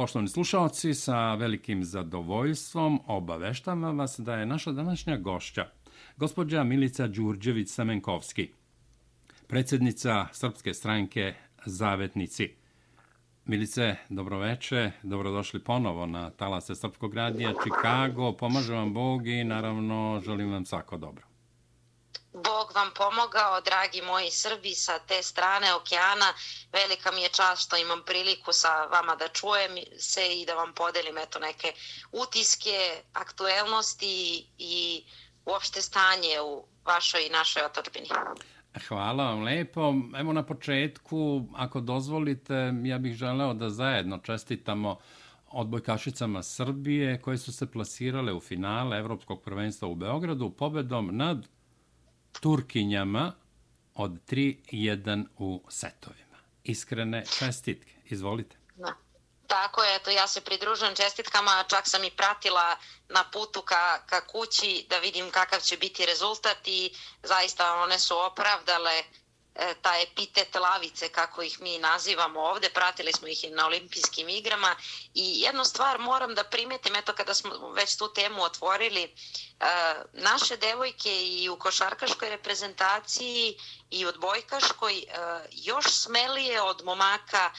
Poštovani 0.00 0.28
slušalci, 0.28 0.94
sa 0.94 1.34
velikim 1.34 1.84
zadovoljstvom 1.84 3.00
obaveštavam 3.06 3.98
vas 3.98 4.20
da 4.20 4.34
je 4.34 4.46
naša 4.46 4.72
današnja 4.72 5.16
gošća, 5.16 5.66
gospođa 6.16 6.64
Milica 6.64 7.08
Đurđević-Samenkovski, 7.08 8.48
predsednica 9.46 10.26
Srpske 10.32 10.74
stranke 10.74 11.34
Zavetnici. 11.66 12.48
Milice, 13.44 13.96
dobroveče, 14.08 14.90
dobrodošli 15.02 15.64
ponovo 15.64 16.06
na 16.06 16.30
talase 16.30 16.74
Srpskog 16.74 17.14
radija 17.14 17.52
Čikago, 17.64 18.32
pomaže 18.32 18.74
vam 18.74 18.94
Bog 18.94 19.26
i 19.26 19.44
naravno 19.44 20.20
želim 20.24 20.52
vam 20.52 20.64
svako 20.64 20.96
dobro. 20.96 21.29
Bog 22.70 22.76
vam 22.76 22.90
pomogao, 22.96 23.60
dragi 23.60 24.02
moji 24.02 24.30
Srbi, 24.30 24.74
sa 24.74 24.98
te 24.98 25.22
strane 25.22 25.74
okeana. 25.74 26.28
Velika 26.72 27.10
mi 27.12 27.22
je 27.22 27.28
čast 27.28 27.62
što 27.62 27.76
imam 27.76 28.02
priliku 28.06 28.52
sa 28.52 28.84
vama 28.84 29.16
da 29.16 29.28
čujem 29.28 29.70
se 29.98 30.40
i 30.40 30.46
da 30.46 30.54
vam 30.54 30.72
podelim 30.74 31.18
eto 31.18 31.38
neke 31.38 31.72
utiske, 32.12 33.02
aktuelnosti 33.12 34.46
i 34.58 35.04
uopšte 35.46 35.82
stanje 35.82 36.40
u 36.40 36.64
vašoj 36.84 37.26
i 37.26 37.30
našoj 37.30 37.62
otočbini. 37.62 38.08
Hvala 38.88 39.24
vam 39.24 39.42
lepo. 39.42 39.92
Evo 40.16 40.32
na 40.32 40.46
početku, 40.46 41.18
ako 41.56 41.80
dozvolite, 41.80 42.54
ja 42.84 42.98
bih 42.98 43.14
želeo 43.14 43.54
da 43.54 43.70
zajedno 43.70 44.18
čestitamo 44.18 44.98
odbojkašicama 45.48 46.42
Srbije 46.42 47.20
koje 47.22 47.38
su 47.38 47.52
se 47.52 47.70
plasirale 47.70 48.32
u 48.32 48.40
finale 48.40 48.98
Evropskog 48.98 49.42
prvenstva 49.42 49.88
u 49.88 49.94
Beogradu 49.94 50.50
pobedom 50.50 51.16
nad 51.16 51.48
Turkinjama 52.40 53.32
od 53.94 54.10
3-1 54.10 55.26
u 55.38 55.62
setovima. 55.68 56.36
Iskrene 56.64 57.24
čestitke. 57.38 57.92
Izvolite. 58.04 58.56
Da. 58.76 58.94
Tako 59.46 59.82
je, 59.82 59.96
eto 59.96 60.10
ja 60.10 60.26
se 60.26 60.40
pridružujem 60.40 60.94
čestitkama, 60.94 61.64
čak 61.68 61.88
sam 61.88 62.04
i 62.04 62.10
pratila 62.10 62.76
na 63.08 63.24
putu 63.32 63.62
ka, 63.62 64.02
ka 64.06 64.26
kući 64.26 64.86
da 64.90 64.98
vidim 64.98 65.30
kakav 65.30 65.60
će 65.60 65.76
biti 65.76 66.06
rezultat 66.06 66.68
i 66.68 66.90
zaista 67.22 67.74
one 67.74 67.98
su 67.98 68.14
opravdale 68.18 69.02
E, 69.54 69.74
taj 69.82 70.02
epitet 70.02 70.54
lavice, 70.54 71.08
kako 71.08 71.42
ih 71.42 71.60
mi 71.60 71.78
nazivamo 71.78 72.40
ovde, 72.40 72.70
pratili 72.70 73.12
smo 73.12 73.28
ih 73.28 73.44
i 73.44 73.50
na 73.50 73.66
olimpijskim 73.66 74.28
igrama 74.28 74.76
i 75.14 75.40
jednu 75.40 75.64
stvar 75.64 75.98
moram 75.98 76.34
da 76.34 76.44
primetim, 76.44 76.96
eto 76.96 77.12
kada 77.12 77.34
smo 77.34 77.70
već 77.70 77.96
tu 77.96 78.12
temu 78.14 78.42
otvorili, 78.42 79.14
naše 80.12 80.56
devojke 80.56 81.22
i 81.22 81.48
u 81.48 81.58
košarkaškoj 81.58 82.28
reprezentaciji 82.28 83.58
i 83.90 84.06
odbojkaškoj 84.06 85.04
još 85.50 85.86
smelije 85.86 86.62
od 86.62 86.84
momaka 86.84 87.50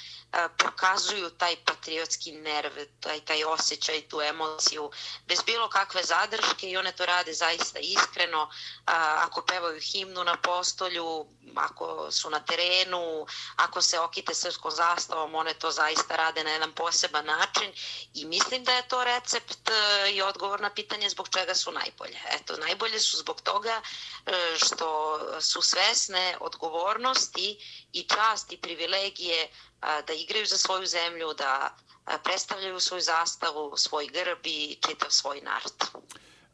pokazuju 0.58 1.30
taj 1.30 1.56
patriotski 1.66 2.32
nerv, 2.32 2.72
taj, 3.00 3.20
taj 3.20 3.44
osjećaj, 3.44 4.02
tu 4.02 4.22
emociju, 4.22 4.92
bez 5.28 5.40
bilo 5.46 5.70
kakve 5.70 6.04
zadrške 6.04 6.70
i 6.70 6.78
one 6.78 6.92
to 6.92 7.06
rade 7.06 7.34
zaista 7.34 7.80
iskreno. 7.80 8.50
Ako 8.86 9.42
pevaju 9.42 9.80
himnu 9.82 10.24
na 10.24 10.38
postolju, 10.38 11.26
ako 11.56 12.12
su 12.12 12.30
na 12.30 12.40
terenu, 12.40 13.26
ako 13.56 13.82
se 13.82 14.00
okite 14.00 14.34
srpskom 14.34 14.72
zastavom, 14.72 15.36
one 15.36 15.54
to 15.54 15.72
zaista 15.72 16.16
rade 16.16 16.44
na 16.44 16.50
jedan 16.50 16.72
poseban 16.72 17.26
način. 17.26 17.74
I 18.14 18.26
mislim 18.26 18.64
da 18.64 18.72
je 18.72 18.88
to 18.88 19.04
recept 19.04 19.70
e, 19.70 20.12
i 20.12 20.22
odgovor 20.22 20.62
na 20.62 20.70
pitanje 20.70 21.10
zbog 21.10 21.30
čega 21.30 21.56
su 21.56 21.72
najbolje. 21.92 22.20
Eto, 22.42 22.58
najbolje 22.58 23.00
su 23.00 23.18
zbog 23.18 23.42
toga 23.42 23.82
e, 23.82 24.32
što 24.58 25.20
su 25.42 25.62
svesne 25.62 26.38
odgovornosti 26.40 27.58
i 27.94 28.04
časti 28.04 28.58
privilegije 28.58 29.48
da 30.08 30.14
igraju 30.14 30.46
za 30.46 30.58
svoju 30.58 30.86
zemlju, 30.86 31.34
da 31.38 31.76
predstavljaju 32.24 32.80
svoju 32.80 33.02
zastavu, 33.02 33.74
svoj 33.78 34.08
grb 34.08 34.46
i 34.46 34.78
čitav 34.88 35.10
svoj 35.10 35.42
narod. 35.42 35.74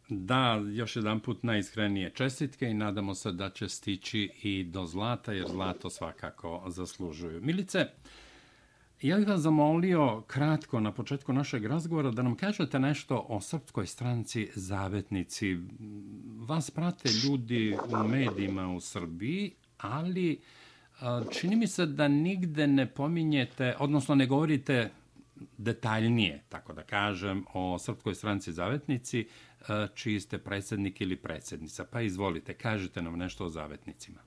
Da, 0.09 0.59
još 0.73 0.95
jedan 0.95 1.19
put 1.19 1.43
najiskrenije 1.43 2.13
čestitke 2.15 2.65
i 2.65 2.73
nadamo 2.73 3.15
se 3.15 3.31
da 3.31 3.49
će 3.49 3.69
stići 3.69 4.31
i 4.43 4.63
do 4.63 4.85
zlata, 4.85 5.31
jer 5.31 5.47
zlato 5.47 5.89
svakako 5.89 6.63
zaslužuju. 6.67 7.41
Milice, 7.41 7.85
ja 9.01 9.17
bih 9.17 9.27
vas 9.27 9.41
zamolio 9.41 10.21
kratko 10.27 10.79
na 10.79 10.91
početku 10.91 11.33
našeg 11.33 11.65
razgovora 11.65 12.11
da 12.11 12.21
nam 12.21 12.35
kažete 12.35 12.79
nešto 12.79 13.25
o 13.29 13.41
srpskoj 13.41 13.87
stranci 13.87 14.49
Zavetnici. 14.55 15.57
Vas 16.37 16.71
prate 16.71 17.09
ljudi 17.23 17.77
u 17.89 18.07
medijima 18.07 18.67
u 18.67 18.79
Srbiji, 18.79 19.55
ali 19.77 20.41
čini 21.31 21.55
mi 21.55 21.67
se 21.67 21.85
da 21.85 22.07
nigde 22.07 22.67
ne 22.67 22.85
pominjete, 22.85 23.75
odnosno 23.79 24.15
ne 24.15 24.25
govorite 24.25 24.91
detaljnije, 25.57 26.43
tako 26.49 26.73
da 26.73 26.83
kažem, 26.83 27.45
o 27.53 27.79
Srpskoj 27.79 28.15
stranci 28.15 28.53
Zavetnici, 28.53 29.27
čiji 29.95 30.19
ste 30.19 30.37
predsednik 30.37 31.01
ili 31.01 31.15
predsednica. 31.15 31.85
Pa 31.91 32.01
izvolite, 32.01 32.53
kažite 32.53 33.01
nam 33.01 33.17
nešto 33.17 33.45
o 33.45 33.49
Zavetnicima. 33.49 34.19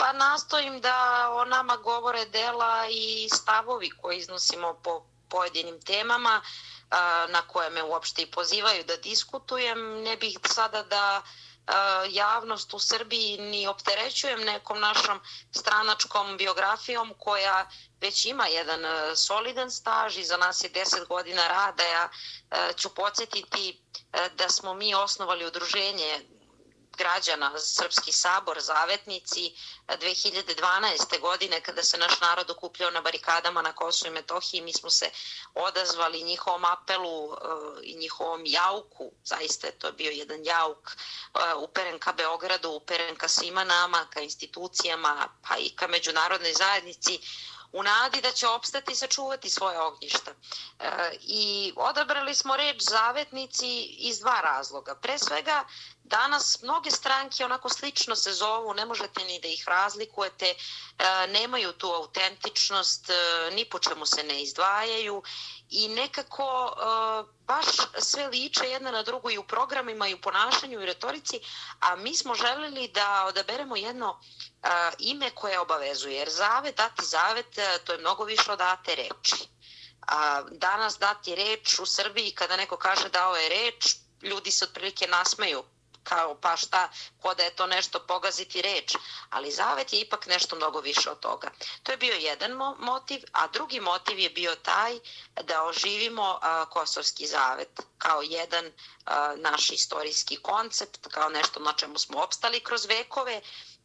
Pa 0.00 0.12
nastojim 0.14 0.80
da 0.80 0.96
o 1.32 1.44
nama 1.44 1.76
govore 1.76 2.24
dela 2.26 2.86
i 2.90 3.28
stavovi 3.34 3.90
koje 3.90 4.18
iznosimo 4.18 4.74
po 4.74 4.94
pojedinim 5.28 5.80
temama 5.82 6.42
na 7.28 7.42
koje 7.42 7.70
me 7.70 7.82
uopšte 7.82 8.22
i 8.22 8.30
pozivaju 8.30 8.84
da 8.84 8.96
diskutujem. 8.98 10.02
Ne 10.02 10.16
bih 10.16 10.38
sada 10.46 10.82
da 10.82 11.22
javnost 12.08 12.74
u 12.74 12.78
Srbiji 12.78 13.38
ni 13.38 13.66
opterećujem 13.66 14.40
nekom 14.40 14.80
našom 14.80 15.20
stranačkom 15.52 16.36
biografijom 16.36 17.14
koja 17.18 17.68
već 18.00 18.24
ima 18.24 18.46
jedan 18.46 18.80
solidan 19.16 19.70
staž 19.70 20.16
i 20.16 20.24
za 20.24 20.36
nas 20.36 20.64
je 20.64 20.70
10 20.72 21.06
godina 21.06 21.48
rada. 21.48 21.82
Ja 21.84 22.08
ću 22.76 22.88
podsjetiti 22.88 23.82
da 24.34 24.48
smo 24.48 24.74
mi 24.74 24.94
osnovali 24.94 25.46
udruženje 25.46 26.39
građana 26.96 27.58
Srpski 27.58 28.12
sabor, 28.12 28.60
zavetnici 28.60 29.54
2012. 29.88 31.20
godine 31.20 31.60
kada 31.60 31.82
se 31.82 31.98
naš 31.98 32.20
narod 32.20 32.50
okupljao 32.50 32.90
na 32.90 33.00
barikadama 33.00 33.62
na 33.62 33.72
Kosovo 33.72 34.08
i 34.10 34.14
Metohiji, 34.14 34.60
mi 34.60 34.72
smo 34.72 34.90
se 34.90 35.10
odazvali 35.54 36.22
njihovom 36.22 36.64
apelu 36.64 37.36
i 37.82 37.94
njihovom 37.96 38.42
jauku, 38.46 39.12
zaista 39.24 39.66
je 39.66 39.78
to 39.78 39.92
bio 39.92 40.10
jedan 40.10 40.44
jauk 40.44 40.90
uperen 41.62 41.98
ka 41.98 42.12
Beogradu, 42.12 42.70
uperen 42.70 43.16
ka 43.16 43.28
svima 43.28 43.64
nama, 43.64 44.06
ka 44.10 44.20
institucijama, 44.20 45.28
pa 45.48 45.56
i 45.56 45.70
ka 45.70 45.86
međunarodnoj 45.86 46.52
zajednici, 46.52 47.20
u 47.72 47.82
nadi 47.82 48.20
da 48.20 48.32
će 48.32 48.48
opstati 48.48 48.92
i 48.92 48.96
sačuvati 48.96 49.50
svoje 49.50 49.80
ognjišta. 49.80 50.30
E, 50.78 51.16
I 51.20 51.72
odabrali 51.76 52.34
smo 52.34 52.56
reč 52.56 52.82
zavetnici 52.82 53.82
iz 53.82 54.18
dva 54.18 54.40
razloga. 54.40 54.94
Pre 54.94 55.18
svega, 55.18 55.64
danas 56.04 56.62
mnoge 56.62 56.90
stranke 56.90 57.44
onako 57.44 57.68
slično 57.68 58.16
se 58.16 58.32
zovu, 58.32 58.74
ne 58.74 58.86
možete 58.86 59.24
ni 59.24 59.40
da 59.40 59.48
ih 59.48 59.68
razlikujete, 59.68 60.46
e, 60.46 60.56
nemaju 61.26 61.72
tu 61.72 61.86
autentičnost, 61.86 63.10
e, 63.10 63.14
ni 63.54 63.64
po 63.64 63.78
čemu 63.78 64.06
se 64.06 64.22
ne 64.22 64.42
izdvajaju 64.42 65.22
i 65.70 65.88
nekako 65.88 66.76
baš 67.46 67.66
sve 67.98 68.26
liče 68.28 68.64
jedna 68.64 68.90
na 68.90 69.02
drugu 69.02 69.30
i 69.30 69.38
u 69.38 69.44
programima 69.44 70.08
i 70.08 70.14
u 70.14 70.20
ponašanju 70.20 70.80
i 70.80 70.86
retorici, 70.86 71.40
a 71.80 71.96
mi 71.96 72.16
smo 72.16 72.34
želeli 72.34 72.88
da 72.88 73.24
odaberemo 73.28 73.76
jedno 73.76 74.20
a, 74.62 74.90
ime 74.98 75.30
koje 75.30 75.60
obavezuje. 75.60 76.16
Jer 76.16 76.30
zavet, 76.30 76.76
dati 76.76 77.04
zavet, 77.04 77.58
to 77.84 77.92
je 77.92 77.98
mnogo 77.98 78.24
više 78.24 78.52
od 78.52 78.58
date 78.58 78.94
reči. 78.94 79.48
A, 80.06 80.42
danas 80.50 80.98
dati 80.98 81.34
reč 81.34 81.78
u 81.78 81.86
Srbiji, 81.86 82.34
kada 82.34 82.56
neko 82.56 82.76
kaže 82.76 83.08
dao 83.08 83.36
je 83.36 83.48
reč, 83.48 83.96
ljudi 84.22 84.50
se 84.50 84.64
otprilike 84.64 85.06
nasmeju 85.06 85.64
kao 86.04 86.34
pa 86.40 86.56
šta, 86.56 86.88
ko 87.22 87.34
da 87.34 87.42
je 87.42 87.56
to 87.56 87.66
nešto 87.66 88.00
pogaziti 88.06 88.62
reč, 88.62 88.96
ali 89.30 89.50
zavet 89.50 89.92
je 89.92 90.00
ipak 90.00 90.26
nešto 90.26 90.56
mnogo 90.56 90.80
više 90.80 91.10
od 91.10 91.20
toga. 91.20 91.50
To 91.82 91.92
je 91.92 91.96
bio 91.96 92.14
jedan 92.14 92.52
motiv, 92.78 93.22
a 93.32 93.46
drugi 93.46 93.80
motiv 93.80 94.18
je 94.18 94.30
bio 94.30 94.54
taj 94.54 94.98
da 95.42 95.64
oživimo 95.64 96.38
a, 96.42 96.64
kosovski 96.70 97.26
zavet 97.26 97.80
kao 97.98 98.22
jedan 98.22 98.72
a, 99.04 99.34
naš 99.36 99.70
istorijski 99.70 100.36
koncept, 100.36 101.06
kao 101.10 101.28
nešto 101.28 101.60
na 101.60 101.72
čemu 101.72 101.98
smo 101.98 102.18
opstali 102.18 102.60
kroz 102.60 102.84
vekove, 102.84 103.40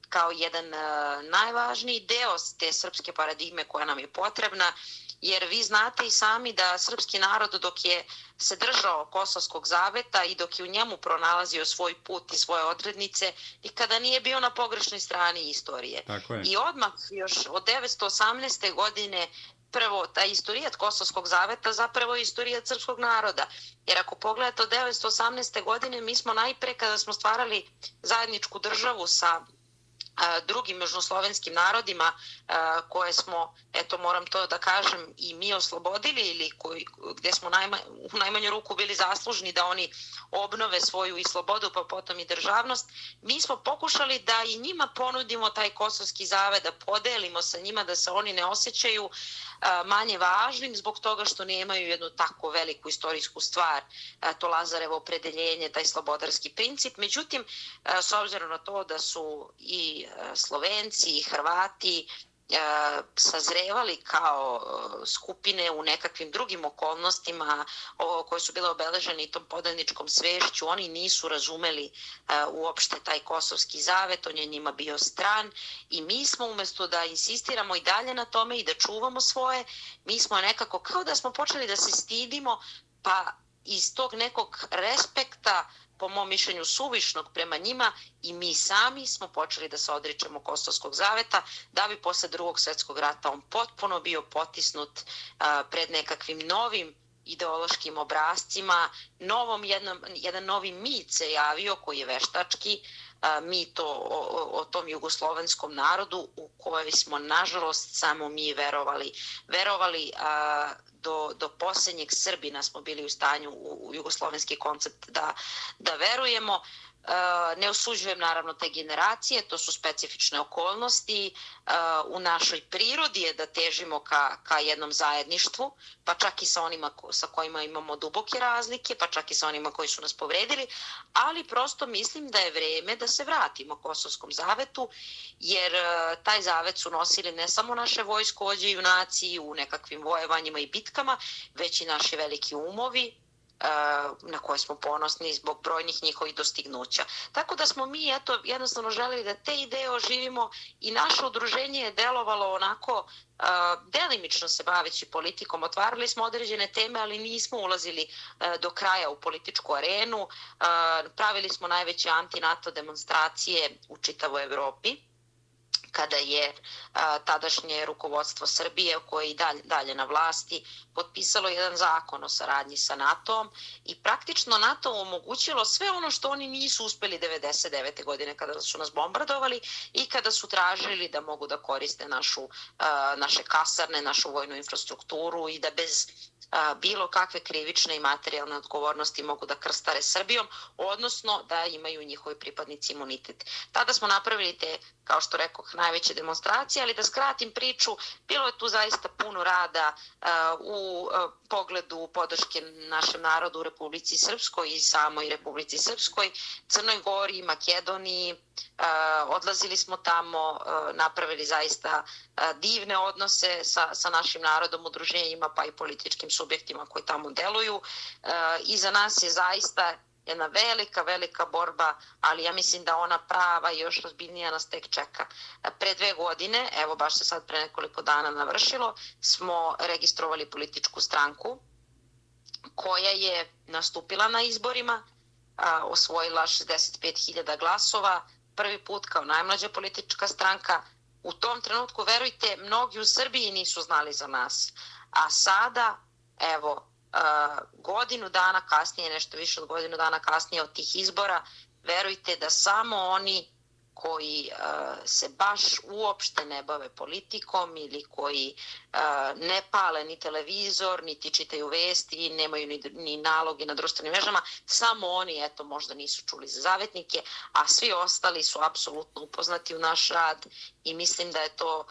kao 0.09 0.31
jedan 0.31 0.65
uh, 0.65 1.29
najvažniji 1.29 1.99
deo 1.99 2.35
te 2.59 2.73
srpske 2.73 3.13
paradigme 3.13 3.63
koja 3.63 3.85
nam 3.85 3.99
je 3.99 4.07
potrebna, 4.07 4.73
jer 5.21 5.45
vi 5.45 5.63
znate 5.63 6.05
i 6.05 6.11
sami 6.11 6.53
da 6.53 6.77
srpski 6.77 7.19
narod 7.19 7.59
dok 7.61 7.85
je 7.85 8.05
se 8.37 8.55
držao 8.55 9.05
kosovskog 9.05 9.67
zaveta 9.67 10.23
i 10.23 10.35
dok 10.35 10.59
je 10.59 10.65
u 10.65 10.67
njemu 10.67 10.97
pronalazio 10.97 11.65
svoj 11.65 11.93
put 12.03 12.33
i 12.33 12.37
svoje 12.37 12.63
odrednice, 12.63 13.33
nikada 13.63 13.99
nije 13.99 14.21
bio 14.21 14.39
na 14.39 14.53
pogrešnoj 14.53 14.99
strani 14.99 15.49
istorije. 15.49 16.03
Tako 16.07 16.33
je. 16.33 16.41
I 16.45 16.57
odmah 16.57 16.91
još 17.11 17.33
od 17.49 17.63
918. 17.63 18.73
godine 18.73 19.27
prvo, 19.71 20.07
ta 20.07 20.23
istorijat 20.25 20.75
Kosovskog 20.75 21.27
zaveta 21.27 21.73
zapravo 21.73 22.15
je 22.15 22.21
istorijat 22.21 22.67
srpskog 22.67 22.99
naroda. 22.99 23.47
Jer 23.87 23.97
ako 23.97 24.15
pogledate 24.15 24.63
od 24.63 24.69
918. 24.69 25.63
godine, 25.63 26.01
mi 26.01 26.15
smo 26.15 26.33
najpre 26.33 26.73
kada 26.73 26.97
smo 26.97 27.13
stvarali 27.13 27.67
zajedničku 28.01 28.59
državu 28.59 29.07
sa 29.07 29.45
drugim 30.45 30.81
južnoslovenskim 30.81 31.53
narodima 31.53 32.13
koje 32.89 33.13
smo, 33.13 33.53
eto 33.73 33.97
moram 33.97 34.25
to 34.25 34.47
da 34.47 34.57
kažem, 34.57 35.13
i 35.17 35.33
mi 35.33 35.53
oslobodili 35.53 36.21
ili 36.21 36.49
koji, 36.51 36.85
gde 37.15 37.31
smo 37.31 37.49
najma, 37.49 37.77
u 38.13 38.17
najmanju 38.17 38.49
ruku 38.49 38.75
bili 38.75 38.95
zaslužni 38.95 39.51
da 39.51 39.65
oni 39.65 39.91
obnove 40.31 40.81
svoju 40.81 41.17
i 41.17 41.23
slobodu 41.23 41.71
pa 41.73 41.83
potom 41.83 42.19
i 42.19 42.25
državnost, 42.25 42.89
mi 43.21 43.41
smo 43.41 43.57
pokušali 43.57 44.19
da 44.19 44.43
i 44.43 44.57
njima 44.57 44.87
ponudimo 44.87 45.49
taj 45.49 45.69
kosovski 45.69 46.25
zave, 46.25 46.59
da 46.59 46.71
podelimo 46.71 47.41
sa 47.41 47.57
njima 47.57 47.83
da 47.83 47.95
se 47.95 48.11
oni 48.11 48.33
ne 48.33 48.45
osjećaju 48.45 49.09
manje 49.85 50.17
važnim 50.17 50.75
zbog 50.75 50.99
toga 50.99 51.25
što 51.25 51.45
nemaju 51.45 51.87
jednu 51.87 52.09
tako 52.09 52.49
veliku 52.49 52.89
istorijsku 52.89 53.39
stvar, 53.41 53.83
to 54.39 54.47
Lazarevo 54.47 54.97
opredeljenje, 54.97 55.69
taj 55.69 55.85
slobodarski 55.85 56.49
princip. 56.49 56.97
Međutim, 56.97 57.45
s 58.01 58.11
obzirom 58.11 58.49
na 58.49 58.57
to 58.57 58.83
da 58.83 58.99
su 58.99 59.51
i 59.59 60.07
Slovenci 60.33 61.09
i 61.09 61.23
Hrvati 61.23 62.07
sazrevali 63.15 63.97
kao 64.03 64.61
e, 64.61 65.05
skupine 65.05 65.71
u 65.71 65.83
nekakvim 65.83 66.31
drugim 66.31 66.65
okolnostima 66.65 67.65
koje 68.27 68.39
su 68.39 68.53
bile 68.53 68.69
obeležene 68.69 69.23
i 69.23 69.31
tom 69.31 69.45
podelničkom 69.45 70.07
svešću, 70.07 70.67
oni 70.67 70.87
nisu 70.87 71.27
razumeli 71.27 71.91
uopšte 72.51 72.99
taj 73.03 73.19
kosovski 73.19 73.81
zavet, 73.81 74.27
on 74.27 74.37
je 74.37 74.45
njima 74.45 74.71
bio 74.71 74.97
stran 74.97 75.51
i 75.89 76.01
mi 76.01 76.25
smo 76.25 76.45
umesto 76.45 76.87
da 76.87 77.05
insistiramo 77.05 77.75
i 77.75 77.81
dalje 77.81 78.13
na 78.13 78.25
tome 78.25 78.57
i 78.57 78.63
da 78.63 78.73
čuvamo 78.73 79.21
svoje, 79.21 79.65
mi 80.05 80.19
smo 80.19 80.41
nekako 80.41 80.79
kao 80.79 81.03
da 81.03 81.15
smo 81.15 81.31
počeli 81.31 81.67
da 81.67 81.75
se 81.75 81.91
stidimo 81.91 82.59
pa 83.01 83.31
iz 83.65 83.95
tog 83.95 84.13
nekog 84.13 84.67
respekta 84.71 85.69
uh, 85.69 85.84
po 85.97 86.07
mom 86.09 86.29
mišljenju 86.29 86.65
suvišnog 86.65 87.29
prema 87.33 87.57
njima 87.57 87.91
i 88.21 88.33
mi 88.33 88.53
sami 88.53 89.07
smo 89.07 89.27
počeli 89.27 89.69
da 89.69 89.77
se 89.77 89.91
odričemo 89.91 90.39
Kostovskog 90.39 90.95
zaveta 90.95 91.41
da 91.71 91.87
bi 91.87 92.01
posle 92.01 92.29
drugog 92.29 92.59
svetskog 92.59 92.99
rata 92.99 93.31
on 93.31 93.41
potpuno 93.41 93.99
bio 93.99 94.21
potisnut 94.21 94.99
a, 95.39 95.63
pred 95.63 95.91
nekakvim 95.91 96.39
novim 96.39 96.95
ideološkim 97.25 97.97
obrazcima, 97.97 98.89
novom 99.19 99.63
jednom, 99.63 100.03
jedan 100.15 100.45
novi 100.45 100.71
mit 100.71 101.11
se 101.11 101.31
javio 101.31 101.75
koji 101.75 101.99
je 101.99 102.05
veštački, 102.05 102.81
mi 103.41 103.65
to 103.65 103.85
o, 103.85 104.59
o 104.59 104.65
tom 104.65 104.87
jugoslovenskom 104.87 105.75
narodu 105.75 106.27
u 106.35 106.49
kojoj 106.57 106.91
smo 106.91 107.19
nažalost 107.19 107.95
samo 107.95 108.29
mi 108.29 108.53
verovali. 108.53 109.11
Verovali 109.47 110.11
a, 110.17 110.73
do, 110.91 111.33
do 111.39 111.49
posljednjeg 111.49 112.09
Srbina 112.11 112.63
smo 112.63 112.81
bili 112.81 113.05
u 113.05 113.09
stanju 113.09 113.49
u, 113.49 113.89
u 113.89 113.95
jugoslovenski 113.95 114.55
koncept 114.55 115.09
da, 115.09 115.33
da 115.79 115.95
verujemo. 115.95 116.61
Eh, 117.07 117.55
ne 117.57 117.69
osuđujem 117.69 118.19
naravno 118.19 118.53
te 118.53 118.69
generacije, 118.69 119.47
to 119.47 119.57
su 119.57 119.71
specifične 119.71 120.39
okolnosti. 120.39 121.27
Eh, 121.27 121.71
u 122.07 122.19
našoj 122.19 122.61
prirodi 122.61 123.21
je 123.21 123.33
da 123.33 123.45
težimo 123.45 123.99
ka, 123.99 124.37
ka 124.43 124.59
jednom 124.59 124.91
zajedništvu, 124.91 125.71
pa 126.03 126.13
čak 126.13 126.41
i 126.41 126.45
sa 126.45 126.61
onima 126.63 126.91
sa 127.11 127.27
kojima 127.27 127.63
imamo 127.63 127.95
duboke 127.95 128.39
razlike, 128.39 128.95
pa 128.95 129.07
čak 129.07 129.31
i 129.31 129.33
sa 129.33 129.47
onima 129.47 129.71
koji 129.71 129.87
su 129.87 130.01
nas 130.01 130.13
povredili, 130.13 130.67
ali 131.13 131.43
prosto 131.43 131.87
mislim 131.87 132.27
da 132.27 132.39
je 132.39 132.51
vreme 132.51 132.95
da 132.95 133.07
se 133.07 133.23
vratimo 133.23 133.75
Kosovskom 133.75 134.31
zavetu, 134.31 134.89
jer 135.39 135.75
eh, 135.75 136.15
taj 136.23 136.41
zavet 136.41 136.77
su 136.77 136.89
nosili 136.89 137.31
ne 137.31 137.47
samo 137.47 137.75
naše 137.75 138.03
vojskovođe 138.03 138.67
i 138.67 138.71
junaci 138.71 139.39
u 139.39 139.55
nekakvim 139.55 140.03
vojevanjima 140.03 140.59
i 140.59 140.67
bitkama, 140.67 141.17
već 141.53 141.81
i 141.81 141.85
naši 141.85 142.15
veliki 142.15 142.55
umovi, 142.55 143.24
na 144.21 144.39
koje 144.39 144.59
smo 144.59 144.75
ponosni 144.75 145.33
zbog 145.33 145.61
brojnih 145.63 146.03
njihovih 146.03 146.35
dostignuća. 146.35 147.05
Tako 147.31 147.55
da 147.55 147.65
smo 147.65 147.85
mi 147.85 148.11
eto, 148.11 148.39
jednostavno 148.43 148.89
želeli 148.89 149.23
da 149.23 149.33
te 149.35 149.55
ideje 149.55 149.91
oživimo 149.91 150.49
i 150.81 150.91
naše 150.91 151.25
udruženje 151.25 151.79
je 151.79 151.91
delovalo 151.91 152.53
onako 152.53 153.07
delimično 153.87 154.47
se 154.47 154.63
baveći 154.63 155.05
politikom. 155.05 155.63
Otvarali 155.63 156.07
smo 156.07 156.23
određene 156.23 156.67
teme, 156.67 156.99
ali 156.99 157.17
nismo 157.17 157.57
ulazili 157.57 158.07
do 158.61 158.69
kraja 158.69 159.09
u 159.09 159.19
političku 159.19 159.73
arenu. 159.73 160.27
Pravili 161.15 161.49
smo 161.49 161.67
najveće 161.67 162.09
anti-NATO 162.09 162.71
demonstracije 162.71 163.69
u 163.89 163.97
čitavoj 163.97 164.43
Evropi 164.43 164.97
kada 165.95 166.17
je 166.17 166.53
a, 166.93 167.19
tadašnje 167.19 167.85
rukovodstvo 167.85 168.47
Srbije, 168.47 168.99
koje 169.09 169.25
je 169.25 169.31
i 169.31 169.35
dalje, 169.35 169.61
dalje 169.63 169.95
na 169.95 170.05
vlasti, 170.05 170.63
potpisalo 170.95 171.49
jedan 171.49 171.77
zakon 171.77 172.23
o 172.23 172.29
saradnji 172.29 172.77
sa 172.77 172.95
NATO-om 172.95 173.49
i 173.85 173.95
praktično 173.95 174.57
NATO 174.57 174.91
omogućilo 174.91 175.65
sve 175.65 175.91
ono 175.91 176.11
što 176.11 176.29
oni 176.29 176.47
nisu 176.47 176.85
uspeli 176.85 177.19
99. 177.19 178.03
godine 178.03 178.37
kada 178.37 178.61
su 178.61 178.77
nas 178.77 178.91
bombardovali 178.93 179.59
i 179.93 180.05
kada 180.05 180.31
su 180.31 180.47
tražili 180.47 181.09
da 181.09 181.21
mogu 181.21 181.47
da 181.47 181.57
koriste 181.57 182.07
našu, 182.07 182.47
a, 182.79 183.15
naše 183.17 183.43
kasarne, 183.43 184.01
našu 184.01 184.31
vojnu 184.31 184.55
infrastrukturu 184.55 185.49
i 185.49 185.59
da 185.59 185.71
bez 185.71 186.07
bilo 186.81 187.07
kakve 187.07 187.39
krivične 187.39 187.95
i 187.95 187.99
materijalne 187.99 188.57
odgovornosti 188.57 189.23
mogu 189.23 189.45
da 189.45 189.55
krstare 189.55 190.01
Srbijom, 190.01 190.47
odnosno 190.77 191.43
da 191.43 191.65
imaju 191.65 192.03
njihovi 192.03 192.39
pripadnici 192.39 192.93
imunitet. 192.93 193.45
Tada 193.71 193.93
smo 193.93 194.07
napravili 194.07 194.57
te, 194.57 194.77
kao 195.03 195.21
što 195.21 195.37
rekoh, 195.37 195.75
najveće 195.85 196.13
demonstracije, 196.13 196.83
ali 196.83 196.93
da 196.93 197.03
skratim 197.03 197.51
priču, 197.51 197.97
bilo 198.27 198.47
je 198.47 198.57
tu 198.57 198.67
zaista 198.67 199.09
puno 199.09 199.43
rada 199.43 199.93
u 200.59 201.09
pogledu 201.49 202.07
podrške 202.13 202.61
našem 202.89 203.21
narodu 203.21 203.59
u 203.59 203.63
Republici 203.63 204.17
Srpskoj 204.17 204.69
i 204.69 204.79
samoj 204.79 205.29
Republici 205.29 205.77
Srpskoj, 205.77 206.31
Crnoj 206.67 206.99
Gori, 207.03 207.41
Makedoniji, 207.41 208.35
odlazili 209.27 209.77
smo 209.77 209.97
tamo, 209.97 210.59
napravili 210.93 211.45
zaista 211.45 212.03
divne 212.55 212.97
odnose 212.97 213.63
sa, 213.63 213.93
sa 213.93 214.09
našim 214.09 214.41
narodom, 214.41 214.85
udruženjima 214.85 215.49
pa 215.55 215.65
i 215.65 215.71
političkim 215.71 216.29
subjektima 216.29 216.85
koji 216.85 217.05
tamo 217.05 217.31
deluju. 217.31 217.81
I 218.65 218.77
za 218.77 218.91
nas 218.91 219.23
je 219.23 219.29
zaista 219.29 219.93
jedna 220.25 220.47
velika, 220.47 221.01
velika 221.01 221.45
borba, 221.45 221.95
ali 222.21 222.43
ja 222.43 222.53
mislim 222.53 222.83
da 222.83 222.97
ona 222.97 223.19
prava 223.19 223.71
i 223.71 223.79
još 223.79 224.01
razbiljnija 224.01 224.51
nas 224.51 224.69
tek 224.69 224.89
čeka. 224.89 225.25
Pre 225.79 225.93
dve 225.93 226.13
godine, 226.13 226.69
evo 226.83 226.95
baš 226.95 227.15
se 227.15 227.25
sad 227.25 227.45
pre 227.47 227.59
nekoliko 227.59 228.01
dana 228.01 228.31
navršilo, 228.31 228.95
smo 229.21 229.75
registrovali 229.79 230.49
političku 230.49 231.01
stranku 231.01 231.59
koja 232.75 233.09
je 233.09 233.51
nastupila 233.67 234.27
na 234.27 234.41
izborima, 234.41 235.03
a, 235.57 235.85
osvojila 235.85 236.41
65.000 236.41 237.59
glasova, 237.59 238.27
prvi 238.55 238.85
put 238.85 239.05
kao 239.05 239.23
najmlađa 239.25 239.69
politička 239.69 240.27
stranka. 240.27 240.83
U 241.23 241.33
tom 241.33 241.61
trenutku, 241.61 242.03
verujte, 242.03 242.57
mnogi 242.57 242.99
u 242.99 243.05
Srbiji 243.05 243.51
nisu 243.51 243.81
znali 243.81 244.13
za 244.13 244.27
nas. 244.27 244.73
A 245.09 245.29
sada, 245.29 245.97
evo, 246.39 246.94
godinu 247.73 248.29
dana 248.29 248.67
kasnije, 248.67 249.09
nešto 249.09 249.37
više 249.37 249.61
od 249.61 249.67
godinu 249.67 249.97
dana 249.97 250.19
kasnije 250.19 250.63
od 250.63 250.73
tih 250.73 250.95
izbora, 250.95 251.43
verujte 251.83 252.35
da 252.35 252.49
samo 252.49 252.95
oni 252.97 253.54
koji 253.95 254.49
se 255.05 255.29
baš 255.29 255.61
uopšte 255.83 256.45
ne 256.45 256.63
bave 256.63 256.89
politikom 256.89 257.77
ili 257.77 258.03
koji 258.03 258.55
ne 259.35 259.61
pale 259.71 260.03
ni 260.03 260.19
televizor, 260.19 261.03
niti 261.03 261.31
čitaju 261.31 261.67
vesti, 261.67 262.29
nemaju 262.29 262.67
ni, 262.67 262.81
ni 262.93 263.17
naloge 263.17 263.65
na 263.65 263.73
društvenim 263.73 264.13
mrežama, 264.13 264.41
samo 264.65 265.07
oni 265.07 265.43
eto 265.45 265.63
možda 265.63 265.93
nisu 265.93 266.25
čuli 266.25 266.47
za 266.47 266.61
zavetnike, 266.61 267.21
a 267.51 267.67
svi 267.67 267.91
ostali 267.91 268.43
su 268.43 268.59
apsolutno 268.61 269.21
upoznati 269.21 269.75
u 269.75 269.79
naš 269.79 270.09
rad 270.09 270.45
i 270.83 270.93
mislim 270.93 271.31
da 271.31 271.39
je 271.39 271.55
to 271.55 271.85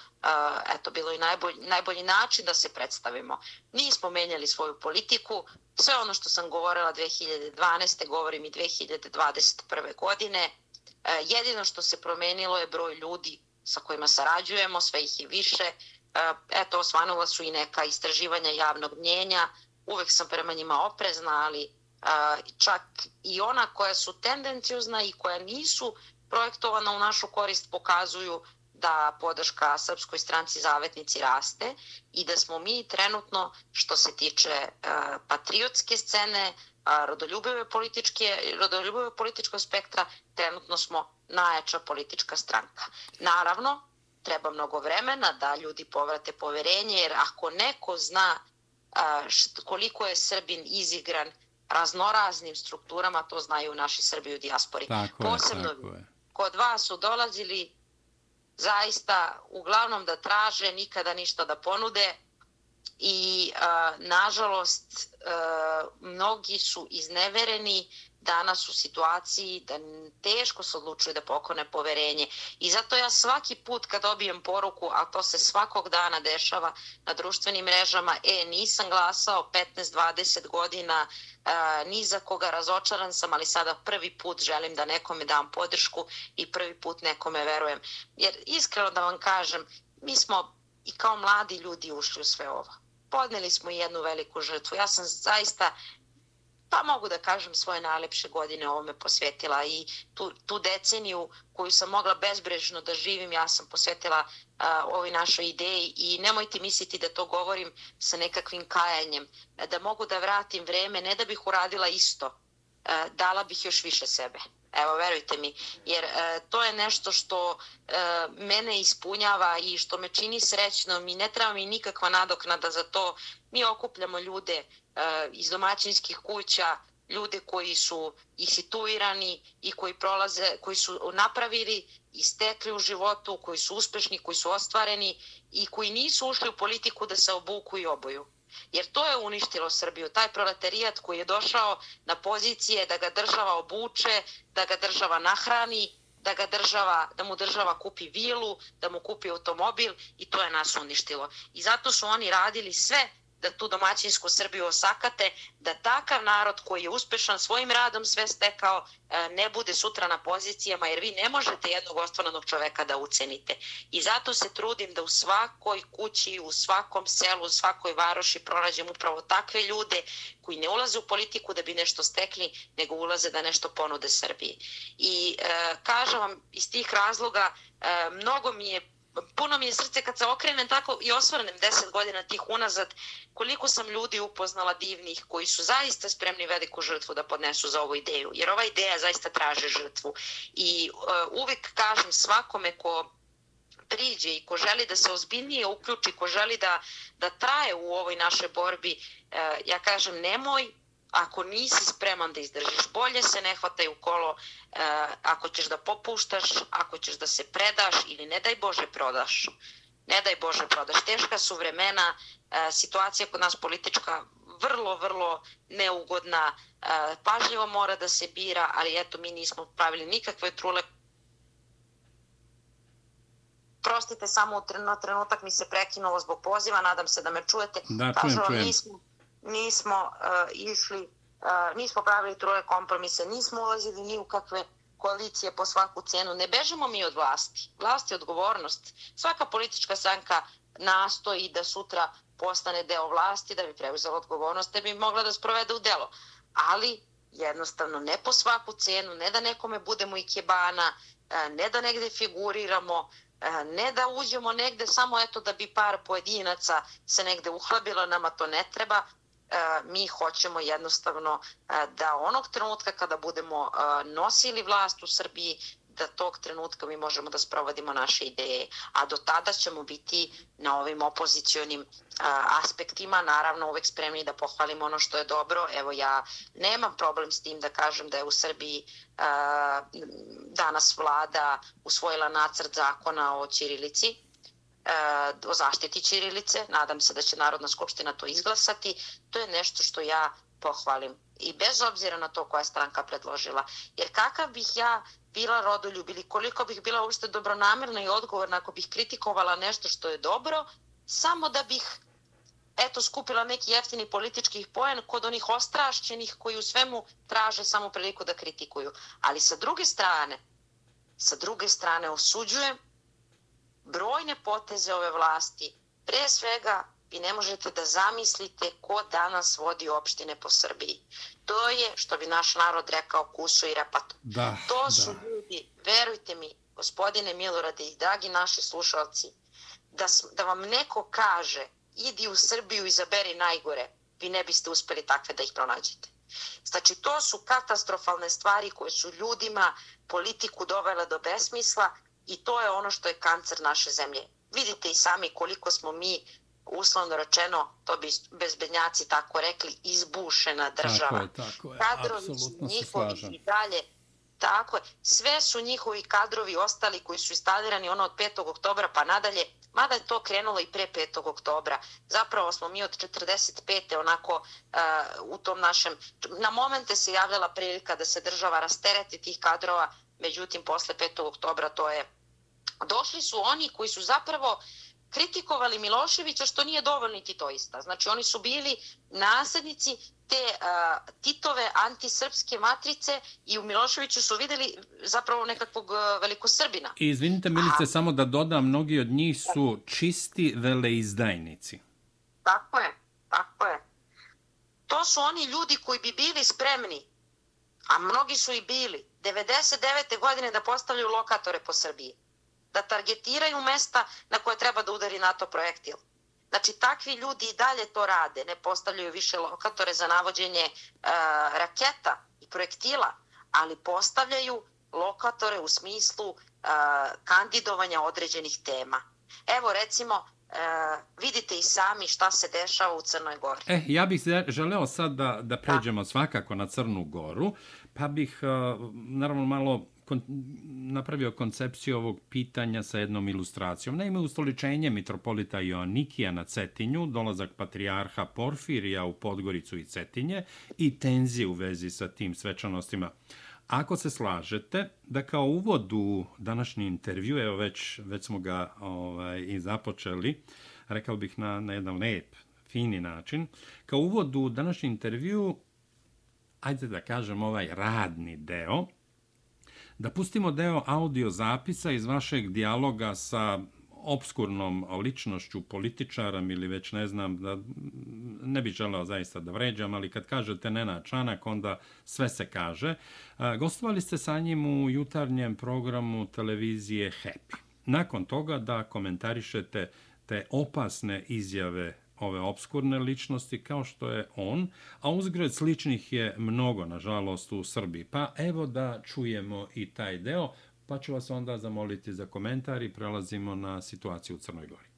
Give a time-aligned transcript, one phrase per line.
[0.74, 3.40] eto bilo i najbolji, najbolji način da se predstavimo.
[3.72, 5.44] Nismo menjali svoju politiku,
[5.74, 8.08] sve ono što sam govorila 2012.
[8.08, 9.96] govorim i 2021.
[9.96, 10.50] godine,
[11.24, 15.64] jedino što se promenilo je broj ljudi sa kojima sarađujemo, sve ih je više.
[15.64, 15.72] E,
[16.50, 19.48] eto, osvanula su i neka istraživanja javnog mnjenja.
[19.86, 21.68] Uvek sam prema njima oprezna, ali e,
[22.58, 22.82] čak
[23.22, 25.94] i ona koja su tendencijuzna i koja nisu
[26.30, 28.42] projektovana u našu korist pokazuju
[28.74, 31.74] da podrška Srpskoj stranci zavetnici raste
[32.12, 34.68] i da smo mi trenutno, što se tiče
[35.28, 36.54] patriotske scene,
[37.06, 42.84] rodoljubive političke, rodoljubive političkog spektra, trenutno smo najjača politička stranka.
[43.20, 43.80] Naravno,
[44.22, 48.38] treba mnogo vremena da ljudi povrate poverenje, jer ako neko zna
[49.64, 51.32] koliko je Srbin izigran
[51.68, 54.86] raznoraznim strukturama, to znaju naši Srbi u dijaspori.
[54.86, 56.06] Tako Posebno je, tako je.
[56.32, 57.72] kod vas su dolazili
[58.56, 62.14] zaista uglavnom da traže, nikada ništa da ponude
[63.06, 67.88] i a, nažalost a, mnogi su iznevereni
[68.24, 69.78] danas u situaciji da
[70.22, 72.26] teško se odlučuju da pokone poverenje.
[72.58, 76.72] I zato ja svaki put kad dobijem poruku, a to se svakog dana dešava
[77.06, 81.50] na društvenim mrežama, e, nisam glasao 15-20 godina, e,
[81.86, 86.06] ni za koga razočaran sam, ali sada prvi put želim da nekome dam podršku
[86.36, 87.80] i prvi put nekome verujem.
[88.16, 89.66] Jer iskreno da vam kažem,
[90.02, 92.83] mi smo i kao mladi ljudi ušli u sve ovo.
[93.14, 94.76] Podneli smo jednu veliku žrtvu.
[94.76, 95.74] Ja sam zaista
[96.70, 101.90] pa mogu da kažem svoje najlepše godine ovome posvetila i tu, tu deceniju koju sam
[101.90, 104.24] mogla bezbrežno da živim, ja sam posvetila
[104.58, 109.28] a, ovoj našoj ideji i nemojte misliti da to govorim sa nekakvim kajanjem,
[109.70, 112.40] da mogu da vratim vreme, ne da bih uradila isto,
[112.84, 114.38] a, dala bih još više sebe.
[114.76, 115.54] Evo, verujte mi,
[115.84, 117.92] jer e, to je nešto što e,
[118.38, 123.16] mene ispunjava i što me čini srećnom i ne treba mi nikakva nadoknada za to.
[123.50, 124.64] Mi okupljamo ljude e,
[125.32, 126.76] iz domaćinskih kuća,
[127.08, 133.38] ljude koji su i situirani i koji prolaze, koji su napravili i stekli u životu,
[133.42, 135.18] koji su uspešni, koji su ostvareni
[135.52, 138.26] i koji nisu ušli u politiku da se obuku i oboju.
[138.72, 143.54] Jer to je uništilo Srbiju, taj proletarijat koji je došao na pozicije da ga država
[143.54, 145.84] obuče, da ga država nahrani,
[146.18, 150.50] da ga država, da mu država kupi vilu, da mu kupi automobil i to je
[150.50, 151.28] nas uništilo.
[151.54, 153.08] I zato su oni radili sve
[153.44, 158.86] da tu domaćinsku Srbiju osakate, da takav narod koji je uspešan svojim radom sve stekao
[159.10, 163.56] e, ne bude sutra na pozicijama, jer vi ne možete jednog ostvarenog čoveka da ucenite.
[163.90, 168.86] I zato se trudim da u svakoj kući, u svakom selu, u svakoj varoši pronađem
[168.90, 170.02] upravo takve ljude
[170.42, 174.58] koji ne ulaze u politiku da bi nešto stekli, nego ulaze da nešto ponude Srbiji.
[174.98, 178.93] I e, kažem vam, iz tih razloga e, mnogo mi je
[179.34, 182.94] puno mi je srce kad se okrenem tako i osvrnem deset godina tih unazad,
[183.34, 187.96] koliko sam ljudi upoznala divnih koji su zaista spremni veliku žrtvu da podnesu za ovu
[187.96, 188.30] ideju.
[188.34, 190.14] Jer ova ideja zaista traže žrtvu.
[190.54, 193.10] I uh, uvek kažem svakome ko
[193.88, 196.82] priđe i ko želi da se ozbiljnije uključi, ko želi da,
[197.18, 200.72] da traje u ovoj našoj borbi, uh, ja kažem nemoj
[201.14, 204.36] ako nisi spreman da izdržiš, bolje se ne hvataj u kolo,
[204.72, 204.78] e,
[205.22, 209.48] ako ćeš da popuštaš, ako ćeš da se predaš ili ne daj Bože prodaš.
[210.06, 211.04] Ne daj Bože prodaš.
[211.06, 212.14] Teška su vremena,
[212.50, 214.24] e, situacija kod nas politička
[214.62, 220.50] vrlo, vrlo neugodna, e, pažljivo mora da se bira, ali eto mi nismo pravili nikakve
[220.50, 220.82] trule
[223.84, 227.80] Prostite, samo na trenutak mi se prekinulo zbog poziva, nadam se da me čujete.
[227.88, 228.64] Da, čujem, čujem.
[228.64, 229.00] Nismo,
[229.44, 231.08] nismo uh, išli,
[231.42, 234.64] uh, nismo pravili troje kompromise, nismo ulazili ni u kakve
[234.98, 236.34] koalicije po svaku cenu.
[236.34, 237.70] Ne bežemo mi od vlasti.
[237.78, 238.94] Vlast je odgovornost.
[239.16, 240.42] Svaka politička stranka
[240.78, 245.74] nastoji da sutra postane deo vlasti, da bi preuzela odgovornost, da bi mogla da sprovede
[245.74, 246.10] u delo.
[246.54, 247.00] Ali
[247.32, 250.92] jednostavno ne po svaku cenu, ne da nekome budemo i kebana,
[251.30, 253.10] e, ne da negde figuriramo,
[253.64, 258.46] ne da uđemo negde samo eto da bi par pojedinaca se negde uhlabilo, nama to
[258.46, 259.23] ne treba, E,
[259.84, 261.40] mi hoćemo jednostavno
[261.90, 263.70] da onog trenutka kada budemo
[264.06, 265.58] nosili vlast u Srbiji,
[265.90, 268.66] da tog trenutka mi možemo da sprovodimo naše ideje.
[268.92, 270.20] A do tada ćemo biti
[270.58, 271.84] na ovim opozicijonim
[272.62, 275.66] aspektima, naravno uvek spremni da pohvalimo ono što je dobro.
[275.72, 278.84] Evo ja nemam problem s tim da kažem da je u Srbiji
[280.46, 281.48] danas vlada
[281.84, 284.16] usvojila nacrt zakona o Ćirilici,
[285.46, 286.66] o zaštiti Ćirilice.
[286.68, 288.94] Nadam se da će Narodna skupština to izglasati.
[289.30, 291.16] To je nešto što ja pohvalim.
[291.38, 293.66] I bez obzira na to koja je stranka predložila.
[293.96, 298.72] Jer kakav bih ja bila rodoljub ili koliko bih bila uopšte dobronamirna i odgovorna ako
[298.72, 300.64] bih kritikovala nešto što je dobro,
[301.06, 301.82] samo da bih
[302.76, 308.24] eto skupila neki jeftini politički poen kod onih ostrašćenih koji u svemu traže samo priliku
[308.24, 308.92] da kritikuju.
[309.20, 310.38] Ali sa druge strane,
[311.16, 312.78] sa druge strane osuđujem
[313.84, 315.74] brojne poteze ove vlasti.
[316.06, 321.00] Pre svega, vi ne možete da zamislite ko danas vodi opštine po Srbiji.
[321.44, 324.16] To je, što bi naš narod rekao, kusu i repato.
[324.22, 325.28] Da, to su da.
[325.28, 329.32] ljudi, verujte mi, gospodine Milorade i dragi naši slušalci,
[329.90, 335.06] da, da vam neko kaže idi u Srbiju i zaberi najgore, vi ne biste uspeli
[335.06, 336.08] takve da ih pronađete.
[336.64, 339.76] Znači, to su katastrofalne stvari koje su ljudima
[340.06, 341.90] politiku dovele do besmisla
[342.26, 344.28] I to je ono što je kancer naše zemlje.
[344.54, 346.24] Vidite i sami koliko smo mi
[346.66, 351.28] uslovno rečeno, to bi bezbednjaci tako rekli, izbušena država.
[351.36, 351.78] Tako je, tako je.
[351.78, 353.82] Kadrovi su njihovi i dalje
[354.38, 354.82] Tako je.
[355.02, 358.40] Sve su njihovi kadrovi ostali koji su instalirani ono od 5.
[358.40, 361.28] oktobra pa nadalje, mada je to krenulo i pre 5.
[361.28, 361.78] oktobra.
[362.08, 363.98] Zapravo smo mi od 45.
[363.98, 364.80] onako uh,
[365.22, 365.96] u tom našem...
[366.38, 371.22] Na momente se javljala prilika da se država rastereti tih kadrova, međutim posle 5.
[371.28, 372.04] oktobra to je...
[372.88, 374.60] Došli su oni koji su zapravo
[375.14, 377.80] kritikovali Miloševića što nije dovoljno titoista.
[377.80, 378.76] Znači oni su bili
[379.10, 379.96] naslednici
[380.28, 386.90] te uh, Titove antisrpske matrice i u Miloševiću su videli zapravo nekakvog uh, velikosrbina.
[386.96, 387.86] I izvinite Milice, A...
[387.86, 391.80] samo da dodam, mnogi od njih su čisti veleizdajnici.
[392.42, 392.94] Tako je,
[393.28, 393.84] tako je.
[394.86, 397.02] To su oni ljudi koji bi bili spremni,
[397.88, 400.18] a mnogi su i bili, 99.
[400.20, 402.16] godine da postavljaju lokatore po Srbiji
[402.74, 405.96] da targetiraju mesta na koje treba da udari NATO projektil.
[406.48, 411.10] Znači, takvi ljudi i dalje to rade, ne postavljaju više lokatore za navođenje uh,
[411.56, 413.14] raketa i projektila,
[413.52, 414.62] ali postavljaju
[414.92, 416.36] lokatore u smislu uh,
[417.24, 419.02] kandidovanja određenih tema.
[419.46, 420.28] Evo, recimo,
[421.22, 423.60] vidite i sami šta se dešava u Crnoj Gori.
[423.66, 426.04] E, ja bih želeo sad da, da pređemo da.
[426.04, 427.54] svakako na Crnu Goru,
[427.94, 430.22] pa bih, uh, naravno, malo kon,
[430.64, 433.96] napravio koncepciju ovog pitanja sa jednom ilustracijom.
[433.96, 440.44] Naime, ustoličenje mitropolita Joannikija na Cetinju, dolazak patrijarha Porfirija u Podgoricu i Cetinje
[440.78, 443.10] i tenzije u vezi sa tim svečanostima.
[443.66, 449.44] Ako se slažete da kao uvod u današnji intervju, evo već, već smo ga ovaj,
[449.48, 450.42] i započeli,
[450.88, 452.34] rekao bih na, na jedan lep,
[452.68, 453.46] fini način,
[453.86, 455.56] kao uvod u današnji intervju,
[456.60, 458.86] ajde da kažem ovaj radni deo,
[459.98, 463.60] da pustimo deo audio zapisa iz vašeg dijaloga sa
[464.04, 467.58] obskurnom ličnošću političara ili već ne znam, da
[468.42, 472.94] ne bih želeo zaista da vređam, ali kad kažete Nena Čanak, onda sve se kaže.
[473.58, 477.56] Gostovali ste sa njim u jutarnjem programu televizije Happy.
[477.86, 479.90] Nakon toga da komentarišete
[480.26, 484.68] te opasne izjave ove obskurne ličnosti kao što je on,
[485.00, 488.04] a uzgred sličnih je mnogo, nažalost, u Srbiji.
[488.04, 490.52] Pa evo da čujemo i taj deo,
[490.86, 494.88] pa ću vas onda zamoliti za komentar i prelazimo na situaciju u Crnoj Gori.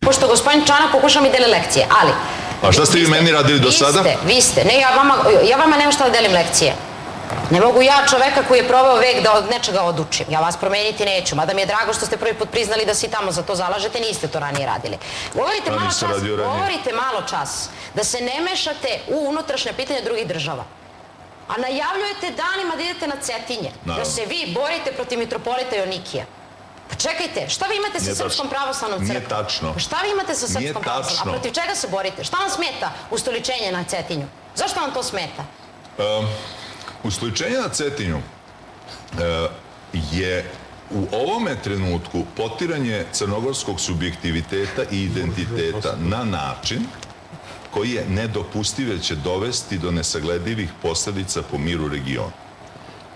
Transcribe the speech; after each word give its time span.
Pošto 0.00 0.26
gospodin 0.26 0.64
Čanak 0.66 0.92
pokušao 0.92 1.22
mi 1.22 1.30
deli 1.30 1.50
lekcije, 1.50 1.86
ali... 2.00 2.12
A 2.62 2.72
šta 2.72 2.86
ste 2.86 2.98
vi 2.98 3.06
meni 3.06 3.32
radili 3.32 3.60
do 3.60 3.70
sada? 3.70 4.00
Vi 4.00 4.10
ste, 4.10 4.26
vi 4.26 4.40
ste. 4.40 4.64
Ne, 4.64 4.80
ja 4.80 4.90
vama, 4.96 5.14
ja 5.48 5.56
vama 5.56 5.76
nemam 5.76 5.92
šta 5.92 6.04
da 6.04 6.10
delim 6.10 6.32
lekcije. 6.32 6.74
Ne 7.50 7.60
mogu 7.60 7.82
ja 7.82 8.06
čoveka 8.10 8.42
koji 8.48 8.58
je 8.58 8.68
proveo 8.68 8.96
vek 8.96 9.22
da 9.22 9.32
od 9.32 9.44
nečega 9.50 9.82
odučim. 9.82 10.26
Ja 10.30 10.40
vas 10.40 10.56
promeniti 10.56 11.04
neću, 11.04 11.36
mada 11.36 11.54
mi 11.54 11.60
je 11.60 11.66
drago 11.66 11.92
što 11.92 12.06
ste 12.06 12.16
prvi 12.16 12.34
put 12.34 12.50
priznali 12.50 12.86
da 12.86 12.94
se 12.94 13.08
tamo 13.08 13.32
za 13.32 13.42
to 13.42 13.54
zalažete, 13.54 14.00
niste 14.00 14.28
to 14.28 14.40
ranije 14.40 14.66
radili. 14.66 14.98
Govorite 15.34 15.70
malo 15.70 15.90
čas, 16.00 16.22
govorite 16.36 16.92
malo 16.92 17.22
čas 17.30 17.68
da 17.94 18.04
se 18.04 18.20
ne 18.20 18.40
mešate 18.50 19.00
u 19.08 19.28
unutrašnje 19.28 19.72
pitanje 19.72 20.00
drugih 20.04 20.26
država. 20.26 20.64
A 21.48 21.60
najavljujete 21.60 22.30
danima 22.42 22.76
da 22.76 22.82
idete 22.82 23.06
na 23.06 23.16
Cetinje, 23.20 23.70
da 23.70 23.76
Naravno. 23.84 24.04
da 24.04 24.10
se 24.10 24.26
vi 24.26 24.54
borite 24.54 24.92
protiv 24.92 25.18
mitropolita 25.18 25.76
Jonikija. 25.76 26.24
Pa 26.88 26.94
čekajte, 26.94 27.48
šta 27.48 27.66
vi 27.66 27.76
imate 27.76 27.98
sa 27.98 28.04
Nije 28.04 28.16
Srpskom 28.16 28.48
pravoslavnom 28.48 28.98
crkvom? 28.98 29.16
Nije 29.16 29.28
tačno. 29.28 29.72
Pa 29.72 29.78
šta 29.78 29.96
vi 30.02 30.10
imate 30.10 30.34
sa 30.34 30.46
Srpskom 30.46 30.82
pravoslavnom? 30.82 31.34
A 31.34 31.38
protiv 31.38 31.52
čega 31.60 31.74
se 31.74 31.88
borite? 31.88 32.24
Šta 32.24 32.36
vam 32.36 32.50
smeta 32.50 32.92
ustoličenje 33.10 33.72
na 33.72 33.84
Cetinju? 33.84 34.26
Zašto 34.54 34.80
vam 34.80 34.92
to 34.94 35.02
smeta? 35.02 35.44
Um, 35.98 36.26
Usličenje 37.04 37.56
na 37.58 37.68
Cetinju 37.68 38.18
e, 38.18 39.48
je 40.12 40.50
u 40.90 41.06
ovome 41.12 41.56
trenutku 41.62 42.24
potiranje 42.36 43.04
crnogorskog 43.12 43.80
subjektiviteta 43.80 44.82
i 44.90 45.02
identiteta 45.02 45.94
na 45.98 46.24
način 46.24 46.86
koji 47.74 47.90
je 47.90 48.06
nedopustiv 48.08 48.88
jer 48.88 49.00
će 49.02 49.14
dovesti 49.14 49.78
do 49.78 49.90
nesagledivih 49.90 50.70
posledica 50.82 51.42
po 51.42 51.58
miru 51.58 51.88
regionu. 51.88 52.32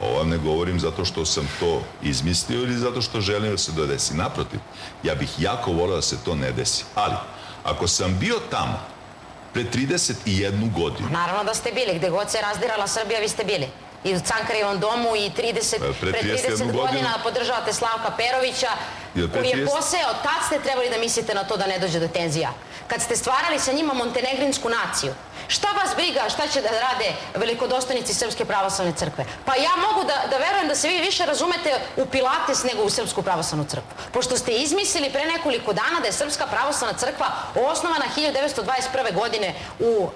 Ovo 0.01 0.19
vam 0.19 0.29
ne 0.29 0.39
govorim 0.39 0.81
zato 0.81 1.05
što 1.05 1.25
sam 1.25 1.49
to 1.61 1.83
izmislio 2.03 2.63
ili 2.63 2.79
zato 2.79 3.03
što 3.03 3.21
želim 3.21 3.51
da 3.51 3.59
se 3.59 3.75
to 3.75 3.87
desi. 3.87 4.15
Naprotiv, 4.15 4.61
ja 5.03 5.15
bih 5.15 5.29
jako 5.39 5.73
volio 5.73 5.97
da 5.97 6.03
se 6.03 6.17
to 6.25 6.35
ne 6.35 6.53
desi. 6.53 6.85
Ali, 6.95 7.15
ako 7.65 7.89
sam 7.89 8.19
bio 8.19 8.39
tamo 8.51 8.81
pre 9.53 9.65
31 9.65 10.73
godinu. 10.73 11.09
Naravno 11.11 11.45
da 11.45 11.55
ste 11.55 11.73
bili, 11.73 11.99
gde 11.99 12.11
god 12.11 12.31
se 12.31 12.41
razdirala 12.41 12.87
Srbija, 12.87 13.21
vi 13.21 13.29
ste 13.29 13.45
bili. 13.45 13.67
I 14.05 14.15
u 14.17 14.21
Cankarijevom 14.21 14.79
domu 14.81 15.17
i 15.17 15.31
30, 15.31 15.75
e, 15.75 15.93
pre, 16.01 16.13
pre 16.13 16.23
30 16.23 16.73
godina 16.73 17.19
podržavate 17.23 17.73
Slavka 17.73 18.11
Perovića, 18.17 18.71
koji 19.15 19.49
je 19.49 19.67
poseo, 19.67 20.09
tad 20.23 20.47
ste 20.47 20.61
trebali 20.63 20.91
da 20.91 20.99
mislite 20.99 21.35
na 21.35 21.45
to 21.45 21.57
da 21.57 21.67
ne 21.67 21.79
dođe 21.79 22.01
do 22.01 22.09
tenzija. 22.09 22.53
Kad 22.89 23.03
ste 23.03 23.17
stvarali 23.17 23.59
sa 23.59 23.73
njima 23.73 23.95
montenegrinsku 23.95 24.69
naciju, 24.69 25.15
Šta 25.49 25.69
vas 25.69 25.97
briga 25.97 26.29
šta 26.29 26.47
će 26.47 26.61
da 26.61 26.69
rade 26.71 27.13
velikodostojnici 27.35 28.15
Srpske 28.15 28.45
pravoslavne 28.45 28.93
crkve? 28.97 29.25
Pa 29.45 29.55
ja 29.57 29.71
mogu 29.77 30.07
da, 30.07 30.29
da 30.31 30.37
verujem 30.37 30.69
da 30.69 30.75
se 30.75 30.89
vi 30.89 31.01
više 31.01 31.27
razumete 31.27 31.81
u 31.97 32.07
Pilates 32.07 32.63
nego 32.65 32.83
u 32.83 32.91
Srpsku 32.91 33.23
pravoslavnu 33.23 33.65
crkvu. 33.65 33.91
Pošto 34.13 34.37
ste 34.37 34.53
izmislili 34.53 35.11
pre 35.11 35.25
nekoliko 35.27 35.73
dana 35.73 36.01
da 36.01 36.07
je 36.07 36.13
Srpska 36.13 36.47
pravoslavna 36.47 36.99
crkva 36.99 37.27
osnovana 37.71 38.05
1921. 38.17 39.15
godine 39.15 39.55
u, 39.81 39.85
uh, 39.85 40.11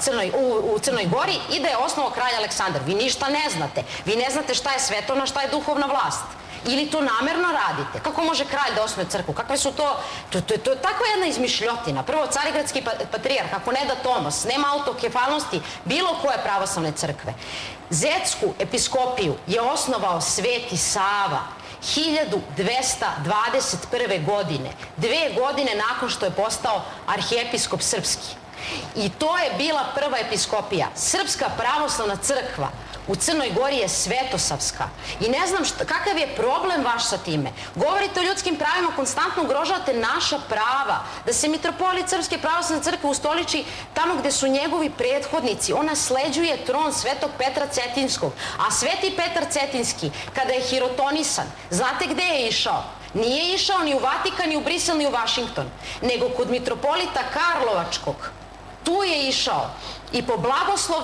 Crnoj, 0.00 0.30
u, 0.34 0.74
u 0.74 0.78
Crnoj 0.78 1.06
Gori 1.06 1.38
i 1.50 1.60
da 1.60 1.68
je 1.68 1.76
osnovao 1.76 2.12
kralj 2.12 2.36
Aleksandar. 2.36 2.82
Vi 2.86 2.94
ništa 2.94 3.28
ne 3.28 3.50
znate. 3.50 3.82
Vi 4.04 4.16
ne 4.16 4.30
znate 4.30 4.54
šta 4.54 4.72
je 4.72 4.80
svetovna, 4.80 5.26
šta 5.26 5.42
je 5.42 5.48
duhovna 5.48 5.86
vlast. 5.86 6.45
Ili 6.66 6.90
to 6.90 7.00
namerno 7.00 7.48
radite? 7.52 8.00
Kako 8.02 8.24
može 8.24 8.44
kralj 8.44 8.74
da 8.74 8.82
osnuje 8.82 9.08
crkvu? 9.08 9.34
Kakve 9.34 9.58
su 9.58 9.72
to... 9.72 9.96
To, 10.30 10.40
to, 10.40 10.56
to 10.56 10.70
je 10.70 10.82
tako 10.82 11.04
jedna 11.04 11.26
izmišljotina. 11.26 12.02
Prvo, 12.02 12.26
carigradski 12.26 12.82
pa, 12.82 12.90
patrijarh, 13.12 13.54
ako 13.54 13.72
ne 13.72 13.84
da 13.88 13.94
Tomas, 13.94 14.44
nema 14.44 14.72
autokefalnosti 14.72 15.60
bilo 15.84 16.18
koje 16.22 16.42
pravoslavne 16.42 16.92
crkve. 16.92 17.34
Zetsku 17.90 18.54
episkopiju 18.58 19.34
je 19.46 19.60
osnovao 19.60 20.20
Sveti 20.20 20.76
Sava 20.76 21.40
1221. 21.82 24.24
godine, 24.24 24.70
dve 24.96 25.30
godine 25.38 25.74
nakon 25.88 26.10
što 26.10 26.26
je 26.26 26.30
postao 26.30 26.82
arhijepiskop 27.06 27.82
srpski. 27.82 28.34
I 28.96 29.10
to 29.10 29.38
je 29.38 29.54
bila 29.58 29.84
prva 29.94 30.18
episkopija. 30.18 30.86
Srpska 30.94 31.46
pravoslavna 31.58 32.16
crkva 32.16 32.68
u 33.08 33.16
Crnoj 33.16 33.50
Gori 33.50 33.76
je 33.76 33.88
svetosavska. 33.88 34.88
I 35.20 35.28
ne 35.28 35.46
znam 35.46 35.64
šta, 35.64 35.84
kakav 35.84 36.18
je 36.18 36.36
problem 36.36 36.84
vaš 36.84 37.08
sa 37.08 37.18
time. 37.18 37.52
Govorite 37.74 38.20
o 38.20 38.22
ljudskim 38.22 38.56
pravima, 38.56 38.92
konstantno 38.96 39.42
ugrožavate 39.42 39.94
naša 39.94 40.38
prava. 40.48 40.98
Da 41.26 41.32
se 41.32 41.48
mitropolit 41.48 42.08
Srpske 42.08 42.38
pravoslavne 42.38 42.84
crkve 42.84 43.10
ustoliči 43.10 43.64
tamo 43.94 44.14
gde 44.14 44.32
su 44.32 44.48
njegovi 44.48 44.90
prethodnici. 44.90 45.72
On 45.72 45.86
nasleđuje 45.86 46.64
tron 46.64 46.92
svetog 46.92 47.30
Petra 47.38 47.66
Cetinskog. 47.66 48.32
A 48.66 48.70
sveti 48.70 49.16
Petar 49.16 49.44
Cetinski, 49.50 50.10
kada 50.34 50.52
je 50.52 50.62
hirotonisan, 50.62 51.46
znate 51.70 52.06
gde 52.06 52.22
je 52.22 52.48
išao? 52.48 52.84
Nije 53.14 53.54
išao 53.54 53.84
ni 53.84 53.94
u 53.94 53.98
Vatikan, 53.98 54.48
ni 54.48 54.56
u 54.56 54.60
Brisel, 54.60 54.96
ni 54.96 55.06
u 55.06 55.10
Vašington, 55.10 55.70
nego 56.02 56.28
kod 56.28 56.50
mitropolita 56.50 57.20
Karlovačkog. 57.32 58.30
Tu 58.84 59.02
je 59.02 59.28
išao 59.28 59.70
i 60.12 60.22
po 60.22 60.36
blagoslov 60.36 61.02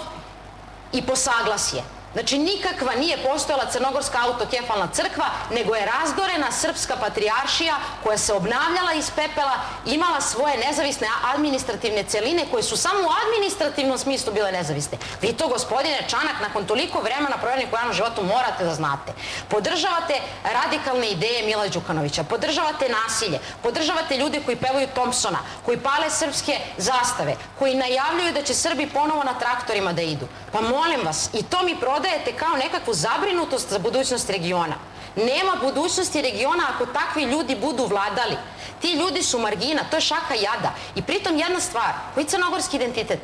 i 0.93 1.03
po 1.03 1.17
saglasje. 1.17 1.83
Znači 2.13 2.39
nikakva 2.39 2.95
nije 2.95 3.17
postojala 3.29 3.71
crnogorska 3.71 4.19
autokefalna 4.23 4.89
crkva, 4.93 5.27
nego 5.51 5.75
je 5.75 5.87
razdorena 5.87 6.53
srpska 6.53 6.97
patrijaršija 6.97 7.77
koja 8.03 8.19
se 8.19 8.33
obnavljala 8.33 8.93
iz 8.93 9.11
pepela, 9.11 9.57
imala 9.87 10.21
svoje 10.21 10.57
nezavisne 10.59 11.09
administrativne 11.35 12.03
celine 12.03 12.47
koje 12.51 12.63
su 12.63 12.77
samo 12.77 12.99
u 12.99 13.13
administrativnom 13.27 13.99
smislu 13.99 14.33
bile 14.33 14.53
nezavisne. 14.53 14.99
Vi 15.23 15.33
to, 15.33 15.49
gospodine 15.49 16.05
Čanak, 16.09 16.41
nakon 16.43 16.67
toliko 16.67 17.01
vremena 17.01 17.37
proverenih 17.39 17.73
u 17.73 17.77
javnom 17.77 17.95
životu 17.95 18.23
morate 18.23 18.65
da 18.65 18.75
znate. 18.75 19.13
Podržavate 19.49 20.21
radikalne 20.45 21.11
ideje 21.11 21.47
Mila 21.47 21.69
Đukanovića, 21.69 22.25
podržavate 22.25 22.89
nasilje, 22.89 23.39
podržavate 23.63 24.17
ljude 24.17 24.41
koji 24.45 24.57
pevaju 24.57 24.89
Thompsona, 24.95 25.39
koji 25.65 25.79
pale 25.79 26.11
srpske 26.11 26.59
zastave, 26.79 27.37
koji 27.59 27.75
najavljuju 27.75 28.33
da 28.33 28.43
će 28.43 28.55
Srbi 28.55 28.87
ponovo 28.87 29.25
na 29.25 29.39
traktorima 29.39 29.93
da 29.93 30.03
idu. 30.03 30.27
Pa 30.53 30.61
molim 30.61 31.01
vas, 31.05 31.31
i 31.33 31.43
to 31.43 31.63
mi 31.63 31.81
prodaje 31.81 32.02
prodajete 32.03 32.33
kao 32.33 32.57
nekakvu 32.57 32.95
zabrinutost 32.95 33.71
za 33.71 33.79
budućnost 33.79 34.31
regiona. 34.31 34.75
Nema 35.17 35.57
budućnosti 35.63 36.23
regiona 36.23 36.65
ako 36.75 36.87
takvi 36.87 37.23
ljudi 37.23 37.57
budu 37.57 37.87
vladali. 37.87 38.37
Ti 38.81 38.93
ljudi 38.93 39.23
su 39.23 39.39
margina, 39.39 39.83
to 39.91 39.97
je 39.97 40.01
šaka 40.01 40.35
jada. 40.35 40.75
I 40.95 41.03
pritom 41.03 41.37
jedna 41.39 41.61
stvar, 41.61 41.93
koji 42.15 42.27
crnogorski 42.27 42.77
identitet? 42.77 43.21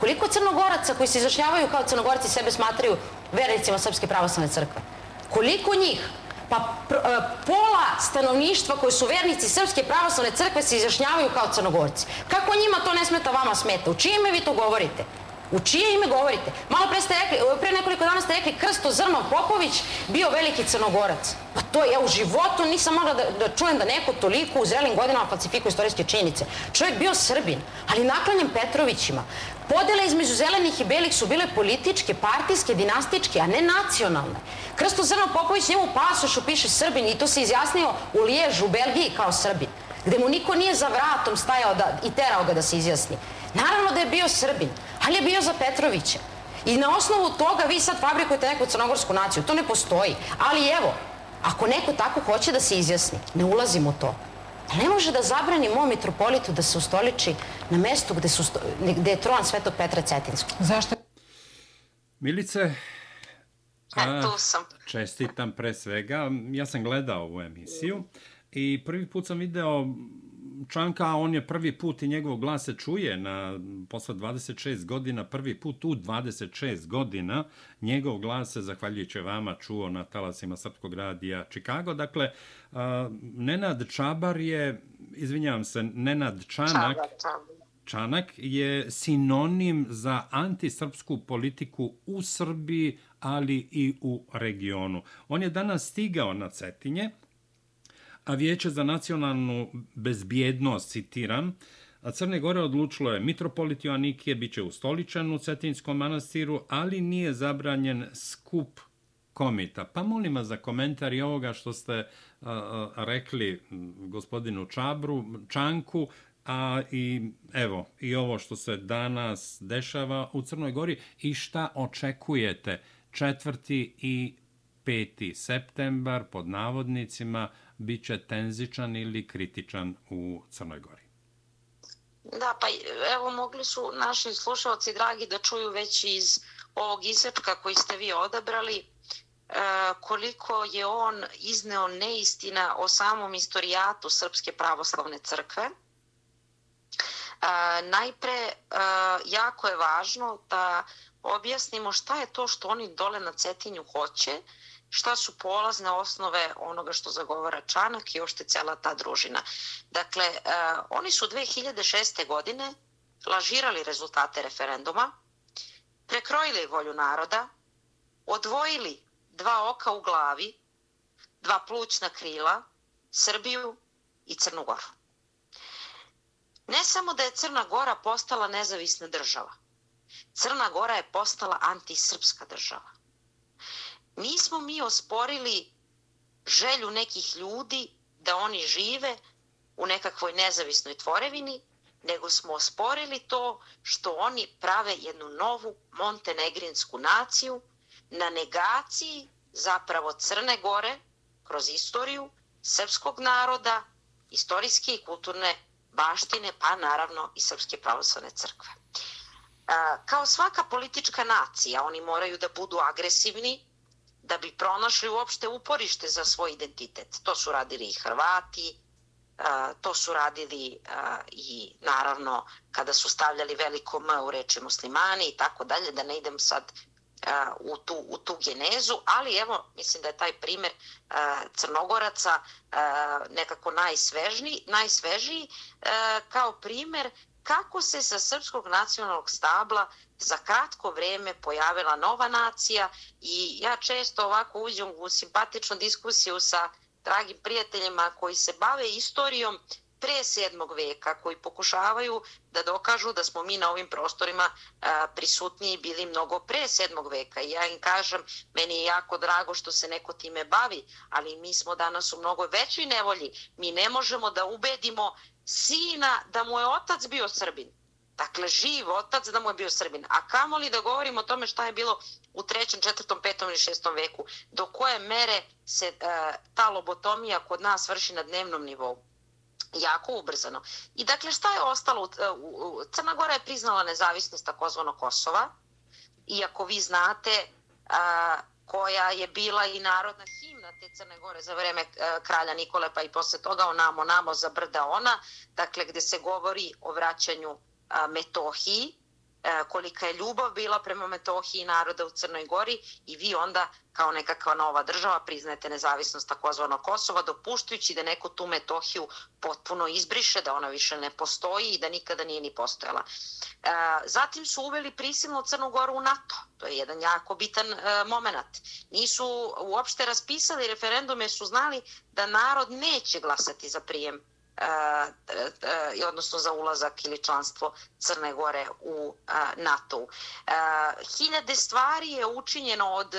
Koliko 0.00 0.28
crnogoraca 0.28 0.94
koji 0.94 1.06
se 1.06 1.18
izrašnjavaju 1.18 1.68
kao 1.70 1.82
crnogorci 1.86 2.28
sebe 2.28 2.50
smatraju 2.50 2.96
vernicima 3.32 3.78
Srpske 3.78 4.06
pravoslavne 4.06 4.52
crkve? 4.52 4.82
Koliko 5.30 5.74
njih? 5.74 6.08
Pa 6.48 6.74
pr, 6.88 6.94
e, 6.94 7.00
pola 7.46 7.86
stanovništva 8.00 8.76
koji 8.76 8.92
su 8.92 9.06
vernici 9.06 9.48
Srpske 9.48 9.82
pravoslavne 9.82 10.30
crkve 10.36 10.62
se 10.62 10.76
izrašnjavaju 10.76 11.28
kao 11.34 11.52
crnogorci. 11.52 12.06
Kako 12.28 12.52
njima 12.54 12.84
to 12.84 12.92
ne 12.92 13.04
smeta, 13.04 13.30
vama 13.30 13.54
smeta? 13.54 13.90
U 13.90 13.94
čime 13.94 14.30
vi 14.32 14.40
to 14.40 14.52
govorite? 14.52 15.04
U 15.54 15.60
čije 15.60 15.94
ime 15.94 16.06
govorite? 16.06 16.52
Malo 16.68 16.86
pre, 16.90 17.00
ste 17.00 17.14
rekli, 17.14 17.38
pre 17.60 17.72
nekoliko 17.72 18.04
dana 18.04 18.20
ste 18.20 18.34
rekli 18.34 18.54
Krsto 18.54 18.90
Zrno 18.92 19.22
Popović 19.30 19.82
bio 20.08 20.30
veliki 20.30 20.64
crnogorac. 20.64 21.34
Pa 21.54 21.60
to 21.72 21.84
ja 21.84 22.00
u 22.00 22.08
životu 22.08 22.64
nisam 22.64 22.94
mogla 22.94 23.14
da, 23.14 23.24
da 23.38 23.48
čujem 23.56 23.78
da 23.78 23.84
neko 23.84 24.12
toliko 24.20 24.60
u 24.60 24.66
zrelim 24.66 24.96
godinama 24.96 25.26
falsifikuje 25.26 25.70
istorijske 25.70 26.04
činjenice. 26.04 26.44
Čovjek 26.72 26.98
bio 26.98 27.14
Srbin, 27.14 27.60
ali 27.92 28.04
naklanjem 28.04 28.50
Petrovićima. 28.54 29.24
Podele 29.68 30.06
između 30.06 30.34
zelenih 30.34 30.80
i 30.80 30.84
belih 30.84 31.14
su 31.14 31.26
bile 31.26 31.46
političke, 31.54 32.14
partijske, 32.14 32.74
dinastičke, 32.74 33.40
a 33.40 33.46
ne 33.46 33.62
nacionalne. 33.62 34.38
Krsto 34.76 35.02
Zrno 35.02 35.28
Popović 35.32 35.68
njemu 35.68 35.88
pasošu 35.94 36.42
piše 36.46 36.68
Srbin 36.68 37.06
i 37.06 37.18
to 37.18 37.26
se 37.26 37.42
izjasnio 37.42 37.92
u 38.12 38.20
Liježu, 38.20 38.64
u 38.64 38.68
Belgiji 38.68 39.12
kao 39.16 39.32
Srbin 39.32 39.68
gde 40.04 40.18
mu 40.18 40.28
niko 40.28 40.54
nije 40.54 40.74
za 40.74 40.88
vratom 40.88 41.36
stajao 41.36 41.74
da, 41.74 41.98
i 42.04 42.10
terao 42.10 42.44
ga 42.44 42.52
da 42.52 42.62
se 42.62 42.76
izjasni. 42.76 43.16
Naravno 43.54 43.90
da 43.94 44.00
je 44.00 44.10
bio 44.10 44.28
Srbin, 44.28 44.68
ali 45.06 45.14
je 45.14 45.22
bio 45.22 45.40
za 45.40 45.54
Petrovića. 45.58 46.18
I 46.66 46.76
na 46.76 46.96
osnovu 46.96 47.30
toga 47.38 47.64
vi 47.68 47.80
sad 47.80 48.00
fabrikujete 48.00 48.48
neku 48.48 48.66
crnogorsku 48.66 49.12
naciju. 49.12 49.42
To 49.42 49.54
ne 49.54 49.62
postoji. 49.62 50.14
Ali 50.38 50.68
evo, 50.68 50.94
ako 51.42 51.66
neko 51.66 51.92
tako 51.92 52.20
hoće 52.20 52.52
da 52.52 52.60
se 52.60 52.78
izjasni, 52.78 53.18
ne 53.34 53.44
ulazim 53.44 53.86
u 53.86 53.92
to. 54.00 54.14
Ali 54.70 54.82
ne 54.82 54.88
može 54.88 55.12
da 55.12 55.22
zabrani 55.22 55.68
mom 55.74 55.88
mitropolitu 55.88 56.52
da 56.52 56.62
se 56.62 56.78
ustoliči 56.78 57.34
na 57.70 57.78
mestu 57.78 58.14
gde, 58.14 58.28
su, 58.28 58.42
gde 58.96 59.10
je 59.10 59.20
tron 59.20 59.44
Svetog 59.44 59.72
Petra 59.78 60.02
Cetinskog. 60.02 60.52
Zašto? 60.60 60.96
Milice, 62.20 62.60
e, 63.96 64.22
tu 64.22 64.38
sam. 64.38 64.64
Čestitam 64.86 65.52
pre 65.52 65.74
svega. 65.74 66.30
Ja 66.52 66.66
sam 66.66 66.84
gledao 66.84 67.22
ovu 67.22 67.40
emisiju 67.40 68.04
i 68.50 68.82
prvi 68.86 69.10
put 69.10 69.26
sam 69.26 69.38
video 69.38 69.86
Čanka, 70.68 71.14
on 71.14 71.34
je 71.34 71.46
prvi 71.46 71.78
put 71.78 72.02
i 72.02 72.08
njegov 72.08 72.36
glas 72.36 72.64
se 72.64 72.74
čuje 72.74 73.16
na, 73.16 73.60
posle 73.88 74.14
26 74.14 74.84
godina, 74.84 75.24
prvi 75.24 75.60
put 75.60 75.84
u 75.84 75.88
26 75.88 76.86
godina 76.86 77.44
njegov 77.80 78.18
glas 78.18 78.52
se, 78.52 78.62
zahvaljujući 78.62 79.20
vama, 79.20 79.54
čuo 79.54 79.90
na 79.90 80.04
talasima 80.04 80.56
Srpskog 80.56 80.94
radija 80.94 81.44
Čikago. 81.50 81.94
Dakle, 81.94 82.30
uh, 82.72 82.78
Nenad 83.22 83.88
Čabar 83.88 84.40
je, 84.40 84.82
izvinjavam 85.14 85.64
se, 85.64 85.82
Nenad 85.82 86.46
Čanak. 86.46 86.96
Čanak 87.84 88.32
je 88.36 88.90
sinonim 88.90 89.86
za 89.88 90.22
antisrpsku 90.30 91.18
politiku 91.18 91.92
u 92.06 92.22
Srbiji, 92.22 92.98
ali 93.20 93.68
i 93.70 93.94
u 94.00 94.24
regionu. 94.32 95.02
On 95.28 95.42
je 95.42 95.50
danas 95.50 95.90
stigao 95.90 96.34
na 96.34 96.48
Cetinje, 96.50 97.10
a 98.24 98.34
Vijeće 98.34 98.70
za 98.70 98.84
nacionalnu 98.84 99.70
bezbjednost, 99.94 100.90
citiram, 100.90 101.56
a 102.00 102.10
Crne 102.10 102.40
Gore 102.40 102.60
odlučilo 102.60 103.10
je 103.12 103.20
mitropolit 103.20 103.84
Joannikije 103.84 104.34
biće 104.34 104.62
ustoličan 104.62 105.32
u 105.32 105.38
Cetinskom 105.38 105.96
manastiru, 105.96 106.60
ali 106.68 107.00
nije 107.00 107.32
zabranjen 107.32 108.04
skup 108.14 108.80
komita. 109.32 109.84
Pa 109.84 110.02
molim 110.02 110.34
vas 110.34 110.46
za 110.46 110.56
komentar 110.56 111.12
i 111.12 111.22
ovoga 111.22 111.52
što 111.52 111.72
ste 111.72 111.92
a, 111.92 112.04
a, 112.40 113.04
rekli 113.04 113.60
gospodinu 113.98 114.66
Čabru, 114.66 115.24
Čanku, 115.48 116.08
a 116.44 116.82
i 116.90 117.30
evo 117.52 117.88
i 118.00 118.14
ovo 118.14 118.38
što 118.38 118.56
se 118.56 118.76
danas 118.76 119.58
dešava 119.60 120.30
u 120.32 120.42
Crnoj 120.42 120.72
Gori 120.72 120.98
i 121.22 121.34
šta 121.34 121.68
očekujete 121.74 122.82
4. 123.10 123.90
i 123.98 124.34
5. 124.84 125.34
septembar 125.34 126.24
pod 126.24 126.48
navodnicima 126.48 127.48
bit 127.78 128.06
će 128.06 128.26
tenzičan 128.26 128.96
ili 128.96 129.28
kritičan 129.28 129.96
u 130.10 130.42
Crnoj 130.50 130.80
Gori. 130.80 131.02
Da, 132.24 132.54
pa 132.60 132.66
evo 133.14 133.30
mogli 133.30 133.64
su 133.64 133.92
naši 133.92 134.34
slušalci 134.34 134.92
dragi 134.92 135.26
da 135.26 135.38
čuju 135.38 135.70
već 135.70 136.04
iz 136.04 136.40
ovog 136.74 137.04
isečka 137.04 137.54
koji 137.54 137.74
ste 137.74 137.96
vi 137.96 138.12
odabrali 138.12 138.76
e, 138.76 138.84
koliko 140.00 140.64
je 140.72 140.86
on 140.86 141.24
izneo 141.34 141.88
neistina 141.88 142.76
o 142.76 142.88
samom 142.88 143.34
istorijatu 143.34 144.10
Srpske 144.10 144.52
pravoslavne 144.52 145.18
crkve. 145.18 145.62
E, 145.64 145.70
najpre, 147.82 148.32
e, 148.32 148.54
jako 149.24 149.68
je 149.68 149.76
važno 149.76 150.38
da 150.50 150.84
objasnimo 151.22 151.92
šta 151.92 152.20
je 152.20 152.26
to 152.26 152.46
što 152.48 152.68
oni 152.68 152.94
dole 152.94 153.20
na 153.20 153.32
Cetinju 153.32 153.84
hoće, 153.92 154.42
šta 154.94 155.16
su 155.16 155.32
polazne 155.38 155.90
osnove 155.90 156.54
onoga 156.56 156.92
što 156.92 157.10
zagovara 157.10 157.60
Čanak 157.66 158.14
i 158.14 158.20
ošte 158.20 158.44
cela 158.44 158.76
ta 158.76 158.94
družina. 158.94 159.42
Dakle, 159.90 160.28
uh, 160.28 160.86
oni 160.90 161.10
su 161.10 161.26
2006. 161.26 162.26
godine 162.26 162.74
lažirali 163.26 163.82
rezultate 163.82 164.42
referenduma, 164.42 165.08
prekrojili 166.06 166.66
volju 166.66 166.94
naroda, 166.94 167.48
odvojili 168.26 169.02
dva 169.30 169.70
oka 169.70 169.92
u 169.92 170.00
glavi, 170.00 170.52
dva 171.40 171.58
plućna 171.66 172.08
krila, 172.08 172.62
Srbiju 173.10 173.76
i 174.26 174.34
Crnu 174.34 174.64
Goru. 174.64 174.86
Ne 176.66 176.84
samo 176.84 177.14
da 177.14 177.22
je 177.22 177.30
Crna 177.30 177.64
Gora 177.64 177.94
postala 177.96 178.48
nezavisna 178.48 179.06
država, 179.08 179.52
Crna 180.34 180.70
Gora 180.70 180.96
je 180.96 181.10
postala 181.12 181.58
antisrpska 181.60 182.44
država 182.44 183.03
nismo 184.16 184.60
mi 184.60 184.82
osporili 184.82 185.72
želju 186.46 186.90
nekih 186.90 187.36
ljudi 187.36 187.90
da 188.18 188.36
oni 188.36 188.66
žive 188.66 189.18
u 189.76 189.86
nekakvoj 189.86 190.32
nezavisnoj 190.32 190.96
tvorevini, 190.96 191.60
nego 192.02 192.30
smo 192.30 192.52
osporili 192.52 193.18
to 193.18 193.60
što 193.82 194.12
oni 194.12 194.46
prave 194.60 194.94
jednu 194.98 195.28
novu 195.28 195.76
montenegrinsku 195.92 196.98
naciju 196.98 197.60
na 198.10 198.30
negaciji 198.30 199.28
zapravo 199.52 200.12
Crne 200.12 200.56
Gore 200.56 200.98
kroz 201.44 201.68
istoriju 201.68 202.30
srpskog 202.62 203.20
naroda, 203.20 203.82
istorijske 204.30 204.94
i 204.94 205.04
kulturne 205.04 205.56
baštine, 205.92 206.52
pa 206.58 206.76
naravno 206.76 207.32
i 207.34 207.40
Srpske 207.40 207.76
pravoslavne 207.76 208.30
crkve. 208.30 208.70
Kao 210.06 210.26
svaka 210.26 210.64
politička 210.64 211.24
nacija, 211.24 211.84
oni 211.84 212.00
moraju 212.00 212.38
da 212.38 212.48
budu 212.48 212.78
agresivni, 212.78 213.66
da 214.24 214.38
bi 214.38 214.56
pronašli 214.56 215.08
uopšte 215.08 215.48
uporište 215.48 216.08
za 216.08 216.24
svoj 216.24 216.52
identitet. 216.52 217.16
To 217.22 217.34
su 217.34 217.52
radili 217.52 217.84
i 217.84 217.92
Hrvati, 217.92 218.76
to 219.80 219.94
su 219.94 220.12
radili 220.12 220.80
i 221.28 221.76
naravno 221.80 222.46
kada 222.72 222.92
su 222.92 223.08
stavljali 223.08 223.54
veliko 223.54 223.96
M 223.98 224.24
u 224.24 224.30
reči 224.30 224.60
muslimani 224.60 225.28
i 225.28 225.36
tako 225.36 225.64
dalje, 225.64 225.92
da 225.92 226.02
ne 226.02 226.16
idem 226.16 226.38
sad 226.38 226.72
u 227.60 227.76
tu, 227.76 227.94
u 228.08 228.18
tu 228.18 228.36
genezu, 228.40 228.98
ali 229.04 229.36
evo, 229.36 229.72
mislim 229.76 230.02
da 230.02 230.08
je 230.08 230.16
taj 230.16 230.32
primer 230.32 230.72
Crnogoraca 231.56 232.40
nekako 233.30 233.70
najsvežniji, 233.70 234.64
najsvežiji 234.66 235.48
kao 236.28 236.52
primer 236.52 237.10
kako 237.42 237.80
se 237.82 238.02
sa 238.02 238.18
srpskog 238.18 238.66
nacionalnog 238.68 239.30
stabla 239.30 239.88
za 240.24 240.36
kratko 240.36 240.90
vreme 240.90 241.34
pojavila 241.34 241.96
nova 241.96 242.28
nacija 242.28 242.88
i 243.20 243.58
ja 243.62 243.76
često 243.76 244.24
ovako 244.24 244.60
uđem 244.60 244.92
u 244.96 245.08
simpatičnu 245.08 245.76
diskusiju 245.76 246.40
sa 246.40 246.68
dragim 247.04 247.36
prijateljima 247.42 248.10
koji 248.10 248.34
se 248.34 248.52
bave 248.60 248.88
istorijom 248.88 249.58
pre 250.04 250.22
7. 250.22 250.76
veka 250.76 251.14
koji 251.22 251.36
pokušavaju 251.36 252.22
da 252.50 252.62
dokažu 252.62 253.12
da 253.12 253.24
smo 253.24 253.42
mi 253.42 253.58
na 253.58 253.70
ovim 253.70 253.88
prostorima 253.90 254.50
prisutniji 255.14 255.76
bili 255.76 256.06
mnogo 256.06 256.40
pre 256.40 256.62
7. 256.62 257.10
veka. 257.10 257.40
I 257.40 257.50
ja 257.50 257.66
im 257.66 257.80
kažem, 257.80 258.24
meni 258.54 258.74
je 258.74 258.84
jako 258.84 259.18
drago 259.18 259.54
što 259.54 259.72
se 259.72 259.88
neko 259.88 260.12
time 260.12 260.44
bavi, 260.44 260.84
ali 261.10 261.36
mi 261.36 261.54
smo 261.54 261.74
danas 261.74 262.12
u 262.12 262.18
mnogo 262.18 262.46
većoj 262.52 262.86
nevolji. 262.86 263.30
Mi 263.56 263.72
ne 263.72 263.88
možemo 263.88 264.30
da 264.30 264.44
ubedimo 264.44 265.16
sina 265.44 266.22
da 266.30 266.44
mu 266.44 266.58
je 266.58 266.66
otac 266.66 267.06
bio 267.08 267.28
Srbin. 267.28 267.83
Dakle, 268.16 268.48
živ 268.48 268.90
otac 268.90 269.28
da 269.28 269.40
mu 269.40 269.50
je 269.50 269.54
bio 269.54 269.70
Srbin. 269.70 270.06
A 270.08 270.28
kamo 270.28 270.58
li 270.58 270.70
da 270.70 270.80
govorimo 270.80 271.20
o 271.20 271.24
tome 271.24 271.46
šta 271.46 271.66
je 271.66 271.72
bilo 271.72 271.98
u 272.32 272.42
trećem, 272.42 272.80
četvrtom, 272.80 273.22
petom 273.22 273.48
ili 273.48 273.58
šestom 273.58 273.94
veku? 273.94 274.24
Do 274.52 274.66
koje 274.66 274.98
mere 274.98 275.42
se 275.66 275.88
uh, 275.88 276.34
ta 276.54 276.68
lobotomija 276.68 277.44
kod 277.48 277.60
nas 277.60 277.88
vrši 277.88 278.12
na 278.12 278.22
dnevnom 278.22 278.64
nivou? 278.64 278.98
jako 279.74 280.12
ubrzano. 280.12 280.62
I 280.94 281.04
dakle, 281.04 281.32
šta 281.32 281.54
je 281.54 281.62
ostalo? 281.62 282.08
Crna 282.92 283.14
Gora 283.14 283.32
je 283.32 283.44
priznala 283.44 283.82
nezavisnost 283.82 284.46
takozvano 284.46 284.96
Kosova, 284.98 285.48
iako 286.26 286.64
vi 286.64 286.80
znate 286.80 287.48
a, 287.88 288.38
koja 288.66 289.10
je 289.10 289.28
bila 289.28 289.64
i 289.66 289.80
narodna 289.80 290.24
himna 290.40 290.68
te 290.80 290.88
Crne 290.96 291.18
Gore 291.18 291.42
za 291.42 291.54
vreme 291.54 291.84
a, 292.00 292.20
kralja 292.20 292.54
Nikole, 292.54 292.94
pa 292.94 293.02
i 293.02 293.12
posle 293.12 293.38
toga 293.42 293.66
onamo, 293.66 294.04
namo 294.04 294.34
za 294.34 294.48
brda 294.48 294.86
ona, 294.86 295.18
dakle, 295.54 295.84
gde 295.84 296.00
se 296.00 296.18
govori 296.18 296.72
o 296.80 296.92
vraćanju 296.92 297.58
Metohiji, 298.08 298.94
kolika 299.68 300.06
je 300.06 300.12
ljubav 300.12 300.50
bila 300.50 300.82
prema 300.82 301.06
Metohiji 301.06 301.64
naroda 301.64 302.06
u 302.06 302.10
Crnoj 302.10 302.46
Gori 302.46 302.78
i 303.06 303.16
vi 303.16 303.34
onda 303.34 303.68
kao 303.92 304.12
nekakva 304.12 304.54
nova 304.54 304.82
država 304.82 305.20
priznajete 305.20 305.68
nezavisnost 305.68 306.28
takozvano 306.28 306.78
Kosova, 306.78 307.22
dopuštujući 307.22 307.94
da 307.94 308.02
neko 308.02 308.28
tu 308.28 308.46
Metohiju 308.46 309.08
potpuno 309.40 309.88
izbriše, 309.88 310.42
da 310.42 310.54
ona 310.54 310.68
više 310.68 310.96
ne 310.96 311.10
postoji 311.10 311.70
i 311.70 311.78
da 311.78 311.88
nikada 311.88 312.24
nije 312.24 312.40
ni 312.40 312.54
postojala. 312.54 313.04
Zatim 314.04 314.46
su 314.46 314.62
uveli 314.62 314.90
prisilno 314.90 315.42
Crnu 315.42 315.70
Goru 315.70 315.94
u 315.94 316.00
NATO. 316.00 316.34
To 316.58 316.66
je 316.66 316.76
jedan 316.76 317.00
jako 317.00 317.34
bitan 317.34 317.66
moment. 318.06 318.56
Nisu 318.90 319.54
uopšte 319.60 320.06
raspisali 320.06 320.66
referendume, 320.66 321.28
su 321.28 321.44
znali 321.44 321.82
da 322.12 322.26
narod 322.26 322.70
neće 322.70 323.20
glasati 323.20 323.68
za 323.68 323.80
prijem 323.80 324.33
e, 324.56 326.06
odnosno 326.08 326.38
za 326.38 326.52
ulazak 326.52 327.04
ili 327.04 327.22
članstvo 327.22 327.74
Crne 327.98 328.32
Gore 328.32 328.66
u 328.80 329.14
NATO. 329.56 330.06
Hiljade 331.18 331.56
stvari 331.56 332.10
je 332.10 332.26
učinjeno 332.26 332.92
od 332.92 333.14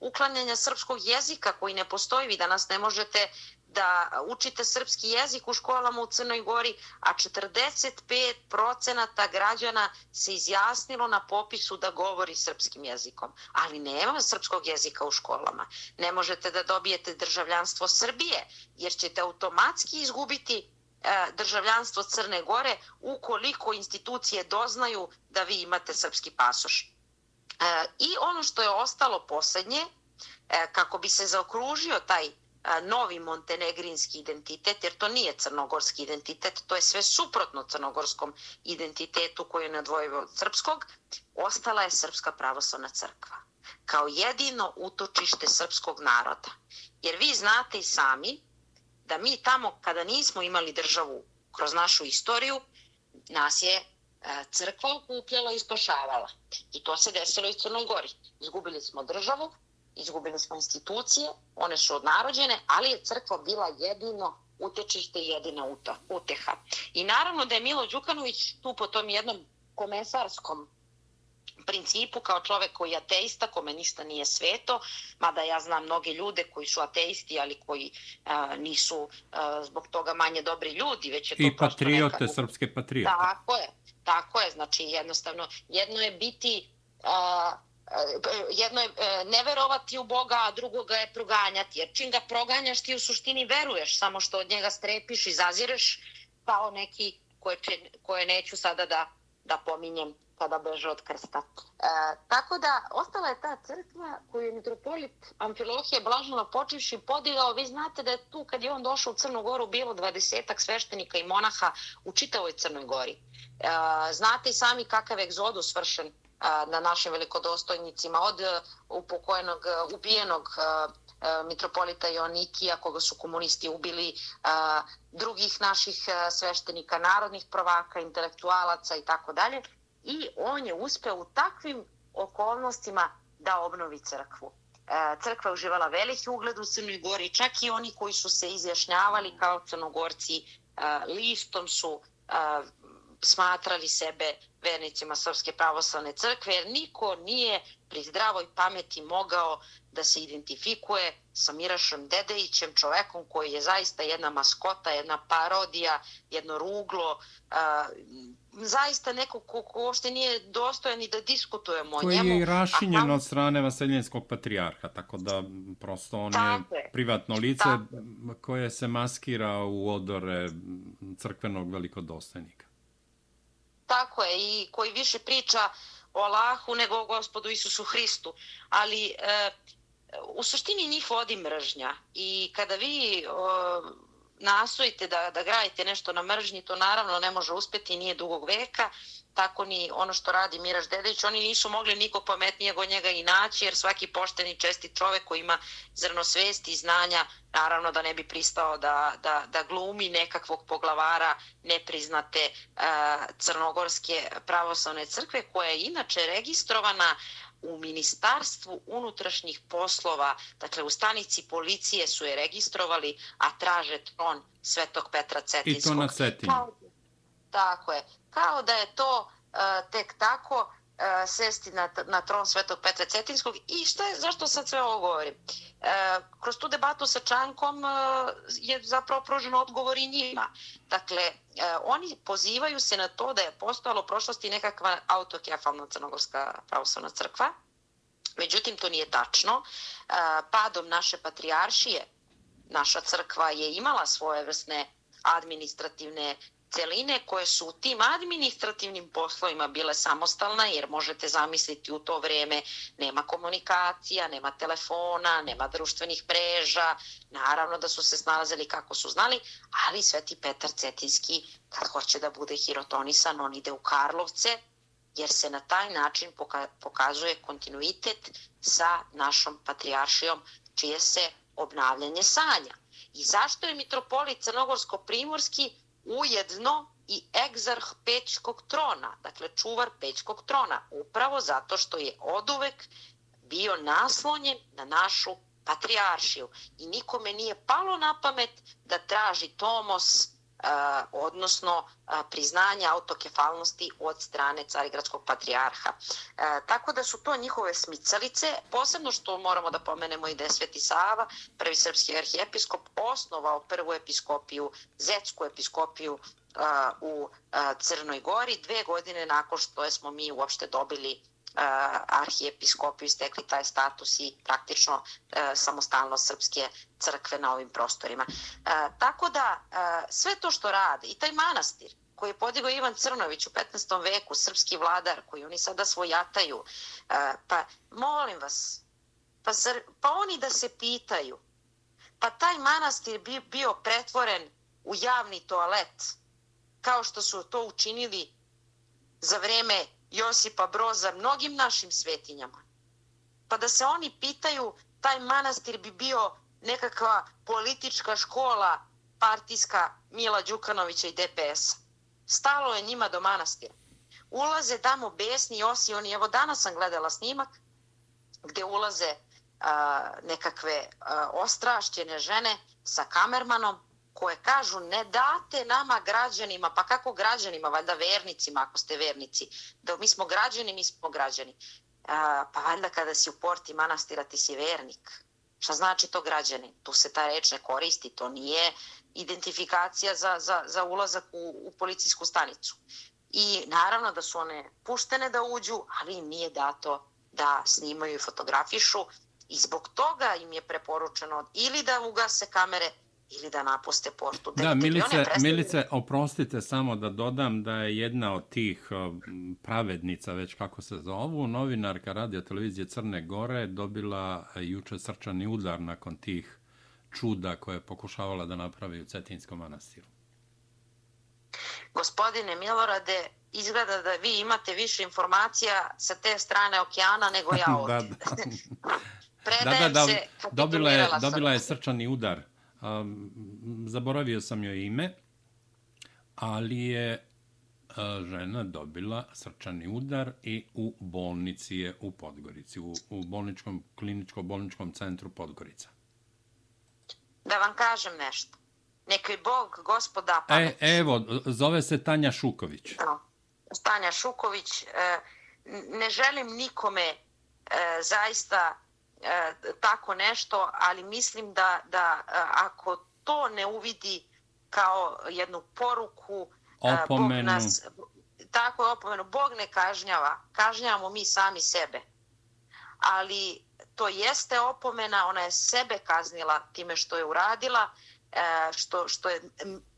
uklanjanja 0.00 0.56
srpskog 0.56 0.98
jezika 1.02 1.52
koji 1.52 1.74
ne 1.74 1.88
postoji. 1.88 2.28
Vi 2.28 2.36
danas 2.36 2.68
ne 2.68 2.78
možete 2.78 3.28
da 3.72 4.10
učite 4.28 4.64
srpski 4.64 5.08
jezik 5.08 5.48
u 5.48 5.54
školama 5.54 6.02
u 6.02 6.06
Crnoj 6.06 6.40
Gori, 6.40 6.74
a 7.00 7.14
45% 7.14 9.30
građana 9.32 9.90
se 10.12 10.34
izjasnilo 10.34 11.08
na 11.08 11.26
popisu 11.26 11.76
da 11.76 11.90
govori 11.90 12.34
srpskim 12.34 12.84
jezikom. 12.84 13.32
Ali 13.52 13.78
nema 13.78 14.20
srpskog 14.20 14.66
jezika 14.66 15.04
u 15.04 15.10
školama. 15.10 15.66
Ne 15.98 16.12
možete 16.12 16.50
da 16.50 16.62
dobijete 16.62 17.14
državljanstvo 17.14 17.88
Srbije, 17.88 18.46
jer 18.76 18.92
ćete 18.92 19.20
automatski 19.20 20.02
izgubiti 20.02 20.68
E, 21.04 21.32
državljanstvo 21.36 22.02
Crne 22.02 22.42
Gore 22.42 22.76
ukoliko 23.00 23.72
institucije 23.72 24.44
doznaju 24.44 25.08
da 25.30 25.42
vi 25.42 25.54
imate 25.54 25.94
srpski 25.94 26.30
pasoš. 26.30 26.82
E, 26.82 26.86
I 27.98 28.16
ono 28.20 28.42
što 28.42 28.62
je 28.62 28.70
ostalo 28.70 29.26
poslednje, 29.26 29.86
e, 30.48 30.72
kako 30.72 30.98
bi 30.98 31.08
se 31.08 31.26
zaokružio 31.26 32.00
taj 32.06 32.30
novi 32.82 33.18
montenegrinski 33.20 34.18
identitet, 34.18 34.84
jer 34.84 34.94
to 34.94 35.08
nije 35.08 35.32
crnogorski 35.34 36.02
identitet, 36.02 36.62
to 36.66 36.74
je 36.76 36.82
sve 36.82 37.02
suprotno 37.02 37.62
crnogorskom 37.64 38.34
identitetu 38.64 39.44
koji 39.44 39.64
je 39.64 39.72
nadvojivo 39.72 40.18
od 40.18 40.38
srpskog, 40.38 40.86
ostala 41.34 41.82
je 41.82 41.90
Srpska 41.90 42.32
pravoslavna 42.32 42.88
crkva 42.88 43.42
kao 43.86 44.06
jedino 44.08 44.72
utočište 44.76 45.46
srpskog 45.48 46.00
naroda. 46.00 46.50
Jer 47.02 47.16
vi 47.16 47.34
znate 47.34 47.78
i 47.78 47.82
sami 47.82 48.40
da 49.04 49.18
mi 49.18 49.36
tamo 49.36 49.78
kada 49.80 50.04
nismo 50.04 50.42
imali 50.42 50.72
državu 50.72 51.24
kroz 51.52 51.74
našu 51.74 52.04
istoriju, 52.04 52.60
nas 53.28 53.62
je 53.62 53.76
e, 53.76 53.84
crkva 54.50 54.96
okupljala 54.96 55.52
i 55.52 55.58
spašavala. 55.58 56.28
I 56.72 56.84
to 56.84 56.96
se 56.96 57.12
desilo 57.12 57.48
i 57.48 57.54
Crnoj 57.54 57.84
Gori. 57.84 58.08
Izgubili 58.40 58.80
smo 58.80 59.02
državu, 59.02 59.52
izgubili 59.96 60.38
smo 60.38 60.56
institucije, 60.56 61.28
one 61.56 61.76
su 61.76 61.94
odnarođene, 61.94 62.58
ali 62.66 62.90
je 62.90 63.04
crkva 63.04 63.38
bila 63.38 63.66
jedino 63.78 64.38
utečište 64.58 65.18
i 65.18 65.28
jedina 65.28 65.66
uteha. 66.08 66.52
I 66.92 67.04
naravno 67.04 67.44
da 67.44 67.54
je 67.54 67.60
Milo 67.60 67.86
Đukanović 67.86 68.54
tu 68.62 68.74
po 68.74 68.86
tom 68.86 69.08
jednom 69.08 69.36
komesarskom 69.74 70.68
principu 71.66 72.20
kao 72.20 72.40
čovek 72.40 72.72
koji 72.72 72.90
je 72.90 72.96
ateista, 72.96 73.46
kome 73.46 73.72
ništa 73.72 74.04
nije 74.04 74.24
sveto, 74.24 74.80
mada 75.18 75.42
ja 75.42 75.60
znam 75.60 75.84
mnoge 75.84 76.12
ljude 76.12 76.44
koji 76.44 76.66
su 76.66 76.80
ateisti, 76.80 77.40
ali 77.40 77.60
koji 77.66 77.90
a, 78.24 78.56
nisu 78.56 79.08
a, 79.32 79.62
zbog 79.64 79.88
toga 79.88 80.14
manje 80.14 80.42
dobri 80.42 80.70
ljudi, 80.70 81.10
već 81.10 81.30
je 81.30 81.36
to 81.36 81.42
I 81.42 81.56
patriote, 81.56 82.16
neka... 82.20 82.34
srpske 82.34 82.74
patriote. 82.74 83.14
Tako 83.18 83.56
je, 83.56 83.68
tako 84.04 84.40
je, 84.40 84.50
znači 84.50 84.82
jednostavno, 84.82 85.48
jedno 85.68 86.00
je 86.00 86.10
biti... 86.10 86.68
A, 87.02 87.52
jedno 88.50 88.80
je 88.80 88.88
e, 88.88 89.24
ne 89.24 89.42
verovati 89.44 89.98
u 89.98 90.04
Boga, 90.04 90.36
a 90.40 90.50
drugoga 90.50 90.94
je 90.94 91.12
proganjati. 91.14 91.78
Jer 91.78 91.88
čim 91.94 92.10
ga 92.10 92.20
proganjaš, 92.28 92.82
ti 92.82 92.94
u 92.94 92.98
suštini 92.98 93.44
veruješ, 93.44 93.98
samo 93.98 94.20
što 94.20 94.38
od 94.38 94.50
njega 94.50 94.70
strepiš 94.70 95.26
i 95.26 95.32
zazireš 95.32 96.00
kao 96.44 96.70
neki 96.70 97.18
koje, 97.40 97.56
koje 98.02 98.26
neću 98.26 98.56
sada 98.56 98.86
da, 98.86 99.10
da 99.44 99.62
pominjem 99.66 100.14
kada 100.42 100.58
beže 100.58 100.90
od 100.90 101.00
krsta. 101.02 101.38
E, 101.38 101.86
tako 102.28 102.58
da, 102.58 102.88
ostala 102.90 103.28
je 103.28 103.40
ta 103.40 103.56
crkva 103.66 104.20
koju 104.32 104.46
je 104.46 104.52
mitropolit 104.52 105.34
Amfilohije 105.38 106.00
blaženo 106.00 106.50
počevši 106.50 106.98
podigao. 107.06 107.52
Vi 107.52 107.66
znate 107.66 108.02
da 108.02 108.10
je 108.10 108.30
tu, 108.30 108.44
kad 108.44 108.64
je 108.64 108.72
on 108.72 108.82
došao 108.82 109.12
u 109.12 109.16
Crnu 109.16 109.42
Goru, 109.42 109.66
bilo 109.66 109.94
dvadesetak 109.94 110.60
sveštenika 110.60 111.18
i 111.18 111.26
monaha 111.26 111.72
u 112.04 112.12
čitavoj 112.12 112.52
Crnoj 112.52 112.84
Gori. 112.84 113.12
E, 113.12 113.18
znate 114.12 114.50
i 114.50 114.52
sami 114.52 114.84
kakav 114.84 115.18
je 115.18 115.24
egzodus 115.24 115.74
vršen 115.76 116.06
e, 116.06 116.12
na 116.66 116.80
našim 116.80 117.12
velikodostojnicima 117.12 118.20
od 118.20 118.40
upokojenog, 118.88 119.64
ubijenog 119.94 120.48
e, 120.58 121.42
mitropolita 121.44 122.08
Jonikija, 122.08 122.76
koga 122.76 123.00
su 123.00 123.14
komunisti 123.18 123.68
ubili, 123.68 124.14
drugih 125.12 125.60
naših 125.60 126.08
sveštenika, 126.30 126.98
narodnih 126.98 127.44
prvaka, 127.50 128.00
intelektualaca 128.00 128.96
i 128.96 129.04
tako 129.04 129.32
dalje 129.32 129.62
i 130.04 130.28
on 130.36 130.66
je 130.66 130.74
uspeo 130.74 131.14
u 131.14 131.24
takvim 131.24 131.84
okolnostima 132.14 133.08
da 133.38 133.60
obnovi 133.60 133.98
crkvu. 133.98 134.52
E, 134.86 135.16
crkva 135.22 135.48
je 135.50 135.52
uživala 135.52 135.86
veliki 135.86 136.30
ugled 136.30 136.58
u 136.58 136.64
Crnoj 136.64 136.98
Gori, 136.98 137.28
čak 137.28 137.62
i 137.62 137.70
oni 137.70 137.94
koji 137.98 138.12
su 138.12 138.28
se 138.28 138.50
izjašnjavali 138.50 139.36
kao 139.38 139.60
crnogorci 139.66 140.36
e, 140.36 140.42
listom 141.06 141.68
su 141.68 142.00
e, 142.28 142.32
smatrali 143.22 143.88
sebe 143.88 144.34
vernicima 144.62 145.14
Srpske 145.14 145.52
pravoslavne 145.52 146.12
crkve, 146.12 146.54
jer 146.54 146.66
niko 146.70 147.16
nije 147.16 147.60
pri 147.88 148.02
zdravoj 148.02 148.46
pameti 148.54 149.02
mogao 149.02 149.60
da 149.92 150.04
se 150.04 150.20
identifikuje 150.20 151.12
sa 151.32 151.52
Mirašom 151.52 152.08
Dedejićem, 152.08 152.70
čovekom 152.74 153.24
koji 153.28 153.52
je 153.52 153.60
zaista 153.60 154.02
jedna 154.02 154.30
maskota, 154.30 154.90
jedna 154.90 155.18
parodija, 155.28 156.02
jedno 156.30 156.58
ruglo, 156.58 157.18
a, 157.50 157.86
zaista 158.52 159.12
neko 159.12 159.40
ko, 159.40 159.62
ko 159.62 159.84
uopšte 159.84 160.10
nije 160.10 160.40
dostojan 160.40 160.98
ni 160.98 161.08
da 161.08 161.20
diskutujemo 161.20 161.96
o 161.96 162.02
njemu. 162.02 162.22
Koji 162.22 162.28
je 162.28 162.38
i 162.38 162.44
rašinjen 162.44 163.00
tam... 163.00 163.10
od 163.10 163.24
strane 163.24 163.60
Vaseljenskog 163.60 164.26
patrijarha, 164.28 164.88
tako 164.88 165.16
da 165.16 165.42
prosto 165.80 166.20
on 166.20 166.32
tako 166.32 166.74
je 166.74 166.90
privatno 166.92 167.34
lice 167.34 167.64
tako. 167.64 167.86
koje 168.40 168.70
se 168.70 168.88
maskira 168.88 169.58
u 169.58 169.90
odore 169.90 170.48
crkvenog 171.18 171.72
velikodostojnika. 171.72 172.71
Tako 173.92 174.22
je, 174.24 174.36
i 174.38 174.68
koji 174.70 174.92
više 174.92 175.18
priča 175.18 175.68
o 176.14 176.20
Allahu 176.22 176.74
nego 176.74 176.96
o 176.96 177.06
gospodu 177.06 177.48
Isusu 177.50 177.84
Hristu. 177.84 178.34
Ali 178.70 179.14
e, 179.18 179.50
u 180.34 180.42
suštini 180.42 180.86
njih 180.86 181.10
vodi 181.10 181.36
mržnja 181.36 181.94
i 182.14 182.52
kada 182.56 182.74
vi 182.74 183.26
o, 183.30 183.82
nastojite 184.42 185.06
da, 185.06 185.30
da 185.30 185.42
gradite 185.42 185.84
nešto 185.84 186.12
na 186.12 186.22
mržnji, 186.22 186.62
to 186.62 186.76
naravno 186.76 187.18
ne 187.18 187.30
može 187.30 187.52
uspeti, 187.52 187.96
nije 187.96 188.14
dugog 188.14 188.48
veka, 188.48 188.90
tako 189.34 189.64
ni 189.64 189.90
ono 189.94 190.12
što 190.12 190.32
radi 190.32 190.58
Miraš 190.58 190.88
Dedević, 190.88 191.24
oni 191.24 191.40
nisu 191.40 191.68
mogli 191.68 191.96
nikog 191.96 192.24
pametnijeg 192.26 192.78
od 192.78 192.88
njega 192.88 193.10
i 193.10 193.22
naći, 193.22 193.64
jer 193.64 193.76
svaki 193.76 194.06
pošteni 194.06 194.58
česti 194.58 194.90
čovek 194.94 195.24
koji 195.24 195.40
ima 195.40 195.58
zrno 195.94 196.24
svesti 196.24 196.72
i 196.72 196.76
znanja, 196.76 197.26
naravno 197.52 197.92
da 197.92 198.02
ne 198.02 198.14
bi 198.14 198.28
pristao 198.28 198.78
da, 198.78 199.12
da, 199.22 199.42
da 199.48 199.62
glumi 199.62 200.08
nekakvog 200.08 200.64
poglavara 200.66 201.38
nepriznate 201.62 202.50
uh, 202.50 202.82
crnogorske 203.38 204.30
pravoslavne 204.46 205.06
crkve, 205.06 205.42
koja 205.52 205.68
je 205.68 205.82
inače 205.82 206.26
registrovana 206.26 207.16
u 207.62 207.78
Ministarstvu 207.78 208.80
unutrašnjih 208.86 209.60
poslova, 209.68 210.36
dakle 210.60 210.82
u 210.82 210.90
stanici 210.90 211.42
policije 211.48 212.06
su 212.06 212.24
je 212.24 212.36
registrovali, 212.36 213.18
a 213.38 213.58
traže 213.58 214.04
tron 214.04 214.42
Svetog 214.62 215.08
Petra 215.12 215.40
Cetinskog. 215.40 215.92
I 215.92 215.96
to 215.96 216.02
na 216.02 216.08
Cetinju. 216.08 216.52
Kao, 216.52 216.72
tako 217.50 217.92
je. 217.92 218.04
Kao 218.30 218.62
da 218.62 218.72
je 218.72 218.94
to 218.94 219.30
uh, 219.52 219.90
tek 219.90 220.14
tako 220.18 220.74
sesti 221.26 221.70
na, 221.72 221.88
na 222.06 222.20
tron 222.20 222.46
Svetog 222.46 222.78
Petra 222.82 223.04
Cetinskog 223.04 223.56
i 223.68 223.84
šta 223.84 224.06
je, 224.06 224.20
zašto 224.20 224.46
sad 224.46 224.68
sve 224.68 224.82
ovo 224.82 225.00
govorim? 225.00 225.34
Uh, 225.82 225.88
kroz 226.40 226.56
tu 226.56 226.68
debatu 226.68 227.06
sa 227.06 227.20
Čankom 227.20 227.84
uh, 227.84 227.90
je 228.60 228.80
zapravo 228.82 229.24
pružen 229.24 229.54
odgovor 229.54 229.98
i 229.98 230.06
njima. 230.06 230.52
Dakle, 230.88 231.22
uh, 231.26 231.62
oni 231.84 232.16
pozivaju 232.24 232.80
se 232.80 232.96
na 232.96 233.08
to 233.08 233.32
da 233.32 233.42
je 233.42 233.58
postojalo 233.58 234.00
u 234.00 234.06
prošlosti 234.06 234.50
nekakva 234.50 234.98
autokefalna 235.06 235.86
crnogorska 235.86 236.62
pravoslavna 236.68 237.10
crkva. 237.10 237.52
Međutim, 238.36 238.76
to 238.76 238.88
nije 238.88 239.10
tačno. 239.10 239.58
Uh, 239.58 240.14
padom 240.50 240.88
naše 240.88 241.16
patrijaršije, 241.16 242.06
naša 242.70 243.00
crkva 243.00 243.50
je 243.50 243.74
imala 243.74 244.06
svoje 244.06 244.44
vrstne 244.44 244.86
administrativne 245.22 246.36
celine 246.72 247.26
koje 247.26 247.46
su 247.46 247.66
u 247.66 247.72
tim 247.72 248.00
administrativnim 248.00 249.08
poslovima 249.08 249.68
bile 249.68 249.94
samostalna, 249.94 250.66
jer 250.66 250.88
možete 250.88 251.28
zamisliti 251.28 251.92
u 251.92 251.98
to 251.98 252.18
vreme 252.18 252.62
nema 252.98 253.22
komunikacija, 253.22 254.28
nema 254.28 254.50
telefona, 254.50 255.42
nema 255.42 255.68
društvenih 255.68 256.24
mreža, 256.28 256.96
naravno 257.30 257.78
da 257.78 257.88
su 257.88 258.02
se 258.02 258.16
snalazili 258.16 258.68
kako 258.68 258.94
su 258.94 259.08
znali, 259.08 259.40
ali 259.88 260.02
Sveti 260.02 260.36
Petar 260.36 260.70
Cetinski, 260.70 261.42
kad 261.68 261.88
hoće 261.88 262.18
da 262.18 262.30
bude 262.30 262.56
hirotonisan, 262.56 263.40
on 263.40 263.54
ide 263.54 263.72
u 263.72 263.78
Karlovce, 263.78 264.58
jer 265.16 265.28
se 265.28 265.50
na 265.50 265.60
taj 265.60 265.90
način 265.90 266.32
pokazuje 266.80 267.42
kontinuitet 267.42 268.30
sa 268.60 269.00
našom 269.12 269.58
patrijaršijom, 269.64 270.42
čije 270.74 271.00
se 271.00 271.30
obnavljanje 271.56 272.22
sanja. 272.22 272.74
I 273.14 273.24
zašto 273.24 273.66
je 273.66 273.74
mitropolit 273.74 274.38
Crnogorsko-Primorski 274.38 275.70
ujedno 276.04 276.92
i 277.08 277.24
egzarh 277.46 277.86
Pećkog 278.04 278.62
trona, 278.68 279.16
dakle 279.22 279.48
čuvar 279.56 279.90
Pećkog 280.00 280.42
trona, 280.46 280.88
upravo 280.90 281.40
zato 281.40 281.76
što 281.76 281.98
je 281.98 282.16
oduvek 282.20 282.88
bio 283.42 283.76
naslonjen 283.76 284.58
na 284.72 284.84
našu 284.84 285.36
patrijaršiju. 285.64 286.48
I 286.78 286.86
nikome 286.86 287.32
nije 287.32 287.66
palo 287.66 287.96
na 287.96 288.20
pamet 288.22 288.50
da 288.84 288.98
traži 288.98 289.48
tomos 289.48 290.28
odnosno 291.12 291.88
priznanje 292.30 292.86
autokefalnosti 292.86 293.90
od 294.00 294.22
strane 294.22 294.64
Carigradskog 294.64 295.24
patrijarha. 295.24 295.92
Tako 296.66 296.92
da 296.92 297.04
su 297.04 297.18
to 297.18 297.36
njihove 297.36 297.74
smicalice, 297.74 298.46
posebno 298.70 299.12
što 299.12 299.38
moramo 299.38 299.70
da 299.70 299.78
pomenemo 299.80 300.28
i 300.28 300.34
da 300.34 300.44
je 300.44 300.50
Sveti 300.50 300.80
Sava, 300.80 301.26
prvi 301.58 301.76
srpski 301.76 302.16
arhijepiskop, 302.18 302.80
osnovao 302.96 303.60
prvu 303.60 303.92
episkopiju, 303.92 304.70
Zetsku 304.98 305.44
episkopiju 305.44 306.18
u 307.00 307.28
Crnoj 307.80 308.20
Gori 308.20 308.56
dve 308.58 308.82
godine 308.84 309.26
nakon 309.26 309.58
što 309.58 309.90
smo 309.90 310.10
mi 310.10 310.32
uopšte 310.32 310.66
dobili 310.66 311.31
arhijepiskopiju 312.08 313.08
stekli 313.08 313.46
taj 313.46 313.64
status 313.64 314.20
i 314.20 314.34
praktično 314.44 315.02
samostalnost 315.54 316.26
srpske 316.26 316.68
crkve 316.98 317.38
na 317.38 317.52
ovim 317.54 317.68
prostorima. 317.68 318.26
Tako 318.98 319.28
da 319.28 319.60
sve 320.10 320.34
to 320.34 320.50
što 320.50 320.72
rade 320.72 321.06
i 321.06 321.14
taj 321.14 321.32
manastir 321.32 321.94
koji 322.14 322.30
je 322.30 322.38
podigao 322.38 322.70
Ivan 322.70 322.94
Crnović 322.94 323.46
u 323.46 323.50
15. 323.50 324.02
veku, 324.02 324.34
srpski 324.34 324.76
vladar, 324.76 325.22
koji 325.26 325.44
oni 325.44 325.58
sada 325.58 325.84
svojataju, 325.84 326.64
pa 327.46 327.64
molim 327.90 328.38
vas, 328.40 328.80
pa, 329.44 329.52
zar, 329.52 329.80
pa 330.00 330.10
oni 330.10 330.38
da 330.38 330.50
se 330.50 330.68
pitaju, 330.78 331.38
pa 332.18 332.30
taj 332.30 332.58
manastir 332.58 333.20
bi 333.20 333.40
bio 333.40 333.74
pretvoren 333.74 334.50
u 334.84 334.94
javni 334.94 335.40
toalet, 335.40 336.02
kao 336.80 337.04
što 337.04 337.22
su 337.22 337.42
to 337.42 337.64
učinili 337.66 338.32
za 339.20 339.38
vreme 339.38 339.86
Josipa 340.12 340.66
Broza 340.66 341.12
mnogim 341.12 341.54
našim 341.54 341.90
svetinjama. 341.90 342.62
Pa 343.48 343.56
da 343.56 343.68
se 343.68 343.86
oni 343.86 344.16
pitaju, 344.20 344.74
taj 345.00 345.20
manastir 345.20 345.78
bi 345.78 345.90
bio 345.90 346.30
nekakva 346.60 347.26
politička 347.44 348.16
škola 348.16 348.80
partijska 349.18 349.94
Mila 350.10 350.42
Đukanovića 350.42 351.06
i 351.08 351.12
DPS-a. 351.12 351.76
Stalo 352.26 352.74
je 352.74 352.82
njima 352.82 353.08
do 353.08 353.20
manastira. 353.20 353.74
Ulaze 354.30 354.78
tamo 354.78 355.10
besni 355.10 355.58
Josi, 355.58 355.94
oni, 355.94 356.10
evo 356.12 356.28
danas 356.28 356.60
sam 356.62 356.74
gledala 356.74 357.10
snimak, 357.10 357.48
gde 358.42 358.64
ulaze 358.64 359.14
a, 359.60 360.10
nekakve 360.22 360.88
a, 361.00 361.30
ostrašćene 361.32 362.18
žene 362.18 362.58
sa 362.84 363.04
kamermanom, 363.04 363.76
koje 364.14 364.36
kažu 364.36 364.80
ne 364.80 365.04
date 365.04 365.64
nama 365.64 366.00
građanima, 366.00 366.70
pa 366.70 366.86
kako 366.86 367.12
građanima, 367.12 367.68
valjda 367.68 367.94
vernicima 367.94 368.60
ako 368.60 368.78
ste 368.78 368.96
vernici, 368.96 369.48
da 369.82 369.96
mi 369.96 370.08
smo 370.08 370.26
građani, 370.26 370.72
mi 370.72 370.84
smo 370.84 371.10
građani. 371.10 371.56
A, 372.08 372.44
pa 372.52 372.60
valjda 372.60 372.88
kada 372.88 373.14
si 373.14 373.30
u 373.30 373.32
porti 373.32 373.74
manastira 373.74 374.24
ti 374.24 374.36
si 374.36 374.56
vernik. 374.56 375.10
Šta 375.58 375.72
znači 375.72 376.06
to 376.06 376.22
građani? 376.22 376.74
Tu 376.82 376.92
se 376.92 377.12
ta 377.12 377.26
reč 377.26 377.52
ne 377.52 377.58
koristi, 377.58 378.10
to 378.10 378.28
nije 378.28 378.72
identifikacija 379.14 380.14
za, 380.14 380.38
za, 380.38 380.62
za 380.66 380.84
ulazak 380.84 381.24
u, 381.32 381.68
u 381.68 381.72
policijsku 381.78 382.24
stanicu. 382.24 382.76
I 383.30 383.64
naravno 383.66 384.12
da 384.12 384.22
su 384.22 384.38
one 384.38 384.70
puštene 384.84 385.30
da 385.30 385.42
uđu, 385.42 385.84
ali 386.00 386.14
im 386.14 386.28
nije 386.28 386.50
dato 386.50 387.12
da 387.32 387.62
snimaju 387.66 388.14
i 388.14 388.18
fotografišu 388.18 389.06
i 389.48 389.56
zbog 389.56 389.88
toga 389.94 390.34
im 390.34 390.52
je 390.52 390.60
preporučeno 390.62 391.50
ili 391.54 391.82
da 391.82 392.00
ugase 392.00 392.46
kamere 392.50 392.90
ili 393.40 393.50
da 393.50 393.62
napuste 393.62 394.10
portu. 394.16 394.52
Da, 394.56 394.74
Milice, 394.74 395.24
Milice, 395.40 395.86
oprostite 395.90 396.60
samo 396.60 396.96
da 396.96 397.10
dodam 397.10 397.62
da 397.62 397.72
je 397.72 397.98
jedna 397.98 398.34
od 398.34 398.48
tih 398.48 398.88
pravednica, 399.62 400.32
već 400.32 400.54
kako 400.54 400.82
se 400.82 400.96
zovu, 400.96 401.46
novinarka 401.46 402.12
radio 402.12 402.40
televizije 402.40 402.86
Crne 402.86 403.22
Gore 403.22 403.66
dobila 403.66 404.46
juče 404.56 404.98
srčani 404.98 405.46
udar 405.46 405.80
nakon 405.80 406.16
tih 406.16 406.58
čuda 407.20 407.56
koje 407.56 407.76
je 407.76 407.80
pokušavala 407.80 408.46
da 408.46 408.56
napravi 408.56 409.00
u 409.00 409.04
Cetinskom 409.04 409.58
manastiru. 409.58 410.06
Gospodine 411.94 412.56
Milorade, 412.56 413.28
izgleda 413.52 414.02
da 414.02 414.12
vi 414.22 414.40
imate 414.40 414.74
više 414.74 415.02
informacija 415.02 415.90
sa 415.98 416.14
te 416.14 416.38
strane 416.38 416.80
okeana 416.80 417.30
nego 417.30 417.54
ja 417.54 417.76
ovdje. 417.76 418.08
da, 418.08 418.36
da. 418.36 418.44
Predajem 419.44 419.92
da, 419.92 420.00
da, 420.00 420.06
da, 420.06 420.06
se, 420.06 420.26
dobila 420.52 420.90
je, 420.90 421.08
dobila 421.20 421.52
je 421.52 421.58
srčani 421.58 422.08
udar 422.08 422.42
Um, 422.82 423.30
zaboravio 423.86 424.40
sam 424.40 424.64
joj 424.64 424.86
ime, 424.86 425.14
ali 426.34 426.78
je 426.78 427.26
uh, 427.88 427.96
žena 428.26 428.64
dobila 428.64 429.28
srčani 429.32 429.88
udar 429.88 430.32
i 430.42 430.66
u 430.74 430.94
bolnici 431.00 431.76
je 431.76 431.96
u 432.00 432.10
Podgorici, 432.10 432.80
u, 432.80 432.94
u 433.10 433.22
bolničkom, 433.24 433.84
kliničko-bolničkom 433.94 434.92
centru 434.92 435.28
Podgorica. 435.28 435.88
Da 437.44 437.58
vam 437.58 437.76
kažem 437.76 438.12
nešto. 438.18 438.58
Neki 439.06 439.32
Bog, 439.44 439.80
gospoda, 439.84 440.44
pamet. 440.48 440.82
E, 440.82 440.98
evo, 440.98 441.20
zove 441.46 441.82
se 441.82 442.04
Tanja 442.04 442.32
Šuković. 442.32 442.96
Da. 442.96 443.18
Tanja 443.82 444.12
Šuković. 444.12 444.82
E, 444.82 444.86
ne 445.98 446.10
želim 446.10 446.56
nikome 446.56 447.02
e, 447.02 447.16
zaista 448.02 448.81
e, 449.22 449.54
tako 449.80 450.14
nešto, 450.14 450.70
ali 450.72 451.02
mislim 451.02 451.54
da, 451.54 451.80
da 451.84 452.20
e, 452.28 452.32
ako 452.52 452.96
to 453.24 453.48
ne 453.48 453.66
uvidi 453.66 454.28
kao 454.70 455.18
jednu 455.30 455.62
poruku, 455.74 456.48
e, 456.84 457.02
opomenu. 457.04 457.42
Bog 457.42 457.54
nas, 457.54 457.82
tako 458.50 458.84
je 458.84 458.92
opomenu, 458.92 459.24
Bog 459.24 459.52
ne 459.58 459.66
kažnjava, 459.66 460.40
kažnjavamo 460.52 461.10
mi 461.10 461.24
sami 461.24 461.60
sebe. 461.60 462.00
Ali 462.98 463.64
to 463.94 464.08
jeste 464.08 464.60
opomena, 464.60 465.26
ona 465.26 465.40
je 465.40 465.50
sebe 465.50 465.98
kaznila 465.98 466.60
time 466.72 466.96
što 466.96 467.16
je 467.16 467.24
uradila, 467.24 467.90
e, 468.32 468.72
što, 468.72 469.08
što 469.08 469.28
je 469.28 469.40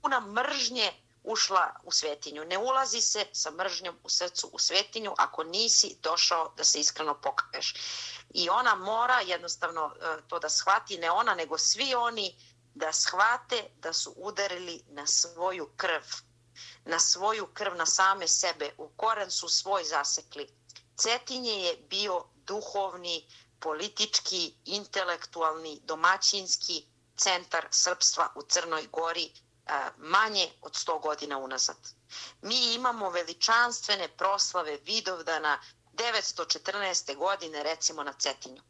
puna 0.03 0.21
mržnje 0.21 0.93
ušla 1.25 1.75
u 1.83 1.93
svetinju. 1.93 2.45
Ne 2.45 2.59
ulazi 2.59 3.01
se 3.01 3.27
sa 3.33 3.51
mržnjom 3.51 3.97
u 4.03 4.09
srcu 4.09 4.51
u 4.53 4.59
svetinju 4.59 5.15
ako 5.19 5.45
nisi 5.45 5.97
došao 6.03 6.53
da 6.57 6.65
se 6.65 6.81
iskreno 6.81 7.15
pokaješ. 7.15 7.75
I 8.35 8.49
ona 8.49 8.75
mora 8.75 9.20
jednostavno 9.20 9.94
e, 10.01 10.23
to 10.29 10.38
da 10.38 10.49
shvati, 10.49 10.99
ne 10.99 11.11
ona, 11.11 11.35
nego 11.35 11.59
svi 11.59 11.95
oni 11.95 12.37
da 12.74 12.93
shvate 12.93 13.70
da 13.76 13.93
su 13.93 14.14
udarili 14.16 14.82
na 14.89 15.07
svoju 15.07 15.68
krv. 15.76 16.03
Na 16.85 16.99
svoju 17.01 17.47
krv, 17.47 17.76
na 17.76 17.87
same 17.87 18.28
sebe. 18.28 18.74
U 18.78 18.89
koren 18.97 19.30
su 19.30 19.49
svoj 19.49 19.85
zasekli. 19.85 20.49
Cetinje 20.97 21.53
je 21.53 21.76
bio 21.76 22.24
duhovni, 22.35 23.28
politički, 23.61 24.55
intelektualni, 24.64 25.80
domaćinski 25.85 26.87
centar 27.16 27.68
srpstva 27.70 28.32
u 28.35 28.43
Crnoj 28.43 28.87
Gori 28.93 29.32
manje 29.97 30.51
od 30.61 30.72
100 30.72 31.01
godina 31.03 31.39
unazad. 31.39 31.76
Mi 32.43 32.74
imamo 32.74 33.11
veličanstvene 33.11 34.09
proslave 34.09 34.76
Vidovdana 34.76 35.61
1914. 35.97 37.16
godine 37.16 37.62
recimo 37.62 38.03
na 38.03 38.12
Cetinju, 38.12 38.62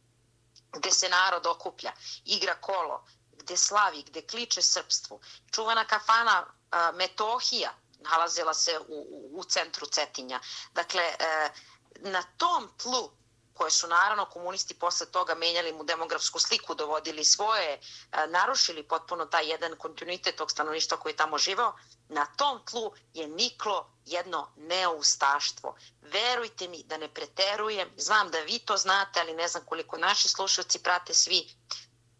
gde 0.73 0.91
se 0.91 1.09
narod 1.09 1.45
okuplja, 1.45 1.93
igra 2.25 2.55
kolo, 2.61 3.05
gde 3.31 3.57
slavi, 3.57 4.03
gde 4.03 4.21
kliče 4.21 4.61
srpstvu. 4.61 5.21
Čuvana 5.51 5.85
kafana 5.85 6.45
a, 6.71 6.91
Metohija 6.91 7.73
nalazila 7.99 8.53
se 8.53 8.79
u, 8.79 8.83
u, 8.87 9.39
u 9.39 9.43
centru 9.43 9.85
Cetinja. 9.85 10.39
Dakle, 10.73 11.03
e, 11.03 11.49
na 11.95 12.23
tom 12.37 12.69
tlu 12.77 13.11
koje 13.53 13.71
su 13.71 13.87
naravno 13.87 14.25
komunisti 14.25 14.73
posle 14.73 15.05
toga 15.11 15.35
menjali 15.35 15.73
mu 15.73 15.83
demografsku 15.83 16.39
sliku, 16.39 16.75
dovodili 16.75 17.23
svoje, 17.25 17.73
e, 17.73 17.79
narušili 18.27 18.87
potpuno 18.87 19.25
taj 19.25 19.49
jedan 19.49 19.75
kontinuitet 19.77 20.35
tog 20.35 20.51
stanovništva 20.51 20.97
koji 20.97 21.13
je 21.13 21.17
tamo 21.17 21.37
živao, 21.37 21.73
na 22.09 22.25
tom 22.25 22.65
tlu 22.65 22.91
je 23.13 23.27
niklo 23.27 23.89
jedno 24.05 24.51
neoustaštvo. 24.55 25.75
Verujte 26.01 26.67
mi 26.67 26.83
da 26.83 26.97
ne 26.97 27.13
preterujem, 27.13 27.89
znam 27.97 28.31
da 28.31 28.39
vi 28.39 28.59
to 28.59 28.77
znate, 28.77 29.19
ali 29.19 29.33
ne 29.33 29.47
znam 29.47 29.65
koliko 29.65 29.97
naši 29.97 30.29
slušalci 30.29 30.79
prate 30.79 31.13
svi, 31.13 31.47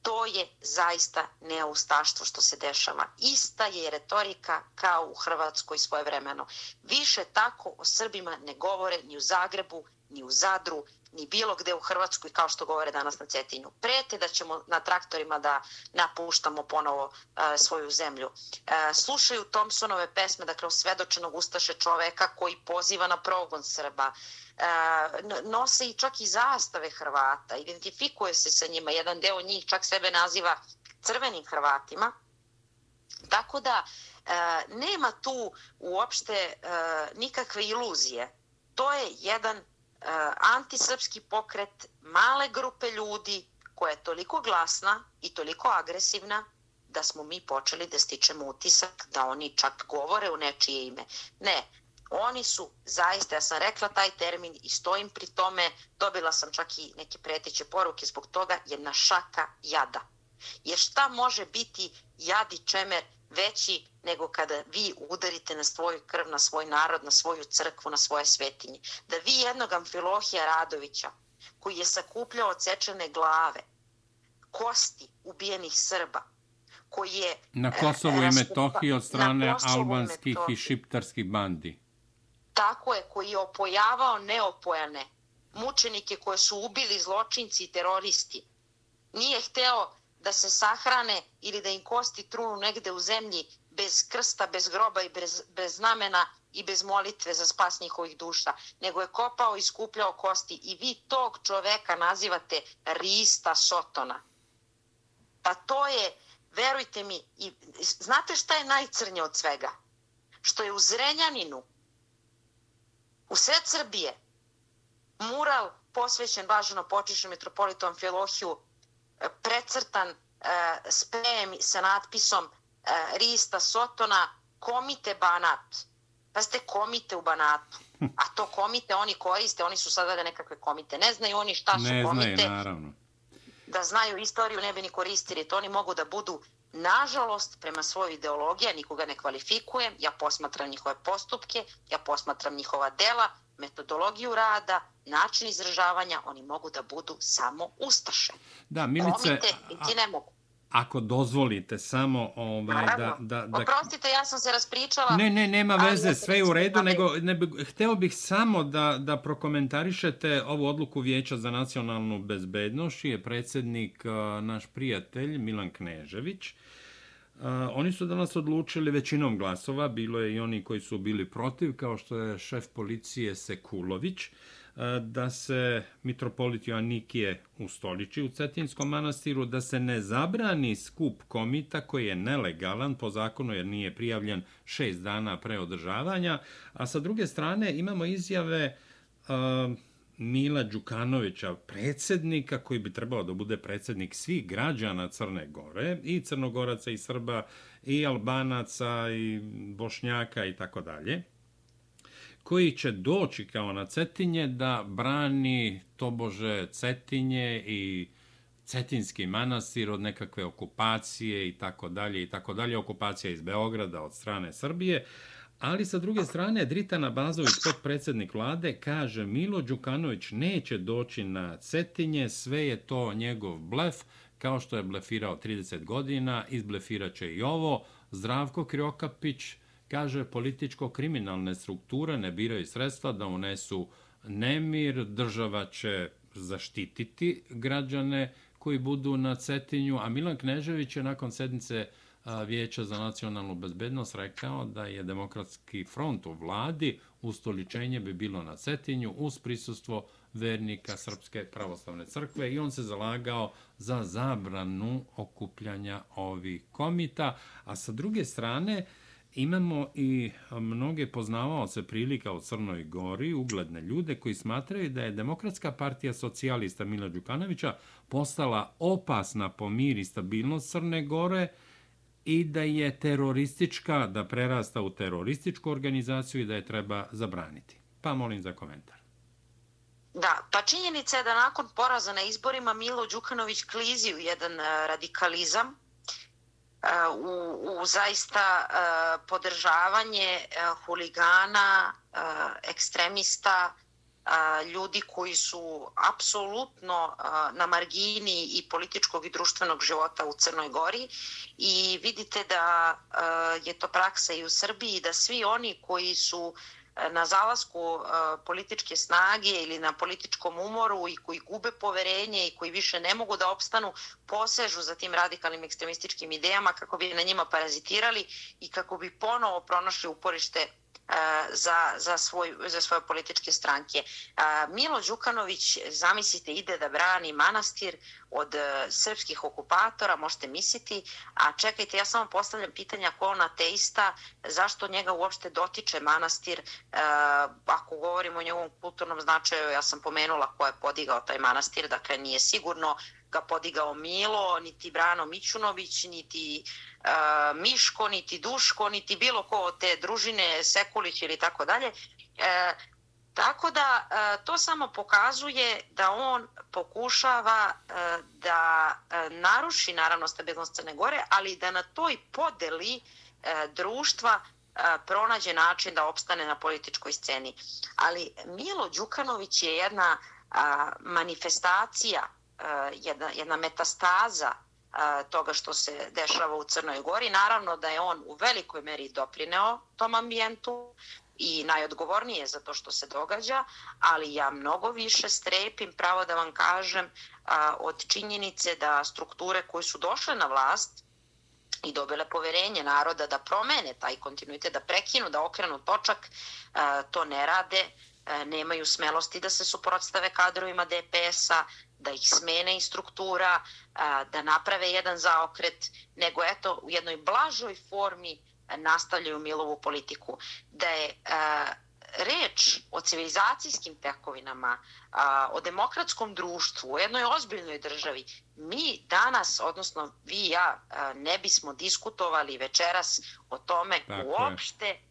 to 0.02 0.26
je 0.26 0.48
zaista 0.62 1.28
neustaštvo 1.42 2.26
što 2.26 2.42
se 2.42 2.58
dešava. 2.58 3.06
Ista 3.18 3.66
je 3.66 3.90
retorika 3.90 4.64
kao 4.76 5.08
u 5.12 5.14
Hrvatskoj 5.14 5.78
svoje 5.78 6.04
vremeno. 6.04 6.48
Više 6.84 7.24
tako 7.34 7.76
o 7.78 7.86
Srbima 7.86 8.38
ne 8.38 8.54
govore 8.54 9.00
ni 9.04 9.18
u 9.18 9.20
Zagrebu, 9.20 9.84
ni 10.10 10.24
u 10.24 10.32
Zadru, 10.32 10.84
ni 11.16 11.28
bilo 11.28 11.55
gde 11.55 11.74
u 11.74 11.80
Hrvatskoj 11.80 12.30
kao 12.30 12.49
što 12.49 12.66
govore 12.66 12.91
danas 12.91 13.20
na 13.20 13.26
Cetinju. 13.26 13.72
Prete 13.82 14.18
da 14.18 14.28
ćemo 14.28 14.63
na 14.68 14.80
traktorima 14.80 15.39
da 15.39 15.61
napuštamo 15.93 16.63
ponovo 16.63 17.05
uh, 17.05 17.43
svoju 17.57 17.91
zemlju. 17.91 18.28
Uh, 18.28 18.74
slušaju 18.93 19.43
Thompsonove 19.43 20.13
pesme, 20.13 20.45
dakle, 20.45 20.68
osvedočenog 20.68 21.36
ustaše 21.36 21.74
čoveka 21.74 22.36
koji 22.36 22.55
poziva 22.66 23.07
na 23.07 23.18
progon 23.18 23.63
Srba. 23.63 24.13
Uh, 24.57 25.41
nose 25.43 25.89
i 25.89 25.93
čak 25.93 26.22
i 26.22 26.28
zastave 26.28 26.89
Hrvata, 26.89 27.55
identifikuje 27.57 28.34
se 28.34 28.51
sa 28.51 28.68
njima. 28.68 28.91
Jedan 28.91 29.20
deo 29.20 29.41
njih 29.41 29.66
čak 29.66 29.86
sebe 29.86 30.11
naziva 30.11 30.57
crvenim 31.01 31.45
Hrvatima. 31.45 32.11
Tako 33.30 33.59
da, 33.59 33.84
uh, 33.86 34.32
nema 34.78 35.11
tu 35.11 35.51
uopšte 35.80 36.53
uh, 36.63 37.18
nikakve 37.18 37.66
iluzije. 37.66 38.36
To 38.76 38.93
je 38.93 39.07
jedan 39.20 39.57
E, 39.57 39.75
antisrpski 40.38 41.22
pokret 41.22 41.86
male 42.01 42.49
grupe 42.49 42.91
ljudi 42.91 43.45
koja 43.76 43.91
je 43.91 44.03
toliko 44.03 44.41
glasna 44.41 45.03
i 45.22 45.34
toliko 45.34 45.68
agresivna 45.68 46.45
da 46.88 47.03
smo 47.03 47.24
mi 47.24 47.41
počeli 47.41 47.88
da 47.88 47.99
stičemo 47.99 48.45
utisak 48.45 49.08
da 49.12 49.26
oni 49.28 49.58
čak 49.58 49.86
govore 49.88 50.32
u 50.32 50.38
nečije 50.38 50.88
ime. 50.88 51.06
Ne, 51.39 51.68
oni 52.10 52.43
su 52.43 52.72
zaista, 52.86 53.36
ja 53.36 53.41
sam 53.41 53.58
rekla 53.58 53.88
taj 53.88 54.12
termin 54.18 54.60
i 54.64 54.70
stojim 54.70 55.10
pri 55.10 55.28
tome, 55.28 55.72
dobila 55.99 56.32
sam 56.32 56.51
čak 56.51 56.78
i 56.78 56.93
neke 56.97 57.18
preteće 57.18 57.66
poruke 57.66 58.06
zbog 58.06 58.28
toga, 58.28 58.60
jedna 58.66 58.93
šaka 58.93 59.47
jada. 59.62 60.01
Jer 60.64 60.78
šta 60.80 61.08
može 61.08 61.45
biti 61.45 61.91
jadi 62.18 62.58
čemer 62.66 63.03
veći 63.30 63.88
nego 64.06 64.28
kada 64.28 64.64
vi 64.74 64.93
udarite 65.10 65.56
na 65.56 65.64
svoju 65.64 65.99
krv, 66.08 66.30
na 66.30 66.39
svoj 66.39 66.66
narod, 66.66 67.03
na 67.03 67.12
svoju 67.12 67.43
crkvu, 67.43 67.91
na 67.91 67.97
svoje 67.97 68.26
svetinje. 68.26 68.80
Da 69.08 69.18
vi 69.26 69.34
jednog 69.34 69.74
Amfilohija 69.74 70.45
Radovića, 70.45 71.12
koji 71.60 71.78
je 71.78 71.86
sakupljao 71.86 72.53
cečene 72.53 73.10
glave, 73.10 73.62
kosti 74.51 75.08
ubijenih 75.24 75.74
Srba, 75.76 76.24
koji 76.89 77.12
je... 77.12 77.38
Na 77.53 77.72
e, 77.76 77.80
Kosovu 77.80 78.24
i 78.24 78.32
Metohiji 78.32 78.91
od 78.91 79.06
strane 79.06 79.56
albanskih 79.68 80.38
i, 80.49 80.53
i 80.53 80.56
šiptarskih 80.56 81.32
bandi. 81.32 81.80
Tako 82.53 82.93
je, 82.93 83.01
koji 83.14 83.30
je 83.30 83.38
opojavao 83.38 84.20
neopojane 84.20 85.06
mučenike 85.53 86.16
koje 86.16 86.38
su 86.38 86.58
ubili 86.58 86.99
zločinci 86.99 87.64
i 87.64 87.72
teroristi. 87.72 88.43
Nije 89.14 89.41
hteo 89.41 89.91
da 90.20 90.32
se 90.32 90.49
sahrane 90.49 91.22
ili 91.41 91.62
da 91.62 91.70
im 91.70 91.84
kosti 91.84 92.30
trunu 92.30 92.56
negde 92.56 92.91
u 92.91 92.99
zemlji 92.99 93.45
bez 93.78 94.08
krsta, 94.10 94.48
bez 94.48 94.70
groba 94.70 95.02
i 95.02 95.10
bez, 95.10 95.42
bez 95.48 95.76
znamena 95.76 96.26
i 96.52 96.64
bez 96.64 96.84
molitve 96.84 97.34
za 97.34 97.46
spas 97.46 97.80
njihovih 97.80 98.18
duša, 98.18 98.54
nego 98.80 99.02
je 99.02 99.08
kopao 99.08 99.58
i 99.58 99.62
skupljao 99.62 100.14
kosti 100.14 100.60
i 100.64 100.76
vi 100.76 100.96
tog 101.08 101.40
čoveka 101.44 101.96
nazivate 101.96 102.62
Rista 102.86 103.56
Sotona. 103.56 104.22
Pa 105.42 105.54
to 105.54 105.88
je, 105.88 106.18
verujte 106.52 107.04
mi, 107.04 107.24
i, 107.38 107.54
znate 107.80 108.36
šta 108.36 108.54
je 108.56 108.64
najcrnje 108.64 109.24
od 109.24 109.36
svega? 109.36 109.72
Što 110.42 110.64
je 110.64 110.72
u 110.72 110.80
Zrenjaninu, 110.80 111.64
u 113.30 113.36
sred 113.36 113.62
Srbije, 113.66 114.14
mural 115.20 115.72
posvećen 115.94 116.46
važno 116.48 116.88
počišnom 116.88 117.30
metropolitu 117.30 117.86
Amfilohiju 117.86 118.58
precrtan 119.42 120.10
uh, 120.10 120.16
sprejem 120.90 121.56
sa 121.60 121.82
natpisom 121.82 122.50
Rista 123.20 123.60
Sotona 123.60 124.28
komite 124.60 125.16
Banat. 125.16 125.76
Pa 126.34 126.42
ste 126.42 126.60
komite 126.60 127.16
u 127.16 127.22
Banatu. 127.22 127.78
A 128.02 128.24
to 128.36 128.46
komite 128.46 128.96
oni 128.96 129.14
koriste, 129.14 129.64
oni 129.64 129.78
su 129.78 129.92
sada 129.92 130.16
da 130.16 130.24
nekakve 130.24 130.60
komite. 130.60 130.98
Ne 130.98 131.14
znaju 131.14 131.38
oni 131.38 131.56
šta 131.56 131.80
su 131.80 131.84
ne 131.84 132.04
komite. 132.04 132.30
Ne 132.30 132.36
znaju, 132.36 132.52
naravno. 132.52 132.94
Da 133.68 133.84
znaju 133.84 134.18
istoriju 134.18 134.62
ne 134.62 134.74
bi 134.74 134.82
ni 134.82 134.90
koristili. 134.90 135.48
To 135.48 135.58
oni 135.58 135.70
mogu 135.70 135.94
da 135.94 136.06
budu 136.06 136.42
Nažalost, 136.76 137.58
prema 137.62 137.84
svojoj 137.84 138.14
ideologiji, 138.14 138.74
nikoga 138.76 139.06
ne 139.06 139.18
kvalifikujem, 139.18 139.94
ja 140.00 140.12
posmatram 140.12 140.70
njihove 140.70 140.96
postupke, 141.04 141.64
ja 141.90 141.98
posmatram 141.98 142.56
njihova 142.56 142.90
dela, 142.90 143.30
metodologiju 143.58 144.36
rada, 144.36 144.82
način 145.06 145.48
izražavanja, 145.48 146.22
oni 146.26 146.44
mogu 146.44 146.70
da 146.70 146.82
budu 146.82 147.18
samo 147.20 147.70
ustaše. 147.78 148.34
Da, 148.70 148.88
Milice... 148.88 149.12
Komite, 149.24 149.48
ti 149.88 149.96
ne 149.96 150.08
mogu. 150.08 150.35
Ako 150.70 150.99
dozvolite 150.99 151.78
samo 151.78 152.32
ovaj, 152.36 152.86
da, 152.86 153.18
da, 153.20 153.45
da... 153.47 153.57
Oprostite, 153.61 154.07
ja 154.07 154.26
sam 154.26 154.39
se 154.39 154.51
raspričala. 154.51 155.18
Ne, 155.18 155.30
ne, 155.30 155.47
nema 155.47 155.76
veze, 155.76 156.13
sve 156.13 156.38
je 156.38 156.43
u 156.43 156.53
redu, 156.53 156.84
nego 156.84 157.09
ne, 157.22 157.39
hteo 157.70 157.95
bih 157.95 158.16
samo 158.16 158.63
da, 158.63 158.97
da 158.99 159.18
prokomentarišete 159.18 160.43
ovu 160.43 160.66
odluku 160.66 160.99
Vijeća 160.99 161.38
za 161.38 161.51
nacionalnu 161.51 162.20
bezbednost, 162.20 163.05
je 163.05 163.24
predsednik 163.24 164.03
naš 164.41 164.66
prijatelj 164.66 165.38
Milan 165.38 165.70
Knežević. 165.70 166.53
Oni 167.74 167.91
su 167.91 168.05
danas 168.05 168.36
odlučili 168.36 168.91
većinom 168.91 169.38
glasova, 169.38 169.88
bilo 169.88 170.20
je 170.20 170.34
i 170.36 170.39
oni 170.39 170.63
koji 170.63 170.80
su 170.80 170.97
bili 170.97 171.30
protiv, 171.30 171.76
kao 171.76 171.97
što 171.97 172.18
je 172.18 172.39
šef 172.39 172.68
policije 172.68 173.36
Sekulović, 173.36 174.30
da 175.02 175.30
se 175.30 175.84
mitropolit 176.04 176.68
Joannikije 176.68 177.42
ustoliči 177.60 178.22
u 178.22 178.30
Cetinskom 178.30 178.90
manastiru, 178.90 179.46
da 179.46 179.62
se 179.62 179.80
ne 179.80 180.02
zabrani 180.02 180.76
skup 180.76 181.24
komita 181.28 181.82
koji 181.82 182.06
je 182.06 182.16
nelegalan 182.16 182.96
po 182.96 183.10
zakonu 183.10 183.54
jer 183.54 183.66
nije 183.66 183.96
prijavljen 183.96 184.42
šest 184.66 185.02
dana 185.02 185.40
pre 185.40 185.60
održavanja, 185.60 186.40
a 186.74 186.88
sa 186.88 187.00
druge 187.00 187.28
strane 187.28 187.78
imamo 187.78 188.06
izjave 188.06 188.78
Mila 190.18 190.64
Đukanovića, 190.64 191.56
predsednika 191.56 192.58
koji 192.58 192.80
bi 192.80 192.94
trebao 192.94 193.24
da 193.24 193.34
bude 193.34 193.58
predsednik 193.58 194.16
svih 194.16 194.48
građana 194.48 195.08
Crne 195.08 195.48
Gore, 195.48 196.00
i 196.04 196.22
Crnogoraca, 196.22 196.92
i 196.92 196.98
Srba, 196.98 197.46
i 197.84 198.06
Albanaca, 198.06 199.10
i 199.10 199.40
Bošnjaka 199.76 200.46
i 200.46 200.56
tako 200.56 200.82
dalje, 200.82 201.24
koji 202.46 202.72
će 202.72 202.91
doći 202.91 203.48
kao 203.48 203.74
na 203.74 203.86
Cetinje 203.86 204.48
da 204.48 204.86
brani 204.88 205.82
tobože 205.96 206.68
Cetinje 206.72 207.64
i 207.68 208.08
Cetinski 208.66 209.28
manastir 209.28 209.91
od 209.91 210.02
nekakve 210.02 210.46
okupacije 210.46 211.48
i 211.48 211.52
tako 211.58 211.89
dalje 211.89 212.24
i 212.24 212.30
tako 212.30 212.54
dalje, 212.54 212.78
okupacija 212.78 213.32
iz 213.32 213.41
Beograda 213.41 214.02
od 214.02 214.14
strane 214.14 214.54
Srbije, 214.54 215.06
Ali 215.60 215.86
sa 215.86 216.00
druge 216.00 216.24
strane, 216.24 216.66
Dritana 216.66 217.10
Bazović, 217.10 217.54
podpredsednik 217.64 218.34
vlade, 218.34 218.74
kaže 218.74 219.26
Milo 219.26 219.62
Đukanović 219.62 220.32
neće 220.32 220.78
doći 220.78 221.24
na 221.24 221.58
Cetinje, 221.58 222.30
sve 222.30 222.68
je 222.68 222.78
to 222.78 223.14
njegov 223.14 223.58
blef, 223.58 223.96
kao 224.38 224.60
što 224.60 224.78
je 224.78 224.84
blefirao 224.84 225.39
30 225.43 225.84
godina, 225.84 226.46
izblefiraće 226.50 227.34
i 227.34 227.41
ovo. 227.41 227.86
Zdravko 228.12 228.66
Kriokapić 228.66 229.56
kaže 229.88 230.26
političko-kriminalne 230.26 231.56
strukture 231.56 232.18
ne 232.18 232.32
biraju 232.32 232.66
sredstva 232.66 233.12
da 233.12 233.28
unesu 233.28 233.88
nemir, 234.28 235.06
država 235.06 235.66
će 235.66 236.10
zaštititi 236.34 237.44
građane 237.50 238.34
koji 238.60 238.80
budu 238.80 239.18
na 239.18 239.36
Cetinju, 239.36 239.98
a 239.98 240.10
Milan 240.10 240.38
Knežević 240.38 240.96
je 240.96 241.04
nakon 241.04 241.32
sednice 241.32 241.88
Vijeća 242.48 242.84
za 242.84 243.00
nacionalnu 243.00 243.56
bezbednost 243.56 244.16
rekao 244.16 244.66
da 244.66 244.86
je 244.86 245.04
demokratski 245.04 245.84
front 245.84 246.26
u 246.26 246.34
vladi 246.34 247.00
ustoličenje 247.22 248.00
bi 248.00 248.14
bilo 248.14 248.44
na 248.44 248.56
Cetinju 248.56 249.14
uz 249.18 249.40
prisustvo 249.40 250.06
vernika 250.34 250.98
Srpske 250.98 251.46
pravoslavne 251.46 252.06
crkve 252.06 252.54
i 252.54 252.60
on 252.60 252.72
se 252.72 252.84
zalagao 252.84 253.54
za 253.78 254.04
zabranu 254.04 255.06
okupljanja 255.16 256.04
ovih 256.16 256.62
komita, 256.72 257.38
a 257.64 257.76
sa 257.76 257.92
druge 257.92 258.26
strane 258.26 258.86
Imamo 259.36 259.92
i 259.94 260.32
mnoge 260.52 261.12
poznavaoce 261.12 261.84
prilika 261.84 262.32
u 262.32 262.40
Crnoj 262.40 262.84
Gori, 262.84 263.34
ugledne 263.34 263.82
ljude 263.82 264.20
koji 264.20 264.36
smatraju 264.36 264.90
da 264.90 265.02
je 265.02 265.12
Demokratska 265.12 265.72
partija 265.72 266.14
socijalista 266.14 266.86
Mila 266.86 267.10
Đukanovića 267.10 267.78
postala 268.10 268.76
opasna 268.80 269.50
po 269.50 269.70
mir 269.70 269.98
i 269.98 270.06
stabilnost 270.06 270.72
Crne 270.72 271.06
Gore 271.06 271.48
i 272.26 272.44
da 272.44 272.62
je 272.62 273.00
teroristička, 273.00 274.08
da 274.08 274.28
prerasta 274.28 274.82
u 274.82 274.90
terorističku 274.90 275.72
organizaciju 275.72 276.42
i 276.42 276.46
da 276.46 276.56
je 276.56 276.66
treba 276.66 277.08
zabraniti. 277.12 277.78
Pa 278.02 278.14
molim 278.14 278.42
za 278.42 278.54
komentar. 278.54 278.96
Da, 280.14 280.48
pa 280.52 280.62
činjenica 280.62 281.18
je 281.18 281.24
da 281.24 281.36
nakon 281.36 281.66
poraza 281.76 282.14
na 282.14 282.22
izborima 282.22 282.74
Milo 282.74 283.08
Đukanović 283.08 283.64
klizi 283.64 284.14
u 284.14 284.18
jedan 284.18 284.60
e, 284.60 284.88
radikalizam, 284.88 285.76
u, 287.12 287.32
u 287.82 287.86
zaista 287.86 288.68
podržavanje 289.28 290.46
huligana, 290.86 291.94
ekstremista, 292.64 293.74
ljudi 294.66 295.02
koji 295.02 295.36
su 295.36 295.88
apsolutno 296.10 297.16
na 297.54 297.68
margini 297.68 298.44
i 298.44 298.70
političkog 298.70 299.26
i 299.26 299.30
društvenog 299.30 299.84
života 299.84 300.26
u 300.26 300.34
Crnoj 300.34 300.70
Gori. 300.70 301.08
I 301.58 302.00
vidite 302.04 302.44
da 302.44 302.98
je 303.64 303.74
to 303.74 303.88
praksa 303.88 304.34
i 304.34 304.44
u 304.44 304.50
Srbiji 304.50 305.00
da 305.00 305.14
svi 305.14 305.44
oni 305.44 305.82
koji 305.82 306.16
su 306.16 306.54
na 307.12 307.26
zalasku 307.26 308.00
političke 308.46 308.96
snage 308.96 309.50
ili 309.50 309.80
na 309.80 309.93
političkom 309.93 310.60
umoru 310.60 311.08
i 311.08 311.16
koji 311.16 311.39
gube 311.39 311.72
poverenje 311.72 312.48
i 312.48 312.56
koji 312.56 312.72
više 312.72 313.00
ne 313.00 313.16
mogu 313.16 313.38
da 313.38 313.50
opstanu, 313.50 313.93
posežu 314.26 314.82
za 314.82 314.96
tim 314.96 315.14
radikalnim 315.14 315.64
ekstremističkim 315.64 316.32
idejama 316.32 316.74
kako 316.74 316.98
bi 316.98 317.14
na 317.14 317.22
njima 317.22 317.46
parazitirali 317.46 318.28
i 318.60 318.70
kako 318.70 318.98
bi 318.98 319.20
ponovo 319.20 319.60
pronašli 319.60 320.10
uporište 320.10 320.68
za, 321.53 321.93
za, 321.97 322.18
svoj, 322.18 322.56
za 322.68 322.82
svoje 322.82 323.01
političke 323.01 323.51
stranke. 323.51 324.03
Milo 324.70 325.01
Đukanović, 325.01 325.78
zamislite, 325.89 326.53
ide 326.53 326.78
da 326.78 326.89
brani 326.89 327.34
manastir 327.34 327.97
od 328.32 328.56
e, 328.56 328.88
srpskih 328.89 329.43
okupatora, 329.43 330.16
možete 330.16 330.47
misliti, 330.47 331.03
a 331.34 331.51
čekajte, 331.58 331.97
ja 331.97 332.06
samo 332.06 332.30
postavljam 332.30 332.72
pitanja 332.72 333.12
ko 333.20 333.28
on 333.28 333.41
ateista, 333.41 334.16
zašto 334.47 334.88
njega 334.88 335.14
uopšte 335.14 335.49
dotiče 335.49 335.99
manastir, 335.99 336.60
e, 336.60 336.64
ako 337.66 337.97
govorimo 337.97 338.39
o 338.39 338.43
njegovom 338.43 338.70
kulturnom 338.82 339.22
značaju, 339.22 339.70
ja 339.70 339.82
sam 339.82 340.01
pomenula 340.01 340.53
ko 340.58 340.66
je 340.66 340.74
podigao 340.82 341.20
taj 341.20 341.39
manastir, 341.39 341.88
dakle 341.88 342.18
nije 342.18 342.39
sigurno 342.39 342.97
ga 343.32 343.42
podigao 343.42 343.94
Milo, 343.94 344.60
niti 344.60 344.92
Brano 344.92 345.26
Mićunović, 345.26 346.04
niti 346.04 346.64
uh, 346.64 347.56
Miško, 347.56 348.08
niti 348.08 348.40
Duško, 348.40 348.90
niti 348.90 349.16
bilo 349.16 349.44
ko 349.44 349.58
od 349.58 349.80
te 349.80 349.96
družine, 350.02 350.64
Sekulić 350.64 351.22
ili 351.22 351.38
tako 351.38 351.66
dalje. 351.66 351.92
E, 352.38 352.74
tako 353.34 353.72
da 353.72 354.08
e, 354.10 354.46
to 354.46 354.58
samo 354.58 354.88
pokazuje 354.94 355.82
da 355.92 356.12
on 356.12 356.48
pokušava 356.72 357.74
da 358.24 358.96
naruši 359.30 359.94
naravno 359.94 360.28
stabilnost 360.28 360.76
Crne 360.76 360.94
Gore, 360.94 361.24
ali 361.30 361.56
da 361.56 361.72
na 361.72 361.84
toj 361.84 362.18
podeli 362.32 363.02
društva 363.74 364.42
pronađe 365.08 365.54
način 365.54 365.96
da 365.96 366.06
opstane 366.06 366.46
na 366.46 366.60
političkoj 366.60 367.14
sceni. 367.14 367.56
Ali 367.96 368.34
Milo 368.46 368.90
Đukanović 368.90 369.64
je 369.64 369.76
jedna 369.76 370.18
manifestacija 371.00 372.28
jedna, 372.93 373.30
jedna 373.34 373.58
metastaza 373.58 374.51
toga 375.30 375.53
što 375.53 375.74
se 375.74 376.10
dešava 376.12 376.56
u 376.56 376.64
Crnoj 376.64 377.01
Gori. 377.01 377.30
Naravno 377.30 377.78
da 377.78 377.89
je 377.89 377.99
on 377.99 378.24
u 378.26 378.36
velikoj 378.36 378.82
meri 378.82 379.10
doprineo 379.10 379.80
tom 379.95 380.16
ambijentu 380.16 380.93
i 381.38 381.64
najodgovornije 381.64 382.47
za 382.47 382.60
to 382.60 382.74
što 382.74 382.91
se 382.91 383.08
događa, 383.08 383.64
ali 383.99 384.34
ja 384.34 384.49
mnogo 384.49 384.91
više 384.91 385.30
strepim, 385.30 385.93
pravo 385.97 386.26
da 386.26 386.36
vam 386.36 386.51
kažem, 386.51 387.12
od 387.80 388.08
činjenice 388.08 388.76
da 388.76 389.03
strukture 389.03 389.68
koje 389.68 389.84
su 389.84 389.97
došle 389.97 390.36
na 390.36 390.45
vlast 390.45 391.03
i 391.84 391.91
dobile 391.93 392.30
poverenje 392.30 392.84
naroda 392.84 393.28
da 393.28 393.39
promene 393.39 393.93
taj 393.99 394.16
kontinuitet, 394.16 394.74
da 394.74 394.80
prekinu, 394.80 395.30
da 395.30 395.43
okrenu 395.43 395.80
točak, 395.80 396.30
to 397.12 397.26
ne 397.26 397.45
rade, 397.45 397.86
nemaju 398.45 398.86
smelosti 398.86 399.39
da 399.39 399.49
se 399.49 399.66
suprotstave 399.66 400.30
kadrovima 400.30 400.86
DPS-a, 400.86 401.64
da 402.00 402.12
ih 402.12 402.22
smene 402.24 402.78
i 402.78 402.82
struktura, 402.82 403.64
da 404.32 404.41
naprave 404.41 404.91
jedan 404.91 405.18
zaokret, 405.18 405.86
nego 406.16 406.43
eto 406.43 406.80
u 406.84 406.89
jednoj 406.89 407.18
blažoj 407.18 407.76
formi 407.89 408.38
nastavljaju 408.78 409.39
Milovu 409.39 409.82
politiku. 409.82 410.38
Da 410.72 410.88
je 410.88 411.16
reč 412.18 412.80
o 412.91 413.02
civilizacijskim 413.02 413.96
tekovinama, 413.96 414.78
o 415.52 415.62
demokratskom 415.62 416.36
društvu, 416.36 416.93
o 416.93 416.98
jednoj 416.98 417.24
ozbiljnoj 417.24 417.80
državi, 417.80 418.26
mi 418.56 419.06
danas, 419.08 419.60
odnosno 419.64 420.14
vi 420.24 420.36
i 420.36 420.50
ja, 420.50 420.82
ne 421.16 421.38
bismo 421.38 421.74
diskutovali 421.74 422.58
večeras 422.58 423.22
o 423.50 423.58
tome 423.58 424.00
Tako 424.08 424.28
uopšte 424.28 424.86
je. 424.86 425.02